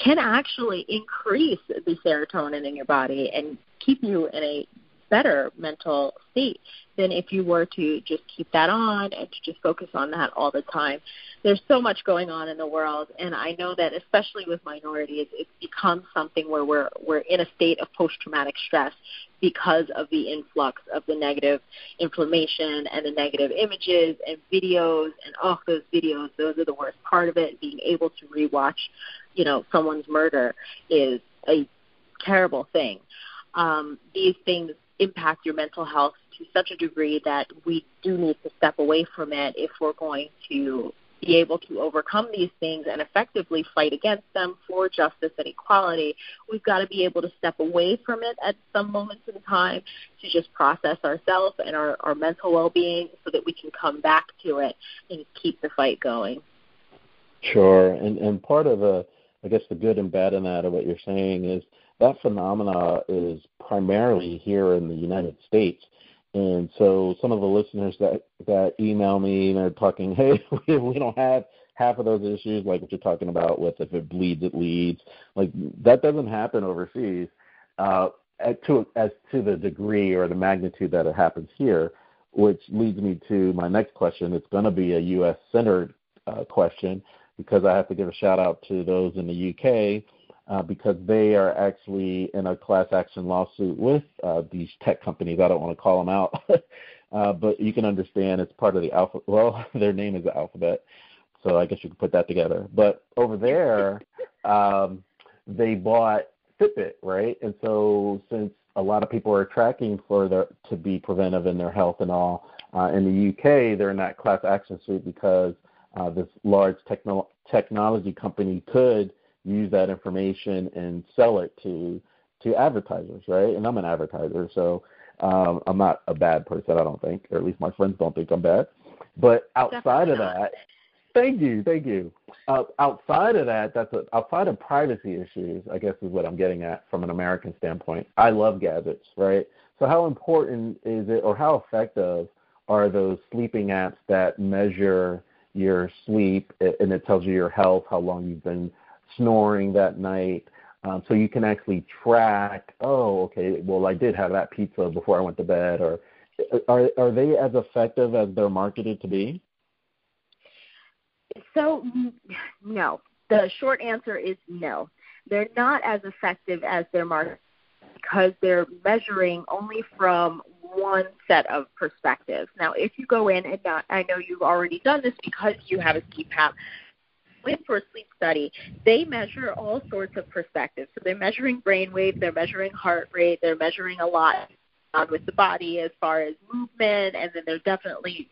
can 0.02 0.18
actually 0.18 0.84
increase 0.88 1.58
the 1.68 1.96
serotonin 2.04 2.66
in 2.66 2.76
your 2.76 2.84
body 2.84 3.30
and 3.34 3.58
keep 3.80 4.02
you 4.02 4.26
in 4.28 4.42
a 4.42 4.66
better 5.08 5.50
mental 5.56 6.14
state 6.30 6.60
than 6.96 7.12
if 7.12 7.30
you 7.30 7.44
were 7.44 7.66
to 7.66 8.00
just 8.02 8.22
keep 8.34 8.50
that 8.52 8.70
on 8.70 9.12
and 9.12 9.28
to 9.30 9.38
just 9.44 9.60
focus 9.62 9.88
on 9.94 10.10
that 10.10 10.30
all 10.34 10.50
the 10.50 10.62
time. 10.62 11.00
There's 11.42 11.60
so 11.68 11.80
much 11.80 12.02
going 12.04 12.30
on 12.30 12.48
in 12.48 12.56
the 12.56 12.66
world, 12.66 13.08
and 13.18 13.34
I 13.34 13.54
know 13.58 13.74
that 13.74 13.92
especially 13.92 14.44
with 14.46 14.64
minorities, 14.64 15.26
it's 15.32 15.50
become 15.60 16.04
something 16.14 16.50
where 16.50 16.64
we're 16.64 16.88
we're 17.06 17.18
in 17.18 17.40
a 17.40 17.46
state 17.54 17.78
of 17.80 17.88
post-traumatic 17.92 18.54
stress 18.66 18.92
because 19.40 19.84
of 19.94 20.08
the 20.10 20.32
influx 20.32 20.82
of 20.92 21.02
the 21.06 21.14
negative 21.14 21.60
inflammation 22.00 22.86
and 22.92 23.04
the 23.04 23.10
negative 23.10 23.50
images 23.50 24.16
and 24.26 24.38
videos 24.52 25.10
and 25.24 25.34
oh 25.42 25.58
those 25.66 25.82
videos. 25.92 26.30
Those 26.38 26.58
are 26.58 26.64
the 26.64 26.74
worst 26.74 26.98
part 27.08 27.28
of 27.28 27.36
it. 27.36 27.60
Being 27.60 27.78
able 27.84 28.10
to 28.10 28.26
rewatch, 28.26 28.78
you 29.34 29.44
know, 29.44 29.64
someone's 29.70 30.08
murder 30.08 30.54
is 30.90 31.20
a 31.48 31.68
terrible 32.24 32.66
thing. 32.72 32.98
Um, 33.54 33.98
these 34.14 34.34
things 34.44 34.72
impact 34.98 35.44
your 35.44 35.54
mental 35.54 35.84
health 35.84 36.14
to 36.38 36.44
such 36.52 36.70
a 36.70 36.76
degree 36.76 37.20
that 37.24 37.46
we 37.64 37.84
do 38.02 38.16
need 38.16 38.36
to 38.42 38.50
step 38.58 38.78
away 38.78 39.06
from 39.14 39.32
it 39.32 39.54
if 39.56 39.70
we're 39.80 39.92
going 39.94 40.28
to 40.48 40.92
be 41.20 41.36
able 41.36 41.58
to 41.58 41.80
overcome 41.80 42.28
these 42.32 42.50
things 42.60 42.86
and 42.90 43.00
effectively 43.00 43.64
fight 43.74 43.92
against 43.92 44.24
them 44.34 44.56
for 44.68 44.88
justice 44.88 45.32
and 45.38 45.46
equality, 45.46 46.14
we've 46.50 46.62
got 46.62 46.78
to 46.80 46.86
be 46.86 47.04
able 47.04 47.22
to 47.22 47.30
step 47.38 47.58
away 47.58 47.98
from 48.04 48.22
it 48.22 48.36
at 48.46 48.54
some 48.72 48.92
moments 48.92 49.22
in 49.34 49.40
time 49.42 49.80
to 50.20 50.28
just 50.28 50.52
process 50.52 50.98
ourselves 51.04 51.56
and 51.64 51.74
our, 51.74 51.96
our 52.00 52.14
mental 52.14 52.52
well 52.52 52.70
being 52.70 53.08
so 53.24 53.30
that 53.30 53.44
we 53.44 53.52
can 53.52 53.70
come 53.78 54.00
back 54.00 54.26
to 54.42 54.58
it 54.58 54.76
and 55.10 55.24
keep 55.40 55.60
the 55.62 55.70
fight 55.76 55.98
going. 56.00 56.40
Sure. 57.40 57.92
And 57.92 58.18
and 58.18 58.42
part 58.42 58.66
of 58.66 58.80
the 58.80 59.06
I 59.44 59.48
guess 59.48 59.62
the 59.68 59.74
good 59.74 59.98
and 59.98 60.10
bad 60.10 60.34
in 60.34 60.42
that 60.44 60.64
of 60.64 60.72
what 60.72 60.86
you're 60.86 60.96
saying 61.04 61.44
is 61.44 61.62
that 62.00 62.20
phenomena 62.20 63.00
is 63.08 63.40
primarily 63.66 64.38
here 64.38 64.74
in 64.74 64.88
the 64.88 64.94
United 64.94 65.36
States. 65.46 65.84
And 66.34 66.68
so 66.76 67.14
some 67.20 67.32
of 67.32 67.40
the 67.40 67.46
listeners 67.46 67.96
that 67.98 68.22
that 68.46 68.74
email 68.78 69.18
me 69.18 69.50
and 69.50 69.58
are 69.58 69.70
talking, 69.70 70.14
hey, 70.14 70.44
we 70.68 70.98
don't 70.98 71.16
have 71.16 71.44
half 71.74 71.98
of 71.98 72.04
those 72.04 72.22
issues 72.22 72.64
like 72.66 72.82
what 72.82 72.90
you're 72.90 72.98
talking 72.98 73.28
about 73.28 73.58
with 73.58 73.74
if 73.80 73.92
it 73.94 74.08
bleeds, 74.08 74.42
it 74.42 74.54
leads. 74.54 75.00
Like 75.34 75.50
that 75.82 76.02
doesn't 76.02 76.28
happen 76.28 76.64
overseas 76.64 77.28
uh, 77.78 78.08
at 78.40 78.62
to 78.66 78.86
as 78.96 79.10
to 79.32 79.42
the 79.42 79.56
degree 79.56 80.14
or 80.14 80.28
the 80.28 80.34
magnitude 80.34 80.90
that 80.90 81.06
it 81.06 81.14
happens 81.14 81.48
here, 81.56 81.92
which 82.32 82.60
leads 82.68 82.98
me 82.98 83.18
to 83.28 83.52
my 83.54 83.68
next 83.68 83.94
question. 83.94 84.34
It's 84.34 84.46
going 84.48 84.64
to 84.64 84.70
be 84.70 84.92
a 84.92 85.00
U.S. 85.00 85.36
centered 85.52 85.94
uh, 86.26 86.44
question 86.44 87.02
because 87.38 87.64
I 87.64 87.74
have 87.74 87.88
to 87.88 87.94
give 87.94 88.08
a 88.08 88.14
shout 88.14 88.38
out 88.38 88.62
to 88.68 88.84
those 88.84 89.14
in 89.16 89.26
the 89.26 89.50
UK 89.50 90.02
uh, 90.48 90.62
because 90.62 90.96
they 91.06 91.34
are 91.34 91.56
actually 91.56 92.30
in 92.34 92.46
a 92.46 92.56
class 92.56 92.86
action 92.92 93.26
lawsuit 93.26 93.76
with 93.76 94.04
uh, 94.22 94.42
these 94.50 94.68
tech 94.82 95.02
companies. 95.02 95.40
I 95.40 95.48
don't 95.48 95.60
want 95.60 95.76
to 95.76 95.82
call 95.82 95.98
them 95.98 96.08
out, 96.08 96.42
uh, 97.12 97.32
but 97.32 97.58
you 97.60 97.72
can 97.72 97.84
understand 97.84 98.40
it's 98.40 98.52
part 98.52 98.76
of 98.76 98.82
the 98.82 98.92
alpha. 98.92 99.18
Well, 99.26 99.64
their 99.74 99.92
name 99.92 100.14
is 100.16 100.26
alphabet, 100.26 100.84
so 101.42 101.58
I 101.58 101.66
guess 101.66 101.78
you 101.82 101.90
could 101.90 101.98
put 101.98 102.12
that 102.12 102.28
together. 102.28 102.68
But 102.74 103.04
over 103.16 103.36
there, 103.36 104.00
um, 104.44 105.02
they 105.46 105.74
bought 105.74 106.28
Fitbit, 106.60 106.94
right? 107.02 107.36
And 107.42 107.54
so 107.62 108.22
since 108.30 108.52
a 108.76 108.82
lot 108.82 109.02
of 109.02 109.10
people 109.10 109.34
are 109.34 109.44
tracking 109.44 110.00
for 110.06 110.28
their 110.28 110.46
to 110.68 110.76
be 110.76 110.98
preventive 110.98 111.46
in 111.46 111.58
their 111.58 111.70
health 111.70 112.00
and 112.00 112.10
all, 112.10 112.50
uh, 112.74 112.90
in 112.92 113.04
the 113.04 113.28
UK 113.30 113.78
they're 113.78 113.90
in 113.90 113.96
that 113.96 114.16
class 114.16 114.40
action 114.44 114.78
suit 114.84 115.04
because 115.04 115.54
uh, 115.96 116.10
this 116.10 116.28
large 116.44 116.76
techno- 116.86 117.28
technology 117.50 118.12
company 118.12 118.62
could 118.66 119.12
use 119.46 119.70
that 119.70 119.88
information 119.88 120.70
and 120.74 121.04
sell 121.14 121.38
it 121.38 121.52
to 121.62 122.00
to 122.42 122.54
advertisers, 122.54 123.22
right? 123.28 123.56
And 123.56 123.66
I'm 123.66 123.78
an 123.78 123.86
advertiser, 123.86 124.50
so 124.54 124.82
um, 125.20 125.60
I'm 125.66 125.78
not 125.78 126.02
a 126.06 126.14
bad 126.14 126.44
person, 126.44 126.76
I 126.76 126.84
don't 126.84 127.00
think, 127.00 127.26
or 127.30 127.38
at 127.38 127.44
least 127.44 127.60
my 127.60 127.70
friends 127.70 127.96
don't 127.98 128.14
think 128.14 128.30
I'm 128.30 128.42
bad. 128.42 128.66
But 129.16 129.50
outside 129.56 130.10
of 130.10 130.18
that, 130.18 130.52
thank 131.14 131.40
you, 131.40 131.62
thank 131.62 131.86
you. 131.86 132.12
Uh, 132.46 132.64
outside 132.78 133.36
of 133.36 133.46
that, 133.46 133.72
that's 133.72 133.92
a, 133.94 134.04
outside 134.12 134.48
of 134.48 134.60
privacy 134.60 135.14
issues, 135.14 135.64
I 135.72 135.78
guess 135.78 135.94
is 136.02 136.10
what 136.10 136.26
I'm 136.26 136.36
getting 136.36 136.62
at 136.62 136.84
from 136.90 137.04
an 137.04 137.10
American 137.10 137.54
standpoint. 137.56 138.06
I 138.18 138.30
love 138.30 138.60
gadgets, 138.60 139.06
right? 139.16 139.46
So 139.78 139.86
how 139.86 140.04
important 140.04 140.78
is 140.84 141.08
it, 141.08 141.22
or 141.24 141.34
how 141.34 141.64
effective 141.66 142.28
are 142.68 142.90
those 142.90 143.18
sleeping 143.32 143.68
apps 143.68 143.96
that 144.08 144.38
measure 144.38 145.22
your 145.54 145.90
sleep 146.04 146.52
and 146.60 146.92
it 146.92 147.06
tells 147.06 147.24
you 147.24 147.32
your 147.32 147.48
health, 147.48 147.84
how 147.88 147.98
long 147.98 148.28
you've 148.28 148.44
been 148.44 148.70
snoring 149.16 149.72
that 149.74 149.98
night. 149.98 150.48
Um, 150.84 151.02
so 151.08 151.14
you 151.14 151.28
can 151.28 151.42
actually 151.42 151.84
track, 152.02 152.74
oh, 152.80 153.22
okay, 153.24 153.60
well, 153.62 153.86
I 153.86 153.94
did 153.94 154.14
have 154.14 154.30
that 154.32 154.50
pizza 154.50 154.88
before 154.88 155.18
I 155.18 155.20
went 155.20 155.36
to 155.38 155.44
bed, 155.44 155.80
or 155.80 155.98
are 156.68 156.88
are 156.98 157.10
they 157.10 157.36
as 157.36 157.52
effective 157.54 158.14
as 158.14 158.28
they're 158.34 158.48
marketed 158.48 159.00
to 159.00 159.08
be? 159.08 159.40
So, 161.54 161.84
no. 162.64 163.00
The 163.28 163.50
short 163.58 163.80
answer 163.80 164.16
is 164.16 164.36
no. 164.48 164.88
They're 165.28 165.48
not 165.56 165.82
as 165.84 166.00
effective 166.04 166.62
as 166.62 166.84
they're 166.92 167.04
marketed 167.04 167.38
because 167.94 168.32
they're 168.40 168.66
measuring 168.84 169.44
only 169.48 169.82
from 169.96 170.42
one 170.60 171.06
set 171.26 171.46
of 171.50 171.66
perspectives. 171.74 172.48
Now, 172.58 172.72
if 172.72 172.92
you 172.96 173.06
go 173.06 173.28
in, 173.28 173.44
and 173.44 173.58
not, 173.64 173.84
I 173.90 174.04
know 174.04 174.16
you've 174.18 174.42
already 174.42 174.80
done 174.84 175.00
this 175.02 175.14
because 175.24 175.54
you 175.66 175.80
have 175.80 175.96
a 175.96 176.02
CPAP, 176.02 176.52
in 177.46 177.58
for 177.66 177.78
a 177.78 177.82
sleep 177.92 178.06
study, 178.16 178.52
they 178.84 179.04
measure 179.04 179.52
all 179.52 179.82
sorts 179.90 180.16
of 180.16 180.28
perspectives. 180.30 180.88
So 180.94 181.00
they're 181.04 181.16
measuring 181.16 181.60
brain 181.60 181.92
waves, 181.92 182.18
they're 182.20 182.32
measuring 182.32 182.72
heart 182.72 183.08
rate, 183.12 183.38
they're 183.42 183.56
measuring 183.56 184.00
a 184.00 184.06
lot 184.06 184.50
um, 184.94 185.06
with 185.10 185.24
the 185.26 185.32
body 185.32 185.80
as 185.80 185.90
far 186.00 186.22
as 186.22 186.34
movement, 186.52 187.16
and 187.16 187.30
then 187.34 187.42
they're 187.46 187.58
definitely 187.60 188.28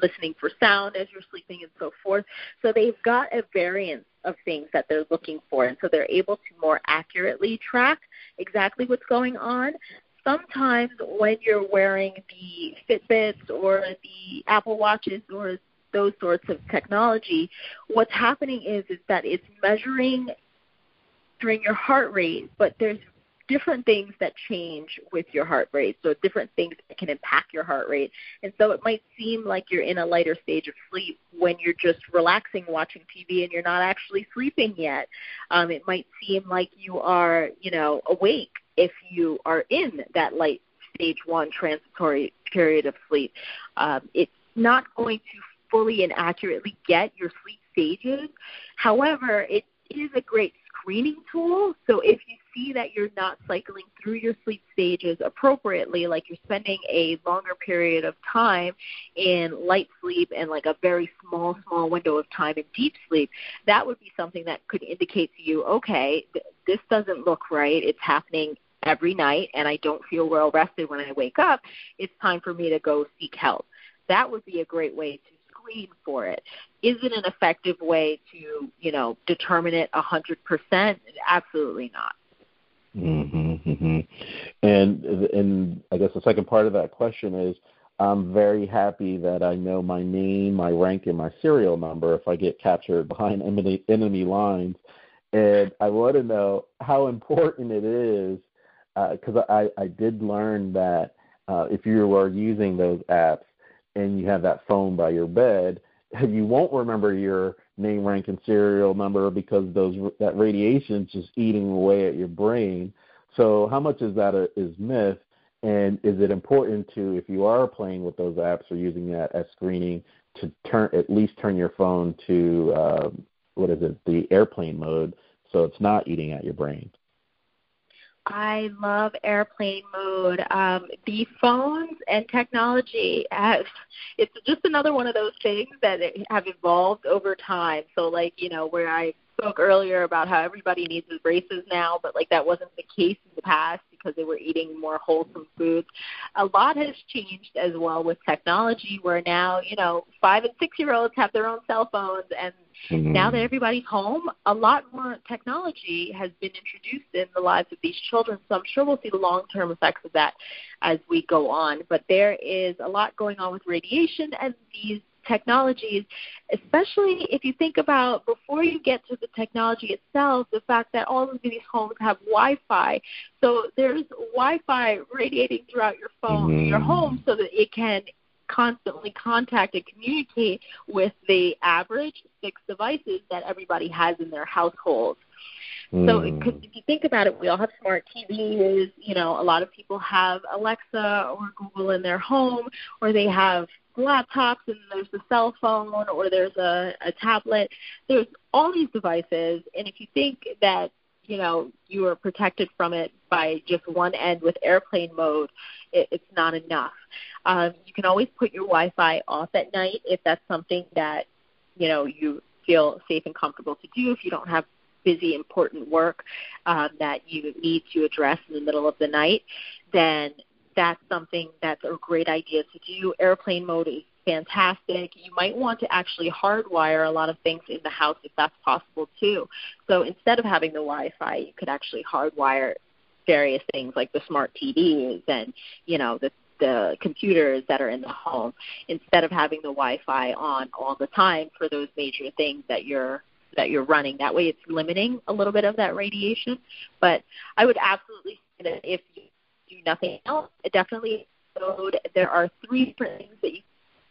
listening 0.00 0.34
for 0.38 0.50
sound 0.60 0.96
as 0.96 1.06
you're 1.12 1.22
sleeping 1.30 1.60
and 1.62 1.70
so 1.78 1.90
forth. 2.02 2.24
So 2.62 2.72
they've 2.72 3.00
got 3.04 3.32
a 3.32 3.42
variance 3.52 4.04
of 4.24 4.34
things 4.44 4.68
that 4.72 4.86
they're 4.88 5.04
looking 5.10 5.40
for, 5.50 5.66
and 5.66 5.76
so 5.80 5.88
they're 5.90 6.06
able 6.08 6.36
to 6.36 6.60
more 6.60 6.80
accurately 6.86 7.58
track 7.68 7.98
exactly 8.38 8.86
what's 8.86 9.04
going 9.08 9.36
on. 9.36 9.72
Sometimes 10.24 10.90
when 11.18 11.36
you're 11.40 11.66
wearing 11.70 12.14
the 12.30 12.74
Fitbits 12.88 13.50
or 13.50 13.84
the 14.02 14.44
Apple 14.48 14.76
Watches 14.76 15.22
or 15.32 15.58
those 15.96 16.12
sorts 16.20 16.46
of 16.50 16.58
technology, 16.70 17.48
what's 17.88 18.12
happening 18.12 18.62
is 18.62 18.84
is 18.90 18.98
that 19.08 19.24
it's 19.24 19.42
measuring 19.62 20.28
during 21.40 21.62
your 21.62 21.72
heart 21.72 22.12
rate, 22.12 22.50
but 22.58 22.74
there's 22.78 22.98
different 23.48 23.86
things 23.86 24.12
that 24.20 24.34
change 24.48 25.00
with 25.10 25.24
your 25.32 25.46
heart 25.46 25.70
rate. 25.72 25.96
So 26.02 26.14
different 26.22 26.50
things 26.54 26.74
that 26.88 26.98
can 26.98 27.08
impact 27.08 27.54
your 27.54 27.64
heart 27.64 27.88
rate. 27.88 28.12
And 28.42 28.52
so 28.58 28.72
it 28.72 28.80
might 28.84 29.02
seem 29.18 29.46
like 29.46 29.70
you're 29.70 29.84
in 29.84 29.98
a 29.98 30.04
lighter 30.04 30.36
stage 30.42 30.68
of 30.68 30.74
sleep 30.90 31.18
when 31.38 31.56
you're 31.58 31.74
just 31.80 32.00
relaxing 32.12 32.66
watching 32.68 33.02
TV 33.02 33.44
and 33.44 33.50
you're 33.50 33.62
not 33.62 33.80
actually 33.80 34.26
sleeping 34.34 34.74
yet. 34.76 35.08
Um, 35.50 35.70
it 35.70 35.82
might 35.86 36.06
seem 36.20 36.46
like 36.46 36.70
you 36.76 37.00
are, 37.00 37.48
you 37.60 37.70
know, 37.70 38.02
awake 38.10 38.52
if 38.76 38.90
you 39.08 39.38
are 39.46 39.64
in 39.70 40.02
that 40.14 40.34
light 40.34 40.60
stage 40.94 41.18
one 41.24 41.50
transitory 41.50 42.34
period 42.52 42.84
of 42.84 42.94
sleep. 43.08 43.32
Um, 43.78 44.10
it's 44.12 44.32
not 44.56 44.84
going 44.94 45.18
to 45.18 45.55
fully 45.70 46.04
and 46.04 46.12
accurately 46.16 46.76
get 46.86 47.12
your 47.16 47.30
sleep 47.42 47.60
stages. 47.72 48.28
However, 48.76 49.42
it 49.48 49.64
is 49.90 50.10
a 50.14 50.20
great 50.20 50.54
screening 50.86 51.16
tool. 51.32 51.74
So 51.86 52.00
if 52.00 52.20
you 52.28 52.36
see 52.54 52.72
that 52.72 52.92
you're 52.94 53.10
not 53.16 53.38
cycling 53.46 53.84
through 54.02 54.14
your 54.14 54.34
sleep 54.44 54.62
stages 54.72 55.18
appropriately, 55.24 56.06
like 56.06 56.28
you're 56.28 56.38
spending 56.44 56.78
a 56.88 57.18
longer 57.26 57.54
period 57.64 58.04
of 58.04 58.14
time 58.32 58.72
in 59.16 59.66
light 59.66 59.88
sleep 60.00 60.30
and 60.36 60.48
like 60.48 60.66
a 60.66 60.76
very 60.82 61.10
small, 61.20 61.56
small 61.66 61.90
window 61.90 62.16
of 62.16 62.26
time 62.30 62.54
in 62.56 62.64
deep 62.74 62.94
sleep, 63.08 63.30
that 63.66 63.84
would 63.84 63.98
be 63.98 64.12
something 64.16 64.44
that 64.44 64.66
could 64.68 64.82
indicate 64.82 65.30
to 65.36 65.42
you, 65.42 65.64
okay, 65.64 66.24
th- 66.32 66.46
this 66.66 66.78
doesn't 66.88 67.26
look 67.26 67.50
right. 67.50 67.82
It's 67.82 67.98
happening 68.00 68.54
every 68.84 69.14
night 69.14 69.48
and 69.54 69.66
I 69.66 69.76
don't 69.82 70.02
feel 70.08 70.28
well 70.28 70.50
rested 70.52 70.88
when 70.88 71.00
I 71.00 71.12
wake 71.16 71.38
up. 71.38 71.60
It's 71.98 72.12
time 72.22 72.40
for 72.40 72.54
me 72.54 72.70
to 72.70 72.78
go 72.78 73.06
seek 73.18 73.34
help. 73.34 73.66
That 74.08 74.30
would 74.30 74.44
be 74.44 74.60
a 74.60 74.64
great 74.64 74.96
way 74.96 75.16
to 75.16 75.35
screen 75.66 75.88
for 76.04 76.26
it. 76.26 76.42
Is 76.82 76.96
it 77.02 77.12
an 77.12 77.24
effective 77.26 77.76
way 77.80 78.20
to, 78.32 78.70
you 78.80 78.92
know, 78.92 79.16
determine 79.26 79.74
it 79.74 79.90
a 79.92 80.02
100%? 80.02 80.98
Absolutely 81.28 81.90
not. 81.92 82.14
Mm-hmm, 82.96 83.70
mm-hmm. 83.70 84.00
And 84.62 85.04
and 85.04 85.82
I 85.92 85.98
guess 85.98 86.12
the 86.14 86.22
second 86.22 86.46
part 86.46 86.66
of 86.66 86.72
that 86.72 86.92
question 86.92 87.34
is, 87.34 87.56
I'm 87.98 88.32
very 88.32 88.66
happy 88.66 89.18
that 89.18 89.42
I 89.42 89.54
know 89.54 89.82
my 89.82 90.02
name, 90.02 90.54
my 90.54 90.70
rank, 90.70 91.06
and 91.06 91.16
my 91.16 91.30
serial 91.42 91.76
number 91.76 92.14
if 92.14 92.26
I 92.26 92.36
get 92.36 92.58
captured 92.58 93.08
behind 93.08 93.42
enemy, 93.42 94.24
lines. 94.24 94.76
And 95.32 95.72
I 95.80 95.90
want 95.90 96.14
to 96.14 96.22
know 96.22 96.66
how 96.80 97.08
important 97.08 97.70
it 97.70 97.84
is 97.84 98.38
because 98.94 99.36
uh, 99.36 99.52
I, 99.52 99.68
I 99.78 99.88
did 99.88 100.22
learn 100.22 100.72
that 100.72 101.16
uh, 101.48 101.66
if 101.70 101.84
you 101.84 102.16
are 102.16 102.28
using 102.28 102.78
those 102.78 103.00
apps, 103.10 103.44
and 103.96 104.20
you 104.20 104.26
have 104.26 104.42
that 104.42 104.66
phone 104.68 104.94
by 104.94 105.10
your 105.10 105.26
bed, 105.26 105.80
you 106.28 106.44
won't 106.44 106.72
remember 106.72 107.12
your 107.12 107.56
name, 107.76 108.04
rank, 108.04 108.28
and 108.28 108.38
serial 108.46 108.94
number 108.94 109.30
because 109.30 109.72
those 109.74 109.96
that 110.20 110.36
radiation 110.36 111.04
is 111.04 111.10
just 111.10 111.30
eating 111.36 111.70
away 111.70 112.06
at 112.06 112.14
your 112.14 112.28
brain. 112.28 112.92
So 113.36 113.68
how 113.68 113.80
much 113.80 114.00
is 114.00 114.14
that 114.16 114.34
a, 114.34 114.48
is 114.56 114.74
myth? 114.78 115.18
And 115.62 115.98
is 116.04 116.20
it 116.20 116.30
important 116.30 116.88
to, 116.94 117.16
if 117.16 117.28
you 117.28 117.44
are 117.44 117.66
playing 117.66 118.04
with 118.04 118.16
those 118.16 118.36
apps 118.36 118.70
or 118.70 118.76
using 118.76 119.10
that 119.12 119.34
as 119.34 119.46
screening, 119.52 120.04
to 120.40 120.52
turn 120.70 120.90
at 120.92 121.10
least 121.10 121.32
turn 121.38 121.56
your 121.56 121.70
phone 121.70 122.14
to 122.26 122.72
uh, 122.76 123.10
what 123.54 123.70
is 123.70 123.82
it, 123.82 123.96
the 124.04 124.28
airplane 124.30 124.78
mode, 124.78 125.14
so 125.50 125.64
it's 125.64 125.80
not 125.80 126.06
eating 126.06 126.32
at 126.32 126.44
your 126.44 126.52
brain? 126.52 126.90
I 128.26 128.70
love 128.80 129.12
airplane 129.22 129.84
mode. 129.92 130.44
Um, 130.50 130.88
the 131.06 131.26
phones 131.40 131.98
and 132.08 132.26
technology 132.28 133.24
have, 133.30 133.64
it's 134.18 134.32
just 134.46 134.60
another 134.64 134.92
one 134.92 135.06
of 135.06 135.14
those 135.14 135.32
things 135.42 135.68
that 135.80 136.00
have 136.30 136.44
evolved 136.46 137.06
over 137.06 137.36
time. 137.36 137.84
So 137.94 138.08
like, 138.08 138.34
you 138.36 138.48
know, 138.48 138.66
where 138.66 138.88
I 138.88 139.14
spoke 139.38 139.60
earlier 139.60 140.02
about 140.02 140.28
how 140.28 140.40
everybody 140.40 140.86
needs 140.86 141.06
braces 141.22 141.62
now, 141.70 142.00
but 142.02 142.14
like 142.14 142.28
that 142.30 142.44
wasn't 142.44 142.70
the 142.76 142.82
case 142.82 143.18
in 143.24 143.30
the 143.36 143.42
past 143.42 143.82
because 143.90 144.14
they 144.16 144.24
were 144.24 144.38
eating 144.38 144.80
more 144.80 144.98
wholesome 144.98 145.46
foods. 145.56 145.86
A 146.36 146.46
lot 146.46 146.76
has 146.76 146.94
changed 147.08 147.56
as 147.56 147.72
well 147.76 148.02
with 148.02 148.18
technology 148.28 148.98
where 149.02 149.22
now, 149.24 149.60
you 149.60 149.76
know, 149.76 150.04
five 150.20 150.44
and 150.44 150.52
six 150.58 150.78
year 150.78 150.92
olds 150.92 151.14
have 151.16 151.32
their 151.32 151.46
own 151.46 151.58
cell 151.66 151.88
phones 151.92 152.24
and 152.40 152.52
mm-hmm. 152.90 153.12
now 153.12 153.30
that 153.30 153.40
everybody's 153.40 153.86
home, 153.86 154.28
a 154.46 154.54
lot 154.54 154.84
more 154.92 155.18
technology 155.28 156.12
has 156.12 156.30
been 156.40 156.50
introduced 156.50 157.14
in 157.14 157.26
the 157.34 157.40
lives 157.40 157.68
of 157.72 157.78
these 157.82 157.96
children. 158.10 158.38
So 158.48 158.56
I'm 158.56 158.62
sure 158.64 158.84
we'll 158.84 159.00
see 159.02 159.10
the 159.10 159.18
long 159.18 159.42
term 159.52 159.70
effects 159.70 160.02
of 160.04 160.12
that 160.12 160.34
as 160.82 160.98
we 161.08 161.26
go 161.26 161.50
on. 161.50 161.80
But 161.88 162.04
there 162.08 162.34
is 162.34 162.74
a 162.80 162.88
lot 162.88 163.16
going 163.16 163.38
on 163.38 163.52
with 163.52 163.62
radiation 163.66 164.30
and 164.40 164.54
these 164.72 165.00
technologies, 165.26 166.04
especially 166.52 167.26
if 167.30 167.44
you 167.44 167.52
think 167.54 167.78
about 167.78 168.24
before 168.26 168.62
you 168.62 168.80
get 168.82 169.06
to 169.08 169.16
the 169.20 169.28
technology 169.34 169.88
itself, 169.88 170.46
the 170.52 170.60
fact 170.66 170.92
that 170.92 171.08
all 171.08 171.28
of 171.28 171.38
these 171.42 171.60
homes 171.70 171.94
have 172.00 172.18
Wi-Fi. 172.20 173.00
So 173.42 173.64
there's 173.76 174.04
Wi-Fi 174.34 174.98
radiating 175.12 175.64
throughout 175.70 175.98
your 175.98 176.10
phone, 176.20 176.50
mm-hmm. 176.50 176.68
your 176.68 176.80
home, 176.80 177.22
so 177.26 177.34
that 177.36 177.48
it 177.52 177.72
can 177.72 178.02
constantly 178.48 179.10
contact 179.10 179.74
and 179.74 179.84
communicate 179.86 180.60
with 180.88 181.12
the 181.28 181.56
average 181.62 182.22
six 182.42 182.60
devices 182.68 183.20
that 183.30 183.42
everybody 183.44 183.88
has 183.88 184.16
in 184.20 184.30
their 184.30 184.44
households. 184.44 185.18
So, 185.92 186.20
because 186.20 186.54
mm. 186.54 186.64
if 186.64 186.74
you 186.74 186.82
think 186.86 187.04
about 187.04 187.28
it, 187.28 187.38
we 187.38 187.46
all 187.46 187.56
have 187.56 187.70
smart 187.80 188.04
TVs. 188.14 188.92
You 188.96 189.14
know, 189.14 189.40
a 189.40 189.42
lot 189.42 189.62
of 189.62 189.70
people 189.72 189.98
have 190.00 190.40
Alexa 190.52 191.28
or 191.30 191.50
Google 191.56 191.90
in 191.90 192.02
their 192.02 192.18
home, 192.18 192.68
or 193.00 193.12
they 193.12 193.26
have 193.26 193.68
laptops 193.96 194.56
and 194.66 194.76
there's 194.92 195.06
a 195.14 195.18
cell 195.28 195.54
phone 195.60 196.08
or 196.08 196.28
there's 196.28 196.56
a, 196.56 196.92
a 197.00 197.12
tablet. 197.12 197.70
There's 198.08 198.26
all 198.52 198.72
these 198.72 198.88
devices, 198.92 199.62
and 199.76 199.86
if 199.86 200.00
you 200.00 200.06
think 200.12 200.38
that 200.60 200.90
you 201.26 201.36
know 201.36 201.70
you 201.88 202.06
are 202.06 202.16
protected 202.16 202.68
from 202.76 202.92
it 202.92 203.12
by 203.30 203.62
just 203.66 203.86
one 203.88 204.14
end 204.14 204.42
with 204.42 204.56
airplane 204.62 205.14
mode, 205.14 205.50
it, 205.92 206.08
it's 206.10 206.32
not 206.36 206.54
enough. 206.54 206.92
Um, 207.44 207.74
you 207.84 207.92
can 207.92 208.04
always 208.04 208.28
put 208.38 208.52
your 208.52 208.64
Wi-Fi 208.64 209.22
off 209.28 209.50
at 209.54 209.72
night 209.72 210.00
if 210.04 210.20
that's 210.24 210.42
something 210.48 210.84
that 210.94 211.26
you 211.76 211.88
know 211.88 212.06
you 212.06 212.42
feel 212.64 213.00
safe 213.08 213.22
and 213.26 213.34
comfortable 213.34 213.76
to 213.76 213.88
do. 213.94 214.10
If 214.10 214.24
you 214.24 214.30
don't 214.30 214.48
have 214.48 214.64
busy, 215.04 215.34
important 215.34 215.88
work 215.88 216.24
um, 216.66 216.90
that 216.98 217.20
you 217.26 217.54
need 217.62 217.84
to 217.92 218.04
address 218.04 218.38
in 218.48 218.54
the 218.54 218.60
middle 218.60 218.88
of 218.88 218.96
the 218.98 219.06
night, 219.06 219.42
then 219.92 220.32
that's 220.74 221.00
something 221.08 221.48
that's 221.62 221.82
a 221.84 221.96
great 222.00 222.28
idea 222.28 222.62
to 222.64 223.00
do. 223.00 223.14
Airplane 223.18 223.64
mode 223.64 223.88
is 223.88 224.02
fantastic. 224.26 225.12
You 225.14 225.32
might 225.34 225.56
want 225.56 225.80
to 225.80 225.92
actually 225.92 226.30
hardwire 226.30 227.06
a 227.06 227.10
lot 227.10 227.30
of 227.30 227.38
things 227.44 227.62
in 227.68 227.78
the 227.82 227.90
house 227.90 228.18
if 228.24 228.32
that's 228.36 228.54
possible 228.64 229.08
too. 229.18 229.48
So 229.86 230.02
instead 230.02 230.38
of 230.38 230.44
having 230.44 230.70
the 230.70 230.80
Wi-Fi, 230.80 231.36
you 231.36 231.52
could 231.56 231.68
actually 231.68 232.04
hardwire 232.04 232.74
various 233.26 233.62
things 233.72 233.94
like 233.96 234.12
the 234.12 234.20
smart 234.26 234.50
TVs 234.60 235.22
and 235.28 235.52
you 235.86 235.98
know 235.98 236.18
the 236.18 236.30
the 236.58 236.96
computers 237.00 237.62
that 237.68 237.82
are 237.82 237.90
in 237.90 238.00
the 238.00 238.08
home 238.08 238.52
instead 238.88 239.24
of 239.24 239.30
having 239.30 239.58
the 239.62 239.68
Wi-Fi 239.68 240.32
on 240.32 240.70
all 240.78 240.96
the 240.98 241.06
time 241.08 241.50
for 241.56 241.68
those 241.68 241.88
major 241.96 242.24
things 242.36 242.62
that 242.68 242.84
you're 242.84 243.22
that 243.56 243.70
you're 243.70 243.84
running. 243.84 244.16
That 244.18 244.34
way, 244.34 244.48
it's 244.48 244.58
limiting 244.66 245.20
a 245.28 245.32
little 245.32 245.52
bit 245.52 245.64
of 245.64 245.76
that 245.76 245.94
radiation. 245.94 246.58
But 247.00 247.22
I 247.56 247.64
would 247.66 247.78
absolutely 247.80 248.40
say 248.58 248.70
that 248.70 248.80
if 248.84 249.00
you 249.14 249.24
do 249.68 249.76
nothing 249.84 250.18
else, 250.26 250.50
definitely. 250.72 251.26
There 252.14 252.28
are 252.28 252.50
three 252.66 252.84
different 252.84 253.16
things 253.16 253.34
that 253.40 253.54
you 253.54 253.62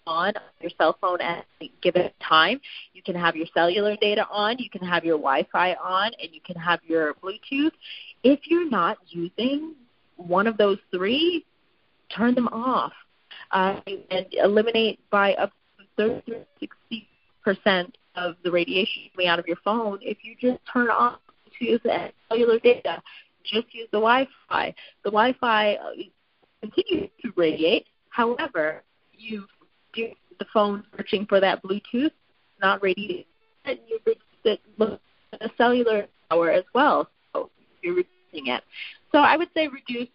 on 0.07 0.33
your 0.61 0.71
cell 0.77 0.97
phone 0.99 1.21
at 1.21 1.45
a 1.61 1.71
given 1.81 2.09
time. 2.27 2.59
You 2.93 3.01
can 3.01 3.15
have 3.15 3.35
your 3.35 3.47
cellular 3.53 3.95
data 3.95 4.27
on, 4.31 4.57
you 4.59 4.69
can 4.69 4.85
have 4.85 5.03
your 5.03 5.17
Wi-Fi 5.17 5.73
on, 5.75 6.11
and 6.21 6.29
you 6.31 6.41
can 6.45 6.55
have 6.55 6.79
your 6.85 7.13
Bluetooth. 7.15 7.71
If 8.23 8.41
you're 8.45 8.69
not 8.69 8.97
using 9.07 9.75
one 10.17 10.47
of 10.47 10.57
those 10.57 10.77
three, 10.91 11.45
turn 12.15 12.35
them 12.35 12.47
off 12.49 12.93
uh, 13.51 13.79
and 13.87 14.25
eliminate 14.31 14.99
by 15.09 15.33
up 15.35 15.51
to 15.97 16.21
30 16.25 16.45
60 16.59 17.07
percent 17.43 17.97
of 18.15 18.35
the 18.43 18.51
radiation 18.51 19.03
coming 19.13 19.27
out 19.27 19.37
of 19.37 19.45
your 19.45 19.57
phone 19.63 19.99
if 20.01 20.17
you 20.23 20.35
just 20.39 20.59
turn 20.71 20.89
off 20.89 21.19
Bluetooth 21.61 21.85
and 21.85 22.11
cellular 22.27 22.59
data 22.59 23.01
just 23.45 23.73
use 23.73 23.87
the 23.91 23.99
Wi-Fi. 23.99 24.73
The 25.03 25.11
Wi-Fi 25.11 25.73
uh, 25.75 25.91
continues 26.61 27.09
to 27.21 27.31
radiate. 27.35 27.85
However, 28.09 28.83
you 29.95 30.13
the 30.39 30.45
phone 30.53 30.83
searching 30.95 31.25
for 31.25 31.39
that 31.39 31.63
Bluetooth, 31.63 32.11
not 32.61 32.83
radiating, 32.83 33.25
you 33.65 33.99
reduce 34.05 34.21
it 34.43 34.59
a 35.41 35.49
cellular 35.57 36.07
tower 36.29 36.51
as 36.51 36.63
well. 36.73 37.09
So 37.33 37.49
you're 37.81 37.95
reducing 37.95 38.47
it. 38.53 38.63
So 39.11 39.19
I 39.19 39.37
would 39.37 39.49
say 39.53 39.67
reduce 39.67 40.09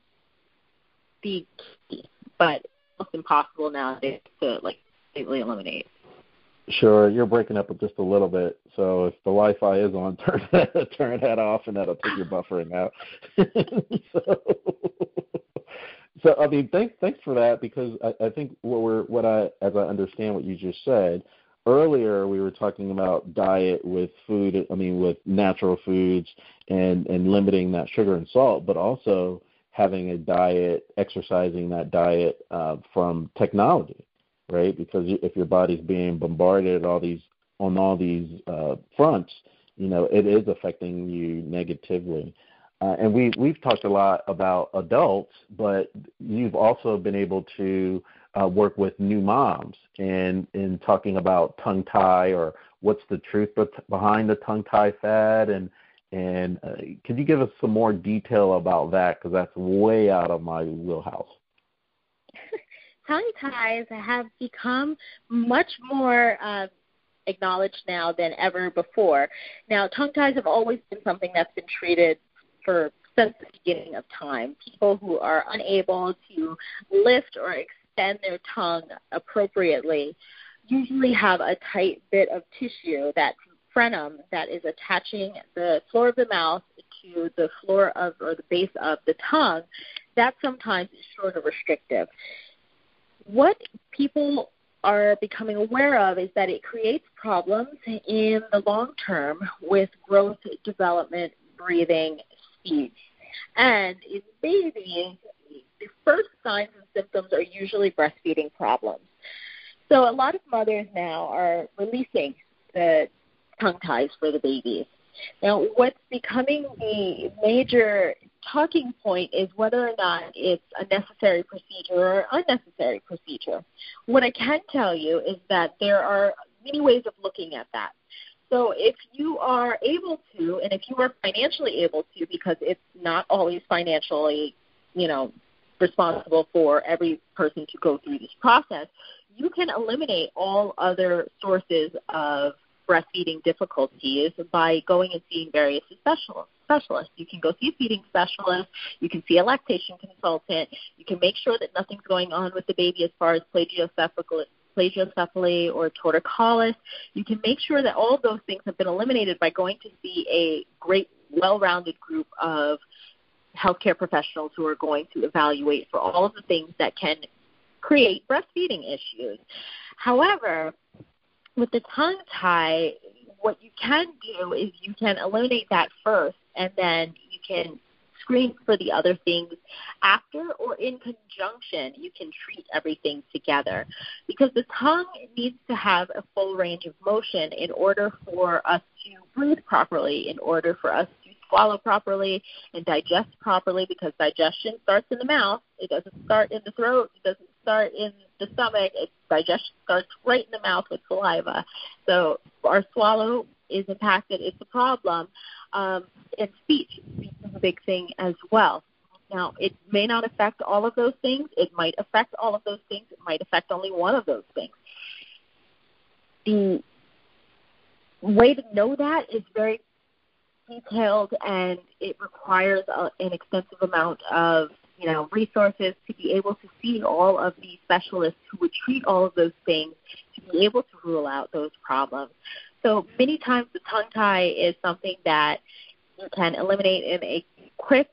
the 1.22 1.46
key, 1.88 2.08
but 2.38 2.64
it's 3.00 3.10
impossible 3.12 3.70
nowadays 3.70 4.20
to 4.40 4.58
like 4.62 4.78
completely 5.12 5.40
eliminate. 5.40 5.86
Sure, 6.68 7.08
you're 7.08 7.26
breaking 7.26 7.56
up 7.56 7.68
just 7.80 7.94
a 7.98 8.02
little 8.02 8.28
bit. 8.28 8.58
So 8.76 9.06
if 9.06 9.14
the 9.24 9.30
Wi-Fi 9.30 9.80
is 9.80 9.94
on, 9.94 10.16
turn 10.24 10.48
that, 10.52 10.88
turn 10.96 11.20
that 11.20 11.38
off, 11.38 11.62
and 11.66 11.76
that'll 11.76 11.96
take 11.96 12.16
your 12.16 12.26
buffering 12.26 12.72
out. 12.72 12.92
so, 14.12 14.40
so 16.22 16.34
I 16.38 16.46
mean, 16.46 16.68
thanks 16.68 16.94
thanks 17.00 17.18
for 17.24 17.34
that 17.34 17.60
because 17.60 17.98
I, 18.04 18.26
I 18.26 18.30
think 18.30 18.56
what 18.62 18.82
we're 18.82 19.02
what 19.04 19.24
I 19.24 19.50
as 19.62 19.76
I 19.76 19.80
understand 19.80 20.34
what 20.34 20.44
you 20.44 20.56
just 20.56 20.84
said 20.84 21.22
earlier, 21.66 22.26
we 22.26 22.40
were 22.40 22.50
talking 22.50 22.90
about 22.90 23.34
diet 23.34 23.84
with 23.84 24.10
food. 24.26 24.66
I 24.70 24.74
mean, 24.74 25.00
with 25.00 25.18
natural 25.26 25.78
foods 25.84 26.28
and 26.68 27.06
and 27.06 27.30
limiting 27.30 27.72
that 27.72 27.88
sugar 27.90 28.16
and 28.16 28.28
salt, 28.28 28.66
but 28.66 28.76
also 28.76 29.42
having 29.72 30.10
a 30.10 30.18
diet, 30.18 30.86
exercising 30.96 31.68
that 31.70 31.90
diet 31.90 32.44
uh, 32.50 32.76
from 32.92 33.30
technology 33.38 34.04
right? 34.50 34.76
Because 34.76 35.04
if 35.22 35.36
your 35.36 35.46
body's 35.46 35.80
being 35.80 36.18
bombarded 36.18 36.84
all 36.84 37.00
these 37.00 37.20
on 37.58 37.78
all 37.78 37.96
these 37.96 38.40
uh, 38.46 38.76
fronts, 38.96 39.32
you 39.76 39.88
know, 39.88 40.04
it 40.04 40.26
is 40.26 40.46
affecting 40.48 41.08
you 41.08 41.42
negatively. 41.42 42.34
Uh, 42.80 42.96
and 42.98 43.12
we 43.12 43.30
we've 43.36 43.60
talked 43.60 43.84
a 43.84 43.88
lot 43.88 44.22
about 44.26 44.70
adults, 44.74 45.34
but 45.56 45.92
you've 46.18 46.54
also 46.54 46.96
been 46.96 47.14
able 47.14 47.44
to 47.56 48.02
uh, 48.40 48.48
work 48.48 48.76
with 48.78 48.98
new 48.98 49.20
moms 49.20 49.76
and 49.98 50.46
in 50.54 50.78
talking 50.78 51.18
about 51.18 51.58
tongue 51.62 51.84
tie 51.84 52.32
or 52.32 52.54
what's 52.80 53.02
the 53.10 53.18
truth 53.18 53.50
behind 53.88 54.30
the 54.30 54.36
tongue 54.36 54.64
tie 54.64 54.92
fad. 55.02 55.50
And 55.50 55.68
and 56.12 56.58
uh, 56.62 56.76
could 57.04 57.18
you 57.18 57.24
give 57.24 57.40
us 57.40 57.50
some 57.60 57.70
more 57.70 57.92
detail 57.92 58.54
about 58.54 58.90
that? 58.92 59.18
Because 59.18 59.32
that's 59.32 59.54
way 59.54 60.10
out 60.10 60.30
of 60.30 60.42
my 60.42 60.64
wheelhouse. 60.64 61.28
Tongue 63.06 63.30
ties 63.40 63.86
have 63.90 64.26
become 64.40 64.96
much 65.28 65.70
more 65.92 66.36
uh, 66.42 66.66
acknowledged 67.26 67.82
now 67.86 68.12
than 68.12 68.32
ever 68.38 68.70
before. 68.70 69.28
Now, 69.68 69.86
tongue 69.88 70.12
ties 70.12 70.34
have 70.34 70.46
always 70.46 70.80
been 70.90 71.00
something 71.04 71.30
that's 71.32 71.52
been 71.54 71.66
treated 71.78 72.18
for 72.64 72.90
since 73.16 73.34
the 73.40 73.46
beginning 73.64 73.96
of 73.96 74.04
time. 74.16 74.56
People 74.64 74.96
who 74.96 75.18
are 75.18 75.44
unable 75.50 76.14
to 76.34 76.56
lift 76.90 77.36
or 77.40 77.52
extend 77.52 78.18
their 78.22 78.38
tongue 78.54 78.84
appropriately 79.12 80.16
usually 80.68 81.12
have 81.12 81.40
a 81.40 81.56
tight 81.72 82.02
bit 82.10 82.28
of 82.28 82.42
tissue, 82.58 83.12
that 83.16 83.34
frenum, 83.74 84.16
that 84.30 84.48
is 84.48 84.62
attaching 84.64 85.34
the 85.54 85.80
floor 85.90 86.08
of 86.08 86.16
the 86.16 86.26
mouth 86.30 86.62
to 87.02 87.30
the 87.36 87.48
floor 87.60 87.90
of 87.90 88.14
or 88.20 88.34
the 88.34 88.44
base 88.50 88.70
of 88.82 88.98
the 89.06 89.14
tongue. 89.30 89.62
That 90.16 90.34
sometimes 90.42 90.88
is 90.90 91.04
sort 91.20 91.36
of 91.36 91.44
restrictive 91.44 92.08
what 93.32 93.56
people 93.92 94.50
are 94.82 95.16
becoming 95.20 95.56
aware 95.56 95.98
of 95.98 96.18
is 96.18 96.30
that 96.34 96.48
it 96.48 96.62
creates 96.62 97.04
problems 97.14 97.76
in 97.86 98.40
the 98.52 98.62
long 98.66 98.92
term 99.06 99.38
with 99.62 99.90
growth, 100.08 100.38
development, 100.64 101.32
breathing, 101.56 102.18
And 103.56 103.96
in 104.10 104.22
babies, 104.42 105.16
the 105.80 105.86
first 106.04 106.28
signs 106.44 106.68
and 106.76 106.84
symptoms 106.94 107.32
are 107.32 107.42
usually 107.42 107.90
breastfeeding 107.90 108.52
problems. 108.54 109.00
So 109.88 110.08
a 110.08 110.12
lot 110.12 110.34
of 110.34 110.40
mothers 110.50 110.86
now 110.94 111.26
are 111.26 111.66
releasing 111.78 112.34
the 112.74 113.08
tongue 113.60 113.78
ties 113.84 114.10
for 114.18 114.30
the 114.30 114.38
babies. 114.38 114.86
Now, 115.42 115.66
what's 115.74 115.98
becoming 116.10 116.66
the 116.78 117.32
major 117.42 118.14
talking 118.50 118.92
point 119.02 119.30
is 119.32 119.48
whether 119.56 119.88
or 119.88 119.94
not 119.98 120.24
it's 120.34 120.62
a 120.78 120.86
necessary 120.86 121.42
procedure 121.42 121.94
or 121.94 122.26
unnecessary 122.32 123.02
procedure. 123.06 123.64
What 124.06 124.22
I 124.22 124.30
can 124.30 124.60
tell 124.70 124.94
you 124.94 125.20
is 125.20 125.36
that 125.48 125.74
there 125.80 126.02
are 126.02 126.32
many 126.64 126.80
ways 126.80 127.02
of 127.06 127.12
looking 127.22 127.54
at 127.54 127.66
that. 127.72 127.90
So 128.50 128.74
if 128.76 128.96
you 129.12 129.38
are 129.38 129.78
able 129.82 130.20
to, 130.36 130.60
and 130.62 130.72
if 130.72 130.82
you 130.88 130.96
are 130.96 131.14
financially 131.22 131.82
able 131.84 132.04
to, 132.16 132.26
because 132.30 132.56
it's 132.60 132.80
not 133.00 133.24
always 133.30 133.62
financially, 133.68 134.54
you 134.94 135.08
know, 135.08 135.32
responsible 135.80 136.48
for 136.52 136.84
every 136.84 137.20
person 137.36 137.64
to 137.70 137.78
go 137.80 137.98
through 137.98 138.18
this 138.18 138.34
process, 138.40 138.86
you 139.36 139.48
can 139.50 139.70
eliminate 139.70 140.30
all 140.34 140.74
other 140.78 141.28
sources 141.40 141.92
of 142.08 142.52
breastfeeding 142.88 143.42
difficulties 143.44 144.32
by 144.50 144.80
going 144.86 145.10
and 145.12 145.22
seeing 145.30 145.48
various 145.52 145.84
specialists 146.00 146.50
specialist. 146.70 147.10
You 147.16 147.26
can 147.26 147.40
go 147.40 147.52
see 147.60 147.68
a 147.68 147.72
feeding 147.76 148.02
specialist. 148.08 148.68
You 149.00 149.08
can 149.08 149.22
see 149.26 149.38
a 149.38 149.44
lactation 149.44 149.96
consultant. 149.98 150.68
You 150.96 151.04
can 151.04 151.18
make 151.20 151.34
sure 151.36 151.56
that 151.58 151.70
nothing's 151.74 152.02
going 152.06 152.32
on 152.32 152.52
with 152.54 152.66
the 152.66 152.74
baby 152.74 153.04
as 153.04 153.10
far 153.18 153.34
as 153.34 153.42
plagiocephalic 153.54 154.46
plagiocephaly 154.76 155.74
or 155.74 155.90
torticollis. 155.90 156.74
You 157.14 157.24
can 157.24 157.40
make 157.44 157.60
sure 157.60 157.82
that 157.82 157.96
all 157.96 158.14
of 158.14 158.22
those 158.22 158.40
things 158.46 158.62
have 158.66 158.76
been 158.78 158.86
eliminated 158.86 159.38
by 159.38 159.50
going 159.50 159.78
to 159.82 159.88
see 160.02 160.26
a 160.30 160.66
great, 160.78 161.08
well-rounded 161.30 161.98
group 162.00 162.26
of 162.40 162.78
healthcare 163.56 163.96
professionals 163.96 164.52
who 164.56 164.66
are 164.66 164.76
going 164.76 165.06
to 165.12 165.24
evaluate 165.24 165.88
for 165.90 165.98
all 165.98 166.24
of 166.24 166.34
the 166.34 166.42
things 166.42 166.72
that 166.78 166.96
can 166.96 167.16
create 167.80 168.22
breastfeeding 168.28 168.84
issues. 168.86 169.38
However, 169.96 170.72
with 171.56 171.70
the 171.72 171.80
tongue 171.94 172.18
tie, 172.40 172.92
what 173.40 173.58
you 173.62 173.70
can 173.80 174.06
do 174.38 174.52
is 174.52 174.70
you 174.80 174.94
can 174.94 175.16
eliminate 175.18 175.66
that 175.70 175.88
first 176.04 176.36
and 176.56 176.70
then 176.76 177.14
you 177.30 177.38
can 177.46 177.78
screen 178.30 178.54
for 178.64 178.76
the 178.76 178.92
other 178.92 179.18
things. 179.24 179.52
After 180.02 180.52
or 180.58 180.76
in 180.76 180.98
conjunction 180.98 181.94
you 181.96 182.10
can 182.16 182.30
treat 182.44 182.64
everything 182.72 183.22
together. 183.32 183.86
Because 184.26 184.50
the 184.54 184.64
tongue 184.78 185.06
needs 185.36 185.56
to 185.68 185.74
have 185.74 186.10
a 186.10 186.22
full 186.34 186.54
range 186.54 186.86
of 186.86 186.94
motion 187.04 187.52
in 187.52 187.70
order 187.72 188.12
for 188.24 188.66
us 188.66 188.82
to 189.04 189.38
breathe 189.38 189.58
properly 189.66 190.28
in 190.28 190.38
order 190.38 190.78
for 190.80 190.92
us 190.94 191.08
to 191.24 191.30
swallow 191.48 191.76
properly 191.76 192.42
and 192.74 192.84
digest 192.84 193.28
properly 193.40 193.84
because 193.88 194.12
digestion 194.18 194.74
starts 194.84 195.06
in 195.10 195.18
the 195.18 195.24
mouth. 195.24 195.60
It 195.78 195.90
doesn't 195.90 196.24
start 196.24 196.52
in 196.52 196.60
the 196.64 196.70
throat. 196.72 197.10
It 197.16 197.28
doesn't 197.28 197.48
start 197.62 197.92
in 197.98 198.12
the 198.38 198.46
stomach. 198.52 198.92
It 198.94 199.10
digestion 199.28 199.74
starts 199.84 200.08
right 200.24 200.44
in 200.44 200.50
the 200.52 200.60
mouth 200.60 200.84
with 200.90 201.00
saliva. 201.08 201.64
So 202.06 202.38
our 202.64 202.84
swallow 202.92 203.46
is 203.68 203.84
impacted. 203.88 204.40
It's 204.40 204.56
a 204.60 204.64
problem. 204.66 205.28
Um, 205.72 206.04
and 206.38 206.48
speech. 206.64 207.00
Big 207.60 207.82
thing 207.84 208.08
as 208.18 208.34
well. 208.50 208.82
Now, 209.32 209.54
it 209.58 209.74
may 209.90 210.06
not 210.06 210.24
affect 210.24 210.60
all 210.62 210.84
of 210.86 210.94
those 210.96 211.12
things. 211.22 211.48
It 211.56 211.70
might 211.72 211.94
affect 211.98 212.34
all 212.38 212.54
of 212.54 212.62
those 212.64 212.80
things. 212.88 213.06
It 213.10 213.18
might 213.24 213.40
affect 213.40 213.70
only 213.70 213.90
one 213.90 214.14
of 214.14 214.26
those 214.26 214.42
things. 214.54 214.72
The 216.46 216.82
way 218.22 218.54
to 218.54 218.62
know 218.72 218.96
that 218.96 219.32
is 219.32 219.42
very 219.54 219.80
detailed 220.68 221.34
and 221.44 221.78
it 222.00 222.16
requires 222.20 222.82
a, 222.88 223.10
an 223.20 223.32
extensive 223.32 223.78
amount 223.82 224.20
of 224.30 224.68
you 224.96 225.06
know 225.06 225.28
resources 225.32 225.94
to 226.06 226.14
be 226.14 226.32
able 226.32 226.54
to 226.54 226.68
see 226.80 227.02
all 227.02 227.38
of 227.38 227.54
these 227.60 227.78
specialists 227.82 228.38
who 228.50 228.58
would 228.60 228.72
treat 228.84 229.04
all 229.04 229.24
of 229.24 229.34
those 229.34 229.52
things 229.66 229.94
to 230.34 230.52
be 230.52 230.64
able 230.64 230.82
to 230.82 230.88
rule 231.04 231.26
out 231.26 231.50
those 231.52 231.70
problems. 231.82 232.30
So 232.82 233.06
many 233.18 233.38
times 233.38 233.66
the 233.72 233.80
tongue 233.90 234.08
tie 234.14 234.46
is 234.46 234.74
something 234.82 235.16
that 235.24 235.60
you 236.20 236.28
can 236.34 236.54
eliminate 236.54 237.04
in 237.04 237.22
a 237.24 237.44
quick, 237.76 238.08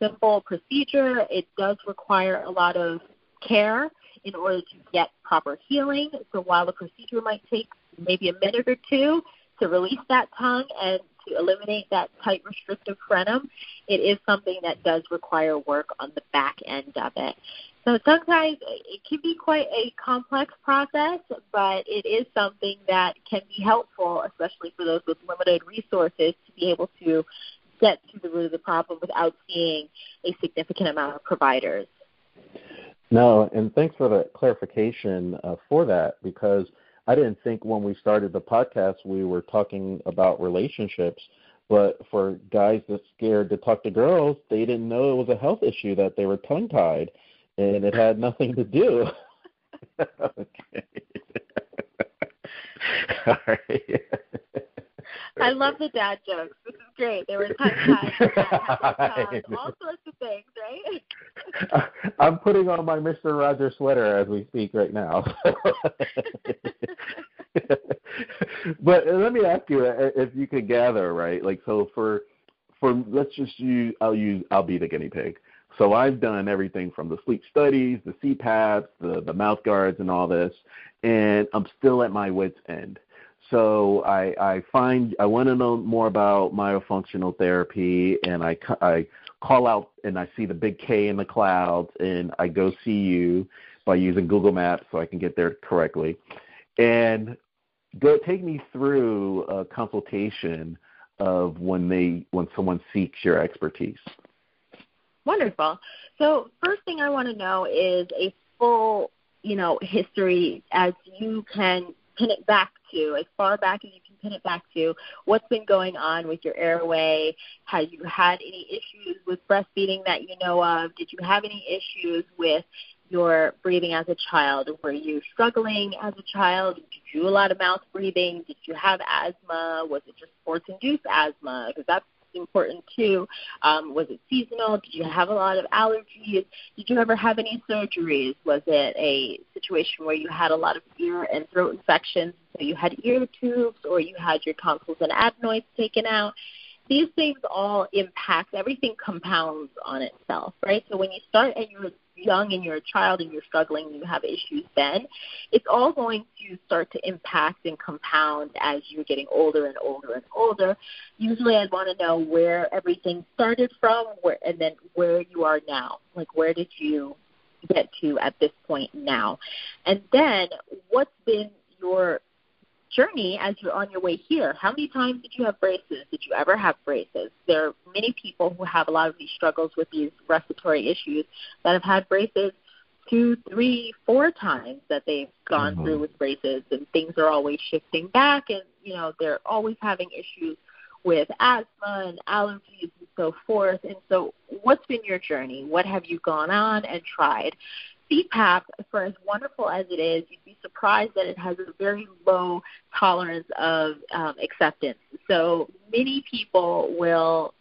simple 0.00 0.42
procedure. 0.42 1.26
It 1.30 1.46
does 1.56 1.76
require 1.86 2.42
a 2.42 2.50
lot 2.50 2.76
of 2.76 3.00
care 3.46 3.90
in 4.24 4.34
order 4.34 4.60
to 4.60 4.76
get 4.92 5.08
proper 5.22 5.58
healing. 5.68 6.10
So 6.32 6.40
while 6.40 6.66
the 6.66 6.72
procedure 6.72 7.20
might 7.20 7.42
take 7.50 7.68
maybe 7.98 8.28
a 8.28 8.32
minute 8.34 8.66
or 8.66 8.76
two 8.88 9.22
to 9.60 9.68
release 9.68 10.00
that 10.08 10.28
tongue 10.36 10.64
and 10.82 11.00
to 11.28 11.36
eliminate 11.38 11.88
that 11.90 12.10
tight 12.22 12.42
restrictive 12.44 12.96
frenum, 13.10 13.48
it 13.88 13.96
is 13.96 14.18
something 14.26 14.58
that 14.62 14.82
does 14.82 15.02
require 15.10 15.58
work 15.58 15.88
on 16.00 16.12
the 16.14 16.22
back 16.32 16.56
end 16.66 16.92
of 16.96 17.12
it. 17.16 17.36
So 17.84 17.98
sometimes 18.04 18.56
it 18.62 19.00
can 19.06 19.20
be 19.22 19.34
quite 19.34 19.66
a 19.66 19.92
complex 20.02 20.54
process, 20.62 21.20
but 21.52 21.84
it 21.86 22.06
is 22.06 22.26
something 22.32 22.76
that 22.88 23.14
can 23.28 23.42
be 23.54 23.62
helpful, 23.62 24.22
especially 24.22 24.72
for 24.74 24.86
those 24.86 25.02
with 25.06 25.18
limited 25.28 25.62
resources, 25.66 26.34
to 26.46 26.52
be 26.56 26.70
able 26.70 26.88
to 27.04 27.24
get 27.80 27.98
to 28.12 28.18
the 28.20 28.30
root 28.30 28.46
of 28.46 28.52
the 28.52 28.58
problem 28.58 28.98
without 29.02 29.34
seeing 29.46 29.88
a 30.24 30.34
significant 30.40 30.88
amount 30.88 31.16
of 31.16 31.24
providers. 31.24 31.86
No, 33.10 33.50
and 33.54 33.74
thanks 33.74 33.94
for 33.96 34.08
the 34.08 34.30
clarification 34.34 35.38
uh, 35.44 35.56
for 35.68 35.84
that 35.84 36.14
because 36.22 36.66
I 37.06 37.14
didn't 37.14 37.38
think 37.44 37.66
when 37.66 37.82
we 37.82 37.94
started 37.96 38.32
the 38.32 38.40
podcast 38.40 38.96
we 39.04 39.24
were 39.24 39.42
talking 39.42 40.00
about 40.06 40.40
relationships, 40.40 41.22
but 41.68 41.98
for 42.10 42.38
guys 42.50 42.80
that 42.88 43.02
scared 43.14 43.50
to 43.50 43.58
talk 43.58 43.82
to 43.82 43.90
girls, 43.90 44.38
they 44.48 44.60
didn't 44.60 44.88
know 44.88 45.12
it 45.12 45.26
was 45.26 45.28
a 45.28 45.38
health 45.38 45.62
issue 45.62 45.94
that 45.96 46.16
they 46.16 46.24
were 46.24 46.38
tongue 46.38 46.68
tied 46.68 47.10
and 47.58 47.84
it 47.84 47.94
had 47.94 48.18
nothing 48.18 48.54
to 48.54 48.64
do. 48.64 49.06
okay. 50.00 50.84
All 53.26 53.36
right. 53.46 54.00
I 55.40 55.50
love 55.50 55.74
the 55.78 55.88
dad 55.88 56.20
jokes. 56.26 56.56
This 56.64 56.74
is 56.74 56.80
great. 56.96 57.26
They 57.26 57.36
were 57.36 57.48
tongue 57.48 57.70
tied, 57.86 59.42
all 59.56 59.72
sorts 59.82 60.02
of 60.06 60.14
things, 60.20 60.44
right? 60.56 61.02
I'm 62.20 62.38
putting 62.38 62.68
on 62.68 62.84
my 62.84 62.98
Mr. 62.98 63.36
Rogers 63.38 63.74
sweater 63.76 64.16
as 64.16 64.28
we 64.28 64.44
speak 64.44 64.70
right 64.74 64.92
now. 64.92 65.24
but 68.80 69.06
let 69.06 69.32
me 69.32 69.44
ask 69.44 69.68
you 69.68 69.84
if 69.84 70.30
you 70.34 70.46
could 70.46 70.68
gather, 70.68 71.12
right? 71.14 71.44
Like, 71.44 71.60
so 71.66 71.90
for 71.94 72.22
for 72.78 72.94
let's 73.08 73.34
just 73.34 73.58
use 73.58 73.94
I'll 74.00 74.14
use 74.14 74.44
I'll 74.50 74.62
be 74.62 74.78
the 74.78 74.88
guinea 74.88 75.08
pig. 75.08 75.36
So 75.78 75.92
I've 75.92 76.20
done 76.20 76.48
everything 76.48 76.90
from 76.90 77.08
the 77.08 77.18
sleep 77.24 77.42
studies, 77.50 77.98
the 78.04 78.12
CPAPs, 78.12 78.88
the, 79.00 79.20
the 79.20 79.32
mouth 79.32 79.62
guards, 79.64 79.98
and 80.00 80.10
all 80.10 80.28
this, 80.28 80.52
and 81.02 81.48
I'm 81.52 81.66
still 81.78 82.02
at 82.02 82.12
my 82.12 82.30
wits' 82.30 82.58
end. 82.68 82.98
So 83.50 84.02
I, 84.04 84.34
I 84.40 84.62
find 84.72 85.14
I 85.18 85.26
want 85.26 85.48
to 85.48 85.54
know 85.54 85.76
more 85.76 86.06
about 86.06 86.54
myofunctional 86.54 87.36
therapy, 87.36 88.18
and 88.24 88.42
I, 88.42 88.56
I 88.80 89.06
call 89.42 89.66
out 89.66 89.90
and 90.04 90.18
I 90.18 90.28
see 90.36 90.46
the 90.46 90.54
big 90.54 90.78
K 90.78 91.08
in 91.08 91.16
the 91.16 91.24
clouds, 91.24 91.90
and 92.00 92.32
I 92.38 92.48
go 92.48 92.72
see 92.84 93.00
you 93.00 93.46
by 93.84 93.96
using 93.96 94.26
Google 94.26 94.52
Maps 94.52 94.86
so 94.90 94.98
I 94.98 95.06
can 95.06 95.18
get 95.18 95.36
there 95.36 95.56
correctly, 95.62 96.16
and 96.78 97.36
go 97.98 98.18
take 98.18 98.42
me 98.42 98.60
through 98.72 99.42
a 99.44 99.64
consultation 99.64 100.78
of 101.18 101.60
when 101.60 101.88
they 101.88 102.24
when 102.30 102.48
someone 102.56 102.80
seeks 102.92 103.24
your 103.24 103.38
expertise. 103.38 103.98
Wonderful. 105.24 105.78
So 106.18 106.50
first 106.62 106.82
thing 106.84 107.00
I 107.00 107.10
want 107.10 107.28
to 107.28 107.34
know 107.34 107.64
is 107.64 108.06
a 108.18 108.34
full, 108.58 109.10
you 109.42 109.56
know, 109.56 109.78
history 109.82 110.62
as 110.72 110.92
you 111.18 111.44
can 111.52 111.94
pin 112.16 112.30
it 112.30 112.46
back 112.46 112.70
to, 112.92 113.16
as 113.18 113.24
far 113.36 113.56
back 113.56 113.84
as 113.84 113.90
you 113.92 114.00
can 114.06 114.16
pin 114.22 114.32
it 114.32 114.42
back 114.42 114.62
to, 114.74 114.94
what's 115.24 115.46
been 115.48 115.64
going 115.64 115.96
on 115.96 116.28
with 116.28 116.44
your 116.44 116.56
airway? 116.56 117.34
Have 117.64 117.86
you 117.90 118.02
had 118.04 118.34
any 118.36 118.66
issues 118.70 119.16
with 119.26 119.40
breastfeeding 119.48 120.04
that 120.06 120.22
you 120.22 120.36
know 120.40 120.62
of? 120.62 120.94
Did 120.96 121.08
you 121.12 121.18
have 121.24 121.44
any 121.44 121.64
issues 121.68 122.24
with 122.38 122.64
your 123.08 123.54
breathing 123.62 123.92
as 123.92 124.08
a 124.08 124.16
child? 124.30 124.70
Were 124.82 124.92
you 124.92 125.20
struggling 125.32 125.94
as 126.02 126.14
a 126.18 126.22
child? 126.32 126.76
Did 126.76 126.84
you 127.12 127.22
do 127.22 127.28
a 127.28 127.30
lot 127.30 127.50
of 127.50 127.58
mouth 127.58 127.80
breathing? 127.92 128.44
Did 128.46 128.56
you 128.64 128.74
have 128.74 129.00
asthma? 129.00 129.86
Was 129.88 130.02
it 130.06 130.14
just 130.18 130.32
sports 130.42 130.66
induced 130.68 131.04
asthma? 131.10 131.68
Because 131.68 131.84
that's 131.86 132.04
important 132.34 132.84
too. 132.94 133.26
Um, 133.62 133.94
was 133.94 134.06
it 134.10 134.20
seasonal? 134.28 134.78
Did 134.78 134.94
you 134.94 135.04
have 135.04 135.28
a 135.28 135.34
lot 135.34 135.58
of 135.58 135.64
allergies? 135.72 136.44
Did 136.76 136.88
you 136.88 136.98
ever 136.98 137.16
have 137.16 137.38
any 137.38 137.62
surgeries? 137.68 138.34
Was 138.44 138.62
it 138.66 138.96
a 138.96 139.40
situation 139.52 140.04
where 140.04 140.14
you 140.14 140.28
had 140.28 140.50
a 140.50 140.56
lot 140.56 140.76
of 140.76 140.82
ear 140.98 141.26
and 141.32 141.48
throat 141.50 141.74
infections, 141.74 142.34
so 142.56 142.64
you 142.64 142.74
had 142.74 142.94
ear 143.02 143.26
tubes, 143.40 143.78
or 143.88 144.00
you 144.00 144.14
had 144.18 144.40
your 144.44 144.54
tonsils 144.62 144.98
and 145.00 145.12
adenoids 145.12 145.66
taken 145.76 146.06
out? 146.06 146.34
These 146.88 147.08
things 147.16 147.38
all 147.50 147.86
impact, 147.92 148.54
everything 148.54 148.94
compounds 149.02 149.70
on 149.84 150.02
itself, 150.02 150.54
right? 150.64 150.84
So 150.90 150.96
when 150.96 151.10
you 151.12 151.20
start 151.28 151.54
and 151.56 151.66
you're 151.70 151.90
young 152.16 152.52
and 152.52 152.62
you're 152.62 152.76
a 152.76 152.82
child 152.92 153.20
and 153.20 153.32
you're 153.32 153.42
struggling 153.46 153.86
and 153.86 153.96
you 153.96 154.04
have 154.04 154.22
issues 154.24 154.64
then, 154.76 155.06
it's 155.52 155.64
all 155.68 155.92
going 155.92 156.24
to 156.46 156.58
start 156.66 156.90
to 156.92 157.08
impact 157.08 157.64
and 157.64 157.78
compound 157.78 158.50
as 158.60 158.82
you're 158.88 159.04
getting 159.04 159.26
older 159.30 159.66
and 159.66 159.76
older 159.82 160.14
and 160.14 160.24
older. 160.34 160.76
Usually 161.18 161.56
I'd 161.56 161.72
want 161.72 161.96
to 161.96 162.04
know 162.04 162.18
where 162.18 162.72
everything 162.72 163.24
started 163.34 163.72
from 163.80 164.06
where 164.22 164.38
and 164.46 164.58
then 164.58 164.72
where 164.94 165.22
you 165.22 165.44
are 165.44 165.60
now. 165.66 165.98
Like 166.14 166.34
where 166.36 166.54
did 166.54 166.68
you 166.76 167.16
get 167.72 167.88
to 168.02 168.18
at 168.18 168.34
this 168.40 168.52
point 168.66 168.90
now? 168.94 169.38
And 169.86 170.02
then 170.12 170.48
what's 170.90 171.10
been 171.24 171.50
your 171.80 172.20
journey 172.94 173.38
as 173.40 173.54
you're 173.60 173.72
on 173.72 173.90
your 173.90 174.00
way 174.00 174.16
here. 174.16 174.56
How 174.60 174.70
many 174.70 174.88
times 174.88 175.22
did 175.22 175.32
you 175.34 175.44
have 175.44 175.58
braces? 175.60 176.04
Did 176.10 176.20
you 176.26 176.34
ever 176.36 176.56
have 176.56 176.76
braces? 176.84 177.30
There 177.46 177.68
are 177.68 177.74
many 177.92 178.14
people 178.20 178.54
who 178.56 178.64
have 178.64 178.88
a 178.88 178.90
lot 178.90 179.08
of 179.08 179.16
these 179.18 179.30
struggles 179.34 179.72
with 179.76 179.88
these 179.90 180.10
respiratory 180.28 180.88
issues 180.88 181.24
that 181.64 181.72
have 181.72 181.82
had 181.82 182.08
braces 182.08 182.52
two, 183.08 183.36
three, 183.50 183.92
four 184.06 184.30
times 184.30 184.80
that 184.88 185.02
they've 185.06 185.28
gone 185.48 185.74
mm-hmm. 185.74 185.84
through 185.84 185.98
with 185.98 186.18
braces, 186.18 186.62
and 186.70 186.86
things 186.92 187.14
are 187.16 187.28
always 187.28 187.58
shifting 187.70 188.08
back, 188.08 188.44
and 188.48 188.62
you 188.82 188.94
know 188.94 189.12
they're 189.20 189.40
always 189.44 189.76
having 189.80 190.08
issues 190.10 190.56
with 191.04 191.28
asthma 191.40 192.04
and 192.06 192.20
allergies 192.28 192.90
and 192.98 193.08
so 193.16 193.34
forth. 193.46 193.80
And 193.84 193.96
so, 194.08 194.32
what's 194.62 194.84
been 194.86 195.04
your 195.04 195.18
journey? 195.18 195.64
What 195.64 195.86
have 195.86 196.06
you 196.06 196.18
gone 196.20 196.50
on 196.50 196.84
and 196.84 197.02
tried? 197.04 197.56
CPAP, 198.14 198.62
for 198.90 199.04
as 199.04 199.14
wonderful 199.26 199.68
as 199.68 199.86
it 199.90 200.00
is, 200.00 200.24
you'd 200.28 200.44
be 200.44 200.56
surprised 200.62 201.12
that 201.14 201.26
it 201.26 201.38
has 201.38 201.56
a 201.58 201.72
very 201.78 202.06
low 202.26 202.62
tolerance 202.98 203.46
of 203.58 203.96
um, 204.12 204.34
acceptance. 204.42 204.98
So 205.28 205.68
many 205.90 206.24
people 206.30 206.94
will 206.98 207.54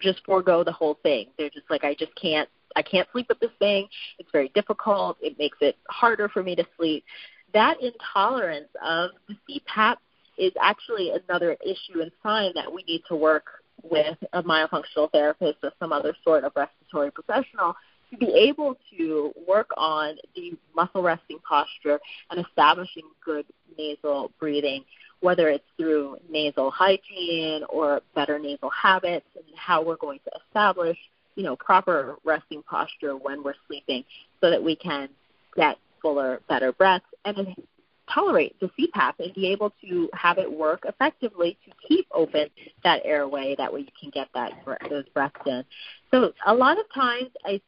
just 0.00 0.20
forego 0.24 0.64
the 0.64 0.72
whole 0.72 0.98
thing. 1.02 1.26
They're 1.38 1.50
just 1.50 1.70
like, 1.70 1.84
I 1.84 1.94
just 1.94 2.14
can't, 2.20 2.48
I 2.74 2.82
can't 2.82 3.08
sleep 3.12 3.26
with 3.28 3.40
this 3.40 3.50
thing. 3.58 3.86
It's 4.18 4.30
very 4.32 4.50
difficult. 4.54 5.18
It 5.20 5.38
makes 5.38 5.58
it 5.60 5.76
harder 5.88 6.28
for 6.28 6.42
me 6.42 6.56
to 6.56 6.64
sleep. 6.76 7.04
That 7.52 7.76
intolerance 7.82 8.68
of 8.82 9.10
the 9.28 9.36
CPAP 9.48 9.96
is 10.38 10.52
actually 10.60 11.10
another 11.10 11.56
issue 11.64 12.00
and 12.00 12.10
sign 12.22 12.52
that 12.54 12.72
we 12.72 12.82
need 12.84 13.02
to 13.08 13.14
work 13.14 13.44
with 13.82 14.16
a 14.32 14.42
myofunctional 14.42 15.10
therapist 15.10 15.58
or 15.62 15.72
some 15.78 15.92
other 15.92 16.14
sort 16.24 16.44
of 16.44 16.52
respiratory 16.56 17.10
professional 17.10 17.74
to 18.12 18.18
be 18.18 18.32
able 18.34 18.76
to 18.96 19.32
work 19.48 19.70
on 19.76 20.16
the 20.36 20.52
muscle 20.76 21.02
resting 21.02 21.38
posture 21.48 21.98
and 22.30 22.44
establishing 22.46 23.04
good 23.24 23.46
nasal 23.78 24.30
breathing, 24.38 24.84
whether 25.20 25.48
it's 25.48 25.64
through 25.76 26.18
nasal 26.30 26.70
hygiene 26.70 27.62
or 27.68 28.02
better 28.14 28.38
nasal 28.38 28.70
habits 28.70 29.26
and 29.34 29.44
how 29.56 29.82
we're 29.82 29.96
going 29.96 30.20
to 30.24 30.30
establish, 30.46 30.98
you 31.36 31.42
know, 31.42 31.56
proper 31.56 32.16
resting 32.24 32.62
posture 32.62 33.16
when 33.16 33.42
we're 33.42 33.54
sleeping 33.66 34.04
so 34.40 34.50
that 34.50 34.62
we 34.62 34.76
can 34.76 35.08
get 35.56 35.78
fuller, 36.02 36.40
better 36.48 36.72
breaths 36.72 37.06
and 37.24 37.56
tolerate 38.12 38.58
the 38.60 38.70
CPAP 38.78 39.14
and 39.20 39.32
be 39.34 39.46
able 39.46 39.72
to 39.80 40.10
have 40.12 40.38
it 40.38 40.50
work 40.50 40.84
effectively 40.86 41.56
to 41.64 41.72
keep 41.86 42.06
open 42.12 42.48
that 42.84 43.00
airway. 43.04 43.54
That 43.56 43.72
way 43.72 43.80
you 43.80 43.86
can 43.98 44.10
get 44.10 44.28
that 44.34 44.52
those 44.90 45.08
breaths 45.14 45.40
in. 45.46 45.64
So 46.10 46.32
a 46.46 46.54
lot 46.54 46.78
of 46.78 46.84
times 46.92 47.30
I 47.44 47.60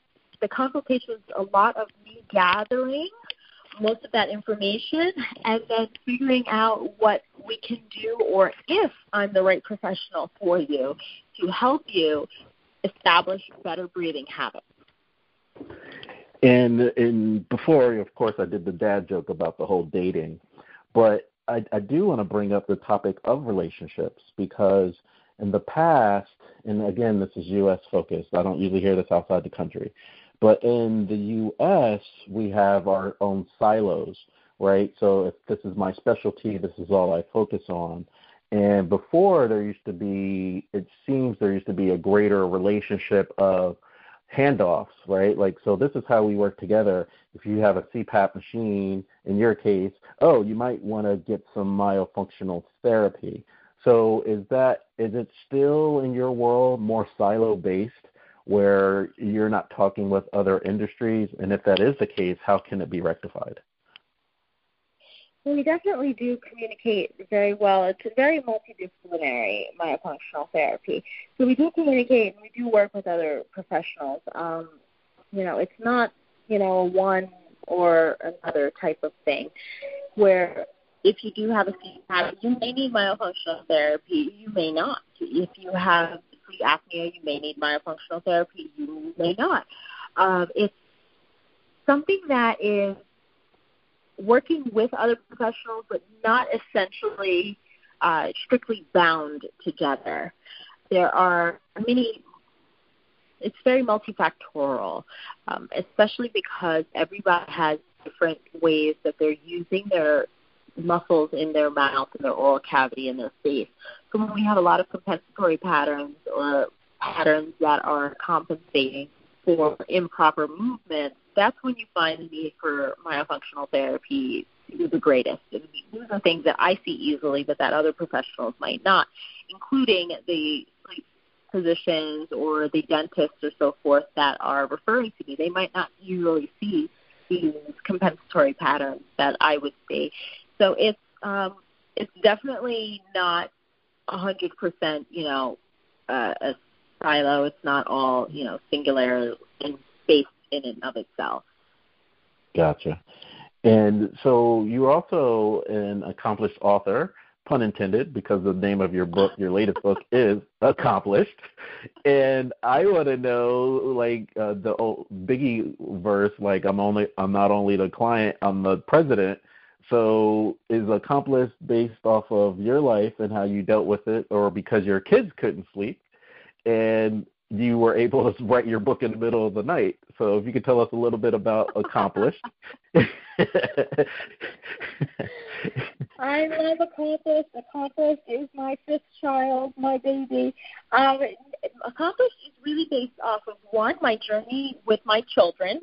the 0.45 0.49
consultation 0.49 1.15
is 1.15 1.21
a 1.39 1.43
lot 1.57 1.75
of 1.79 1.89
me 2.05 2.23
gathering 2.31 3.09
most 3.81 4.05
of 4.05 4.13
that 4.13 4.29
information 4.29 5.11
and 5.47 5.63
then 5.71 5.89
figuring 6.05 6.45
out 6.49 6.93
what 6.99 7.23
we 7.49 7.57
can 7.67 7.81
do 8.03 8.19
or 8.31 8.53
if 8.69 8.93
I'm 9.15 9.33
the 9.33 9.43
right 9.43 9.65
professional 9.65 10.31
for 10.39 10.59
you 10.59 10.95
to 11.41 11.47
help 11.51 11.83
you 11.87 12.27
establish 12.85 13.41
better 13.65 13.89
breathing 13.89 14.27
habits. 14.29 14.67
And 16.43 17.49
before, 17.49 17.95
of 17.95 18.15
course, 18.15 18.35
I 18.39 18.45
did 18.45 18.67
the 18.67 18.73
dad 18.73 19.09
joke 19.09 19.31
about 19.31 19.57
the 19.57 19.65
whole 19.65 19.87
dating, 19.87 20.39
but 20.93 21.31
I, 21.49 21.65
I 21.73 21.81
do 21.81 22.05
want 22.05 22.21
to 22.21 22.25
bring 22.25 22.53
up 22.53 22.67
the 22.67 22.77
topic 22.77 23.17
of 23.25 23.47
relationships 23.47 24.23
because 24.37 24.93
in 25.39 25.51
the 25.51 25.61
past, 25.61 26.31
and 26.67 26.87
again, 26.87 27.19
this 27.19 27.31
is 27.35 27.47
U.S. 27.47 27.81
focused. 27.91 28.29
I 28.35 28.43
don't 28.43 28.59
usually 28.59 28.83
hear 28.83 28.95
this 28.95 29.11
outside 29.11 29.43
the 29.43 29.51
country, 29.51 29.93
but 30.41 30.63
in 30.63 31.07
the 31.07 31.17
U.S., 31.17 32.01
we 32.29 32.51
have 32.51 32.89
our 32.89 33.17
own 33.21 33.47
silos, 33.59 34.17
right? 34.59 34.93
So 34.99 35.27
if 35.27 35.35
this 35.47 35.59
is 35.65 35.77
my 35.77 35.93
specialty, 35.93 36.59
this 36.59 36.73
is 36.79 36.91
all 36.91 37.15
I 37.15 37.25
focus 37.33 37.63
on. 37.69 38.07
And 38.53 38.89
before, 38.89 39.49
there 39.49 39.63
used 39.63 39.85
to 39.87 39.93
be, 39.93 40.67
it 40.73 40.87
seems 41.07 41.37
there 41.39 41.53
used 41.53 41.67
to 41.67 41.73
be 41.73 41.91
a 41.91 41.99
greater 41.99 42.47
relationship 42.47 43.33
of 43.39 43.77
handoffs, 44.35 44.87
right? 45.07 45.37
Like, 45.37 45.57
so 45.65 45.77
this 45.77 45.91
is 45.95 46.03
how 46.07 46.23
we 46.25 46.37
work 46.37 46.59
together. 46.59 47.09
If 47.35 47.47
you 47.47 47.59
have 47.59 47.77
a 47.77 47.83
CPAP 47.83 48.35
machine, 48.35 49.05
in 49.25 49.39
your 49.39 49.55
case, 49.55 49.93
oh, 50.21 50.43
you 50.43 50.55
might 50.55 50.83
want 50.83 51.07
to 51.07 51.17
get 51.17 51.45
some 51.55 51.77
myofunctional 51.77 52.65
therapy. 52.83 53.45
So 53.83 54.23
is 54.27 54.45
that 54.49 54.87
is 54.99 55.15
it 55.15 55.29
still 55.47 56.01
in 56.01 56.15
your 56.15 56.33
world 56.33 56.81
more 56.81 57.07
silo 57.19 57.55
based, 57.55 57.93
where 58.45 59.11
you're 59.17 59.49
not 59.49 59.71
talking 59.71 60.11
with 60.11 60.25
other 60.33 60.61
industries? 60.61 61.29
And 61.39 61.53
if 61.53 61.65
that 61.65 61.81
is 61.81 61.95
the 61.99 62.07
case, 62.07 62.39
how 62.45 62.59
can 62.59 62.81
it 62.81 62.91
be 62.91 63.01
rectified? 63.01 63.61
Well, 65.45 65.57
we 65.57 65.63
definitely 65.63 66.15
do 66.15 66.39
communicate 66.49 67.13
very 67.29 67.53
well. 67.53 67.85
It's 67.85 68.01
a 68.07 68.15
very 68.17 68.41
multidisciplinary 68.41 69.65
myofunctional 69.79 70.49
therapy. 70.53 71.05
So 71.37 71.47
we 71.47 71.55
do 71.55 71.71
communicate 71.71 72.35
and 72.35 72.43
we 72.43 72.51
do 72.57 72.71
work 72.71 72.95
with 72.95 73.07
other 73.07 73.43
professionals. 73.53 74.23
Um, 74.35 74.71
you 75.33 75.45
know, 75.45 75.59
it's 75.59 75.73
not, 75.79 76.13
you 76.49 76.59
know, 76.59 76.85
one 76.85 77.29
or 77.67 78.17
another 78.23 78.73
type 78.81 78.99
of 79.03 79.13
thing 79.25 79.51
where 80.15 80.65
if 81.03 81.23
you 81.23 81.31
do 81.33 81.51
have 81.51 81.69
a 81.69 81.73
CPAP, 81.73 82.37
you 82.41 82.57
may 82.59 82.73
need 82.73 82.95
myofunctional 82.95 83.67
therapy, 83.69 84.35
you 84.39 84.51
may 84.55 84.73
not. 84.73 85.01
If 85.21 85.51
you 85.57 85.73
have 85.73 86.21
sleep 86.47 86.61
apnea, 86.61 87.13
you 87.15 87.21
may 87.25 87.39
need 87.39 87.57
myofunctional 87.59 88.23
therapy, 88.25 88.71
you 88.77 89.15
may 89.19 89.35
not. 89.39 89.67
Um, 90.17 90.49
it's 90.55 90.75
something 91.87 92.21
that 92.29 92.63
is 92.63 92.97
working 94.19 94.65
with 94.73 94.93
other 94.95 95.17
professionals, 95.17 95.85
but 95.91 96.03
not 96.23 96.47
essentially 96.55 97.59
uh, 98.01 98.29
strictly 98.45 98.87
bound 98.93 99.43
together. 99.63 100.33
There 100.91 101.15
are 101.15 101.61
many. 101.87 102.23
It's 103.41 103.57
very 103.65 103.83
multifactorial, 103.83 105.05
um, 105.49 105.69
especially 105.77 106.31
because 106.33 106.85
everybody 106.95 107.51
has 107.51 107.79
different 108.05 108.39
ways 108.63 108.95
that 109.05 109.17
they're 109.19 109.37
using 109.45 109.85
their 109.91 110.27
muscles 110.77 111.31
in 111.33 111.53
their 111.53 111.71
mouth 111.71 112.09
and 112.17 112.25
their 112.25 112.33
oral 112.33 112.61
cavity 112.61 113.09
and 113.09 113.19
their 113.19 113.33
face. 113.43 113.69
So 114.13 114.19
when 114.19 114.35
we 114.35 114.45
have 114.45 114.57
a 114.57 114.61
lot 114.61 114.81
of 114.81 114.89
compensatory 114.89 115.57
patterns 115.57 116.17
or 116.35 116.67
patterns 117.01 117.53
that 117.61 117.85
are 117.85 118.17
compensating 118.25 119.09
for 119.45 119.77
improper 119.89 120.49
movement, 120.49 121.15
that's 121.37 121.57
when 121.63 121.75
you 121.77 121.87
find 121.93 122.19
the 122.19 122.29
need 122.29 122.55
for 122.61 122.95
myofunctional 123.05 123.69
therapy 123.71 124.47
to 124.79 124.89
the 124.89 124.99
greatest. 124.99 125.43
And 125.53 125.63
these 125.93 126.03
are 126.11 126.21
things 126.21 126.45
that 126.45 126.57
I 126.59 126.79
see 126.85 126.93
easily, 126.93 127.45
but 127.45 127.59
that 127.59 127.73
other 127.73 127.93
professionals 127.93 128.55
might 128.59 128.83
not, 128.85 129.07
including 129.51 130.11
the 130.27 130.67
sleep 130.87 131.05
physicians 131.53 132.29
or 132.33 132.69
the 132.73 132.83
dentists 132.83 133.37
or 133.43 133.51
so 133.59 133.77
forth 133.83 134.05
that 134.17 134.37
are 134.41 134.67
referring 134.67 135.13
to 135.19 135.27
me. 135.27 135.37
They 135.37 135.51
might 135.51 135.75
not 135.75 135.89
usually 136.01 136.51
see 136.61 136.91
these 137.29 137.55
compensatory 137.85 138.55
patterns 138.55 139.03
that 139.19 139.37
I 139.41 139.59
would 139.59 139.73
see. 139.89 140.11
So 140.59 140.75
it's 140.79 140.99
um, 141.23 141.57
it's 141.97 142.13
definitely 142.23 143.03
not 143.15 143.51
a 144.09 144.19
hundred 144.19 144.57
percent, 144.57 145.07
you 145.11 145.25
know, 145.25 145.59
uh, 146.09 146.35
a 146.41 146.55
silo. 147.03 147.45
It's 147.45 147.65
not 147.65 147.87
all 147.87 148.29
you 148.31 148.45
know 148.45 148.59
singular 148.71 149.35
and 149.61 149.79
based 150.07 150.29
in 150.51 150.65
and 150.65 150.83
of 150.85 150.97
itself. 150.97 151.45
Gotcha. 152.55 153.01
And 153.65 154.17
so 154.23 154.65
you're 154.65 154.91
also 154.91 155.63
an 155.69 156.03
accomplished 156.05 156.59
author, 156.61 157.15
pun 157.47 157.63
intended, 157.63 158.13
because 158.13 158.45
the 158.45 158.53
name 158.53 158.83
of 158.83 158.93
your 158.93 159.07
book, 159.07 159.33
your 159.39 159.51
latest 159.51 159.83
book, 159.83 159.99
is 160.13 160.41
accomplished. 160.61 161.41
And 162.05 162.53
I 162.63 162.85
want 162.85 163.07
to 163.07 163.17
know, 163.17 163.95
like 163.97 164.29
uh, 164.39 164.55
the 164.55 164.75
old 164.79 165.07
Biggie 165.25 165.75
verse, 166.03 166.33
like 166.39 166.67
I'm 166.67 166.79
only, 166.79 167.09
I'm 167.17 167.33
not 167.33 167.51
only 167.51 167.77
the 167.77 167.89
client, 167.89 168.37
I'm 168.43 168.63
the 168.63 168.79
president. 168.79 169.41
So 169.91 170.57
is 170.71 170.89
accomplished 170.89 171.55
based 171.67 172.05
off 172.05 172.25
of 172.31 172.59
your 172.59 172.81
life 172.81 173.13
and 173.19 173.33
how 173.33 173.45
you 173.45 173.63
dealt 173.63 173.87
with 173.87 174.07
it, 174.09 174.27
or 174.31 174.51
because 174.51 174.85
your 174.85 175.01
kids 175.01 175.31
couldn't 175.37 175.67
sleep? 175.75 176.01
And 176.67 177.27
you 177.59 177.79
were 177.79 177.97
able 177.97 178.33
to 178.33 178.45
write 178.45 178.67
your 178.67 178.81
book 178.81 179.03
in 179.03 179.13
the 179.13 179.17
middle 179.17 179.47
of 179.47 179.55
the 179.55 179.63
night. 179.63 179.99
So 180.19 180.39
if 180.39 180.47
you 180.47 180.53
could 180.53 180.65
tell 180.65 180.81
us 180.81 180.89
a 180.93 180.97
little 180.97 181.19
bit 181.19 181.35
about 181.35 181.71
Accomplished. 181.77 182.45
I 186.19 186.47
love 186.47 186.79
Accomplished. 186.81 187.49
Accomplished 187.57 188.23
is 188.29 188.49
my 188.55 188.77
fifth 188.87 189.03
child, 189.21 189.73
my 189.77 189.99
baby. 189.99 190.55
Um, 190.93 191.19
Accomplished 191.85 192.37
is 192.47 192.53
really 192.65 192.87
based 192.91 193.19
off 193.23 193.43
of 193.49 193.57
one, 193.71 193.95
my 194.01 194.19
journey 194.27 194.79
with 194.87 195.01
my 195.05 195.23
children, 195.35 195.81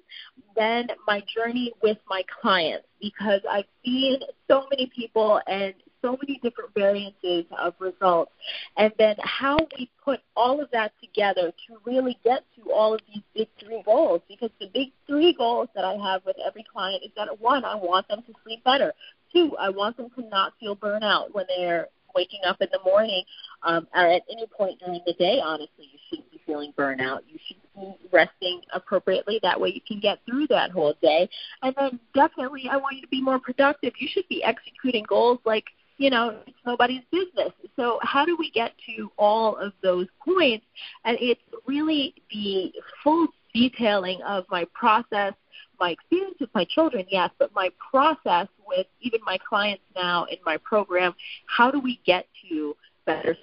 then 0.55 0.87
my 1.07 1.21
journey 1.35 1.73
with 1.81 1.97
my 2.07 2.23
clients, 2.41 2.87
because 3.01 3.41
I've 3.49 3.65
seen 3.83 4.19
so 4.47 4.65
many 4.69 4.91
people 4.95 5.41
and 5.47 5.73
so 6.01 6.17
many 6.21 6.39
different 6.41 6.73
variances 6.73 7.45
of 7.57 7.73
results. 7.79 8.31
And 8.77 8.91
then 8.97 9.15
how 9.23 9.57
we 9.77 9.89
put 10.03 10.19
all 10.35 10.61
of 10.61 10.69
that 10.71 10.93
together 11.01 11.51
to 11.67 11.77
really 11.85 12.17
get 12.23 12.43
to 12.57 12.71
all 12.71 12.93
of 12.93 13.01
these 13.07 13.23
big 13.35 13.47
three 13.59 13.81
goals. 13.85 14.21
Because 14.27 14.49
the 14.59 14.67
big 14.73 14.89
three 15.07 15.33
goals 15.33 15.69
that 15.75 15.85
I 15.85 15.93
have 15.93 16.25
with 16.25 16.37
every 16.45 16.65
client 16.71 17.03
is 17.03 17.11
that 17.15 17.39
one, 17.39 17.65
I 17.65 17.75
want 17.75 18.07
them 18.07 18.23
to 18.27 18.33
sleep 18.43 18.63
better. 18.63 18.93
Two, 19.33 19.55
I 19.57 19.69
want 19.69 19.97
them 19.97 20.09
to 20.17 20.27
not 20.27 20.53
feel 20.59 20.75
burnout 20.75 21.33
when 21.33 21.45
they're 21.55 21.87
waking 22.15 22.41
up 22.45 22.61
in 22.61 22.67
the 22.71 22.79
morning 22.85 23.23
um, 23.63 23.87
or 23.95 24.05
at 24.07 24.23
any 24.29 24.45
point 24.47 24.79
during 24.79 25.01
the 25.05 25.13
day. 25.13 25.39
Honestly, 25.43 25.89
you 25.91 25.99
shouldn't 26.09 26.31
be 26.31 26.41
feeling 26.45 26.73
burnout. 26.77 27.19
You 27.27 27.37
should 27.47 27.57
be 27.75 27.93
resting 28.11 28.61
appropriately. 28.73 29.39
That 29.41 29.59
way, 29.59 29.69
you 29.69 29.81
can 29.87 29.99
get 29.99 30.19
through 30.25 30.47
that 30.47 30.71
whole 30.71 30.93
day. 31.01 31.29
And 31.61 31.73
then, 31.77 31.99
definitely, 32.13 32.67
I 32.69 32.77
want 32.77 32.95
you 32.95 33.01
to 33.01 33.07
be 33.07 33.21
more 33.21 33.39
productive. 33.39 33.93
You 33.97 34.07
should 34.11 34.27
be 34.27 34.43
executing 34.43 35.05
goals 35.07 35.39
like 35.45 35.65
you 36.01 36.09
know, 36.09 36.39
it's 36.47 36.57
nobody's 36.65 37.03
business. 37.11 37.53
So 37.75 37.99
how 38.01 38.25
do 38.25 38.35
we 38.35 38.49
get 38.49 38.71
to 38.87 39.11
all 39.17 39.55
of 39.55 39.71
those 39.83 40.07
points? 40.25 40.65
And 41.05 41.15
it's 41.21 41.41
really 41.67 42.15
the 42.31 42.73
full 43.03 43.27
detailing 43.53 44.19
of 44.23 44.45
my 44.49 44.65
process, 44.73 45.33
my 45.79 45.91
experience 45.91 46.37
with 46.39 46.49
my 46.55 46.65
children, 46.65 47.05
yes, 47.09 47.29
but 47.37 47.53
my 47.53 47.69
process 47.91 48.47
with 48.67 48.87
even 49.01 49.19
my 49.25 49.37
clients 49.47 49.83
now 49.95 50.25
in 50.25 50.37
my 50.43 50.57
program, 50.57 51.13
how 51.45 51.69
do 51.69 51.79
we 51.79 51.99
get 52.03 52.25
to 52.49 52.75
better 53.05 53.37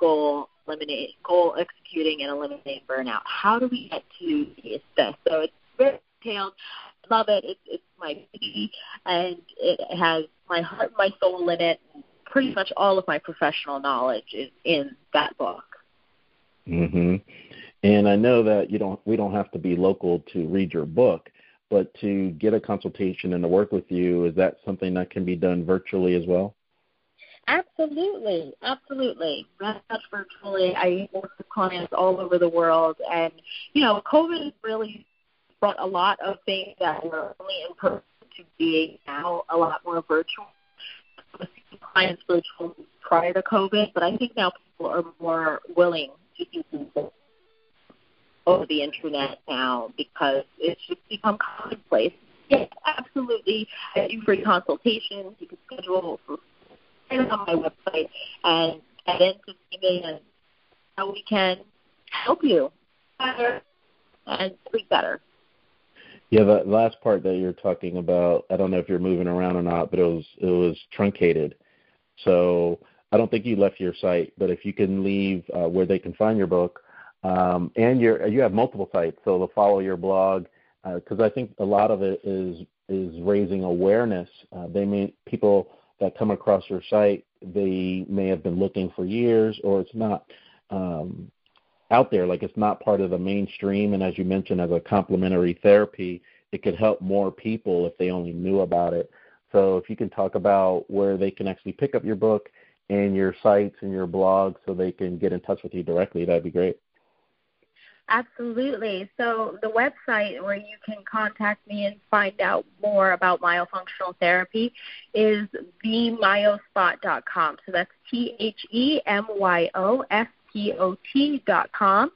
goal 0.00 0.48
eliminate 0.66 1.10
goal 1.22 1.56
executing 1.58 2.22
and 2.22 2.30
eliminating 2.30 2.80
burnout? 2.88 3.20
How 3.24 3.58
do 3.58 3.68
we 3.70 3.90
get 3.90 4.02
to 4.20 4.46
this? 4.64 4.80
So 4.96 5.40
it's 5.40 5.52
very 5.76 6.00
detailed. 6.22 6.54
I 7.04 7.14
love 7.14 7.26
it. 7.28 7.44
It's 7.44 7.60
it's 7.66 7.82
my 7.98 8.14
baby 8.32 8.72
and 9.04 9.36
it 9.58 9.98
has 9.98 10.24
my 10.48 10.60
heart, 10.60 10.92
my 10.96 11.10
soul 11.20 11.48
in 11.48 11.60
it. 11.60 11.80
Pretty 12.24 12.54
much 12.54 12.72
all 12.76 12.98
of 12.98 13.06
my 13.06 13.18
professional 13.18 13.80
knowledge 13.80 14.34
is 14.34 14.50
in 14.64 14.94
that 15.12 15.36
book. 15.38 15.64
Mhm. 16.66 17.22
And 17.82 18.08
I 18.08 18.16
know 18.16 18.42
that 18.42 18.70
you 18.70 18.78
don't 18.78 19.00
we 19.06 19.16
don't 19.16 19.32
have 19.32 19.50
to 19.52 19.58
be 19.58 19.76
local 19.76 20.20
to 20.32 20.46
read 20.46 20.72
your 20.72 20.86
book, 20.86 21.30
but 21.70 21.92
to 22.00 22.30
get 22.32 22.54
a 22.54 22.60
consultation 22.60 23.32
and 23.32 23.42
to 23.42 23.48
work 23.48 23.72
with 23.72 23.90
you, 23.90 24.24
is 24.26 24.34
that 24.34 24.58
something 24.64 24.92
that 24.94 25.10
can 25.10 25.24
be 25.24 25.36
done 25.36 25.64
virtually 25.64 26.14
as 26.14 26.26
well? 26.26 26.54
Absolutely, 27.48 28.52
absolutely. 28.62 29.46
Very 29.60 29.80
much 29.88 30.02
virtually. 30.10 30.74
I 30.74 31.08
work 31.12 31.30
with 31.38 31.48
clients 31.48 31.92
all 31.92 32.18
over 32.20 32.38
the 32.38 32.48
world, 32.48 32.96
and 33.10 33.32
you 33.72 33.82
know, 33.82 34.02
COVID 34.04 34.52
really 34.62 35.06
brought 35.60 35.78
a 35.78 35.86
lot 35.86 36.18
of 36.20 36.38
things 36.44 36.74
that 36.80 37.04
were 37.04 37.34
only 37.38 37.54
in 37.68 37.74
person 37.76 38.02
to 38.36 38.44
being 38.58 38.98
now 39.06 39.42
a 39.50 39.56
lot 39.56 39.80
more 39.84 40.02
virtual. 40.06 40.46
I 41.34 41.38
was 41.38 41.48
seeing 41.54 41.80
Clients 41.92 42.22
virtual 42.26 42.76
prior 43.00 43.32
to 43.32 43.42
COVID, 43.42 43.92
but 43.94 44.02
I 44.02 44.16
think 44.16 44.36
now 44.36 44.50
people 44.50 44.90
are 44.90 45.04
more 45.20 45.60
willing 45.76 46.10
to 46.38 46.44
do 46.52 46.62
people 46.70 47.12
over 48.46 48.66
the 48.66 48.82
internet 48.82 49.38
now 49.48 49.92
because 49.96 50.44
it's 50.58 50.80
just 50.86 51.00
become 51.08 51.38
commonplace. 51.38 52.12
Yes, 52.48 52.68
absolutely. 52.86 53.66
I 53.96 54.06
do 54.08 54.20
free 54.22 54.42
consultations. 54.42 55.34
You 55.38 55.48
can 55.48 55.58
schedule 55.66 56.20
for 56.26 56.38
on 57.10 57.28
my 57.28 57.54
website 57.54 58.08
and 58.44 58.80
get 59.06 59.20
into 59.20 59.54
me 59.80 60.02
and 60.04 60.20
how 60.96 61.12
we 61.12 61.22
can 61.28 61.58
help 62.10 62.42
you 62.42 62.70
better 63.18 63.62
and 64.26 64.54
sleep 64.70 64.88
better. 64.88 65.20
Yeah, 66.30 66.42
the 66.42 66.62
last 66.66 67.00
part 67.00 67.22
that 67.22 67.36
you're 67.36 67.52
talking 67.52 67.98
about, 67.98 68.46
I 68.50 68.56
don't 68.56 68.70
know 68.72 68.78
if 68.78 68.88
you're 68.88 68.98
moving 68.98 69.28
around 69.28 69.56
or 69.56 69.62
not, 69.62 69.90
but 69.90 70.00
it 70.00 70.04
was 70.04 70.24
it 70.38 70.46
was 70.46 70.76
truncated. 70.92 71.54
So 72.24 72.80
I 73.12 73.16
don't 73.16 73.30
think 73.30 73.44
you 73.44 73.56
left 73.56 73.78
your 73.78 73.94
site, 73.94 74.32
but 74.36 74.50
if 74.50 74.64
you 74.64 74.72
can 74.72 75.04
leave 75.04 75.44
uh, 75.54 75.68
where 75.68 75.86
they 75.86 75.98
can 75.98 76.14
find 76.14 76.36
your 76.36 76.48
book, 76.48 76.80
um, 77.22 77.70
and 77.76 78.00
you 78.00 78.26
you 78.26 78.40
have 78.40 78.52
multiple 78.52 78.90
sites, 78.92 79.18
so 79.24 79.38
they'll 79.38 79.48
follow 79.54 79.78
your 79.78 79.96
blog 79.96 80.46
because 80.94 81.20
uh, 81.20 81.24
I 81.24 81.30
think 81.30 81.52
a 81.58 81.64
lot 81.64 81.90
of 81.90 82.02
it 82.02 82.20
is 82.24 82.66
is 82.88 83.20
raising 83.20 83.62
awareness. 83.62 84.28
Uh, 84.52 84.66
they 84.66 84.84
may 84.84 85.12
people 85.26 85.68
that 86.00 86.18
come 86.18 86.32
across 86.32 86.64
your 86.68 86.82
site, 86.90 87.24
they 87.40 88.04
may 88.08 88.28
have 88.28 88.42
been 88.42 88.58
looking 88.58 88.92
for 88.96 89.04
years, 89.04 89.58
or 89.62 89.80
it's 89.80 89.94
not 89.94 90.24
um, 90.70 91.30
out 91.90 92.10
there, 92.10 92.26
like 92.26 92.42
it's 92.42 92.56
not 92.56 92.80
part 92.80 93.00
of 93.00 93.10
the 93.10 93.18
mainstream. 93.18 93.94
And 93.94 94.02
as 94.02 94.18
you 94.18 94.24
mentioned, 94.24 94.60
as 94.60 94.70
a 94.70 94.80
complementary 94.80 95.58
therapy, 95.62 96.22
it 96.52 96.62
could 96.62 96.76
help 96.76 97.00
more 97.00 97.30
people 97.30 97.86
if 97.86 97.96
they 97.98 98.10
only 98.10 98.32
knew 98.32 98.60
about 98.60 98.94
it. 98.94 99.10
So 99.52 99.76
if 99.76 99.88
you 99.88 99.96
can 99.96 100.10
talk 100.10 100.34
about 100.34 100.84
where 100.88 101.16
they 101.16 101.30
can 101.30 101.46
actually 101.46 101.72
pick 101.72 101.94
up 101.94 102.04
your 102.04 102.16
book 102.16 102.48
and 102.90 103.14
your 103.14 103.34
sites 103.42 103.76
and 103.80 103.92
your 103.92 104.06
blog 104.06 104.56
so 104.64 104.74
they 104.74 104.92
can 104.92 105.18
get 105.18 105.32
in 105.32 105.40
touch 105.40 105.62
with 105.62 105.74
you 105.74 105.82
directly, 105.82 106.24
that'd 106.24 106.44
be 106.44 106.50
great. 106.50 106.78
Absolutely. 108.08 109.10
So 109.16 109.58
the 109.62 109.68
website 109.68 110.40
where 110.40 110.56
you 110.56 110.76
can 110.84 110.98
contact 111.10 111.66
me 111.66 111.86
and 111.86 111.96
find 112.08 112.40
out 112.40 112.64
more 112.80 113.12
about 113.12 113.40
myofunctional 113.40 114.14
therapy 114.20 114.72
is 115.12 115.48
themyospot.com. 115.84 117.56
So 117.66 117.72
that's 117.72 117.90
T 118.08 118.36
H 118.38 118.64
E 118.70 119.00
M 119.06 119.26
Y 119.30 119.70
O 119.74 120.04
S 120.10 120.28
P 120.56 120.72
O 120.78 120.96
T 121.12 121.42
dot 121.46 121.70
com. 121.72 122.10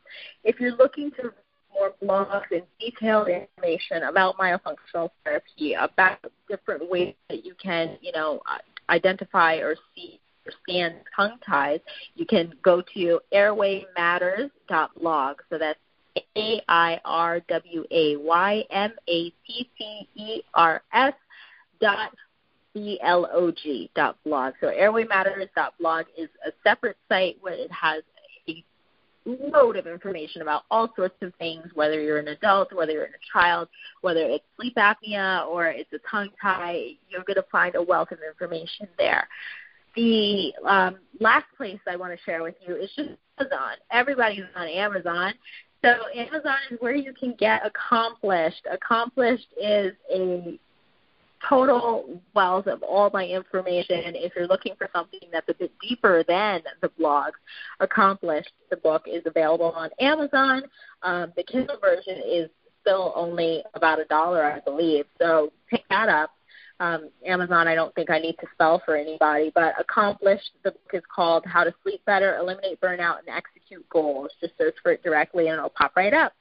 If 0.45 0.61
you're 0.61 0.77
looking 0.77 1.11
to 1.13 1.33
more 1.75 1.93
blogs 2.03 2.51
and 2.51 2.63
detailed 2.81 3.29
information 3.29 4.03
about 4.05 4.39
myofunctional 4.39 5.11
therapy, 5.25 5.77
uh, 5.77 5.85
about 5.85 6.19
different 6.49 6.91
ways 6.91 7.15
that 7.29 7.45
you 7.45 7.55
can, 7.63 7.99
you 8.01 8.13
know, 8.13 8.41
uh, 8.51 8.57
identify 8.89 9.57
or 9.57 9.77
see 9.95 10.19
understand 10.47 10.95
tongue 11.15 11.37
ties, 11.47 11.81
you 12.15 12.25
can 12.25 12.55
go 12.63 12.83
to 12.95 13.21
airwaymatters.blog. 13.35 15.37
So 15.51 15.59
that's 15.59 15.79
A 16.37 16.63
I 16.67 16.99
R 17.05 17.41
W 17.41 17.85
A 17.91 18.17
Y 18.17 18.65
M 18.71 18.93
A 19.07 19.31
T 19.47 19.69
T 19.77 20.09
E 20.15 20.41
R 20.55 20.83
S 20.95 21.13
dot 21.79 22.15
B 22.73 22.99
L 23.03 23.29
O 23.31 23.51
G 23.51 23.91
dot 23.95 24.17
blog. 24.25 24.55
So 24.63 24.69
airwaymatters.blog 24.69 26.07
is 26.17 26.31
a 26.47 26.53
separate 26.65 26.97
site 27.11 27.37
where 27.43 27.53
it 27.53 27.71
has 27.71 28.03
load 29.53 29.77
of 29.77 29.87
information 29.87 30.43
about 30.43 30.63
all 30.71 30.89
sorts 30.97 31.17
of 31.23 31.35
things, 31.37 31.67
whether 31.75 32.01
you're 32.01 32.19
an 32.19 32.29
adult, 32.29 32.73
whether 32.73 32.93
you're 32.93 33.05
a 33.05 33.33
child, 33.33 33.69
whether 34.01 34.21
it's 34.21 34.45
sleep 34.57 34.77
apnea 34.77 35.47
or 35.47 35.67
it's 35.67 35.93
a 35.93 35.99
tongue 36.11 36.31
tie, 36.41 36.93
you're 37.09 37.25
going 37.25 37.37
to 37.37 37.45
find 37.51 37.75
a 37.75 37.83
wealth 37.83 38.13
of 38.13 38.19
information 38.27 38.89
there 38.99 39.29
the 39.97 40.53
um, 40.67 40.99
last 41.19 41.47
place 41.57 41.79
I 41.89 41.97
want 41.97 42.13
to 42.13 42.25
share 42.25 42.43
with 42.43 42.55
you 42.67 42.77
is 42.77 42.91
just 42.97 43.11
Amazon. 43.39 43.73
Everybody's 43.91 44.45
on 44.57 44.69
Amazon. 44.69 45.35
So 45.83 45.95
Amazon 46.15 46.59
is 46.71 46.79
where 46.81 46.95
you 46.95 47.13
can 47.13 47.35
get 47.39 47.63
accomplished. 47.67 48.67
Accomplished 48.71 49.47
is 49.61 49.93
a 50.15 50.59
total 51.49 52.21
wealth 52.35 52.67
of 52.67 52.83
all 52.83 53.11
my 53.13 53.25
information. 53.25 54.15
If 54.15 54.33
you're 54.37 54.47
looking 54.47 54.75
for 54.77 54.89
something 54.95 55.21
that's 55.33 55.49
a 55.49 55.55
bit 55.55 55.73
deeper 55.81 56.25
than 56.27 56.63
the 56.81 56.89
blogs, 56.89 57.33
Accomplished, 57.81 58.53
the 58.71 58.77
book 58.77 59.05
is 59.07 59.23
available 59.27 59.73
on 59.73 59.91
Amazon. 60.01 60.63
Um, 61.03 61.33
the 61.37 61.43
Kindle 61.43 61.79
version 61.81 62.23
is 62.27 62.51
still 62.81 63.13
only 63.15 63.63
about 63.75 64.01
a 64.01 64.05
dollar, 64.07 64.45
I 64.45 64.61
believe. 64.61 65.05
So 65.19 65.53
pick 65.69 65.83
that 65.89 66.09
up 66.09 66.31
um, 66.81 67.11
Amazon, 67.27 67.69
I 67.69 67.75
don't 67.75 67.95
think 67.95 68.11
I 68.11 68.19
need 68.19 68.37
to 68.41 68.47
spell 68.55 68.83
for 68.85 68.97
anybody, 68.97 69.53
but 69.55 69.75
accomplished. 69.79 70.51
The 70.65 70.73
book 70.73 70.91
is 70.95 71.03
called 71.15 71.45
How 71.45 71.63
to 71.63 71.75
Sleep 71.83 72.03
Better, 72.07 72.37
Eliminate 72.37 72.81
Burnout, 72.81 73.19
and 73.19 73.29
Execute 73.29 73.87
Goals. 73.91 74.31
Just 74.41 74.55
search 74.57 74.75
for 74.83 74.93
it 74.93 75.03
directly 75.03 75.49
and 75.49 75.59
it'll 75.59 75.69
pop 75.69 75.93
right 75.95 76.15
up. 76.15 76.33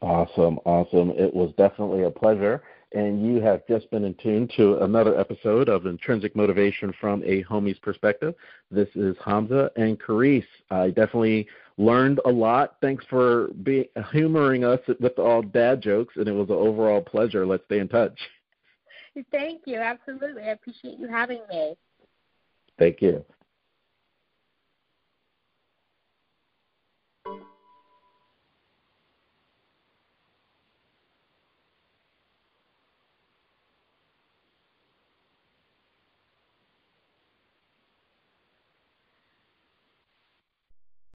Awesome, 0.00 0.58
awesome. 0.64 1.10
It 1.10 1.34
was 1.34 1.52
definitely 1.58 2.04
a 2.04 2.10
pleasure. 2.10 2.62
And 2.92 3.26
you 3.26 3.40
have 3.42 3.66
just 3.66 3.90
been 3.90 4.04
in 4.04 4.14
tune 4.14 4.48
to 4.56 4.78
another 4.78 5.18
episode 5.18 5.68
of 5.68 5.84
Intrinsic 5.84 6.34
Motivation 6.34 6.94
from 6.98 7.22
a 7.22 7.44
Homie's 7.44 7.78
Perspective. 7.78 8.34
This 8.70 8.88
is 8.94 9.14
Hamza 9.22 9.70
and 9.76 10.00
Carice. 10.00 10.44
I 10.70 10.88
definitely 10.88 11.46
learned 11.76 12.20
a 12.24 12.30
lot. 12.30 12.76
Thanks 12.80 13.04
for 13.10 13.48
be, 13.62 13.90
humoring 14.10 14.64
us 14.64 14.80
with 15.00 15.18
all 15.18 15.42
dad 15.42 15.82
jokes, 15.82 16.14
and 16.16 16.26
it 16.28 16.32
was 16.32 16.48
an 16.48 16.56
overall 16.56 17.02
pleasure. 17.02 17.46
Let's 17.46 17.64
stay 17.66 17.78
in 17.78 17.88
touch. 17.88 18.18
Thank 19.30 19.62
you. 19.66 19.78
Absolutely. 19.78 20.42
I 20.42 20.50
appreciate 20.50 20.98
you 20.98 21.08
having 21.08 21.40
me. 21.50 21.74
Thank 22.78 23.02
you. 23.02 23.24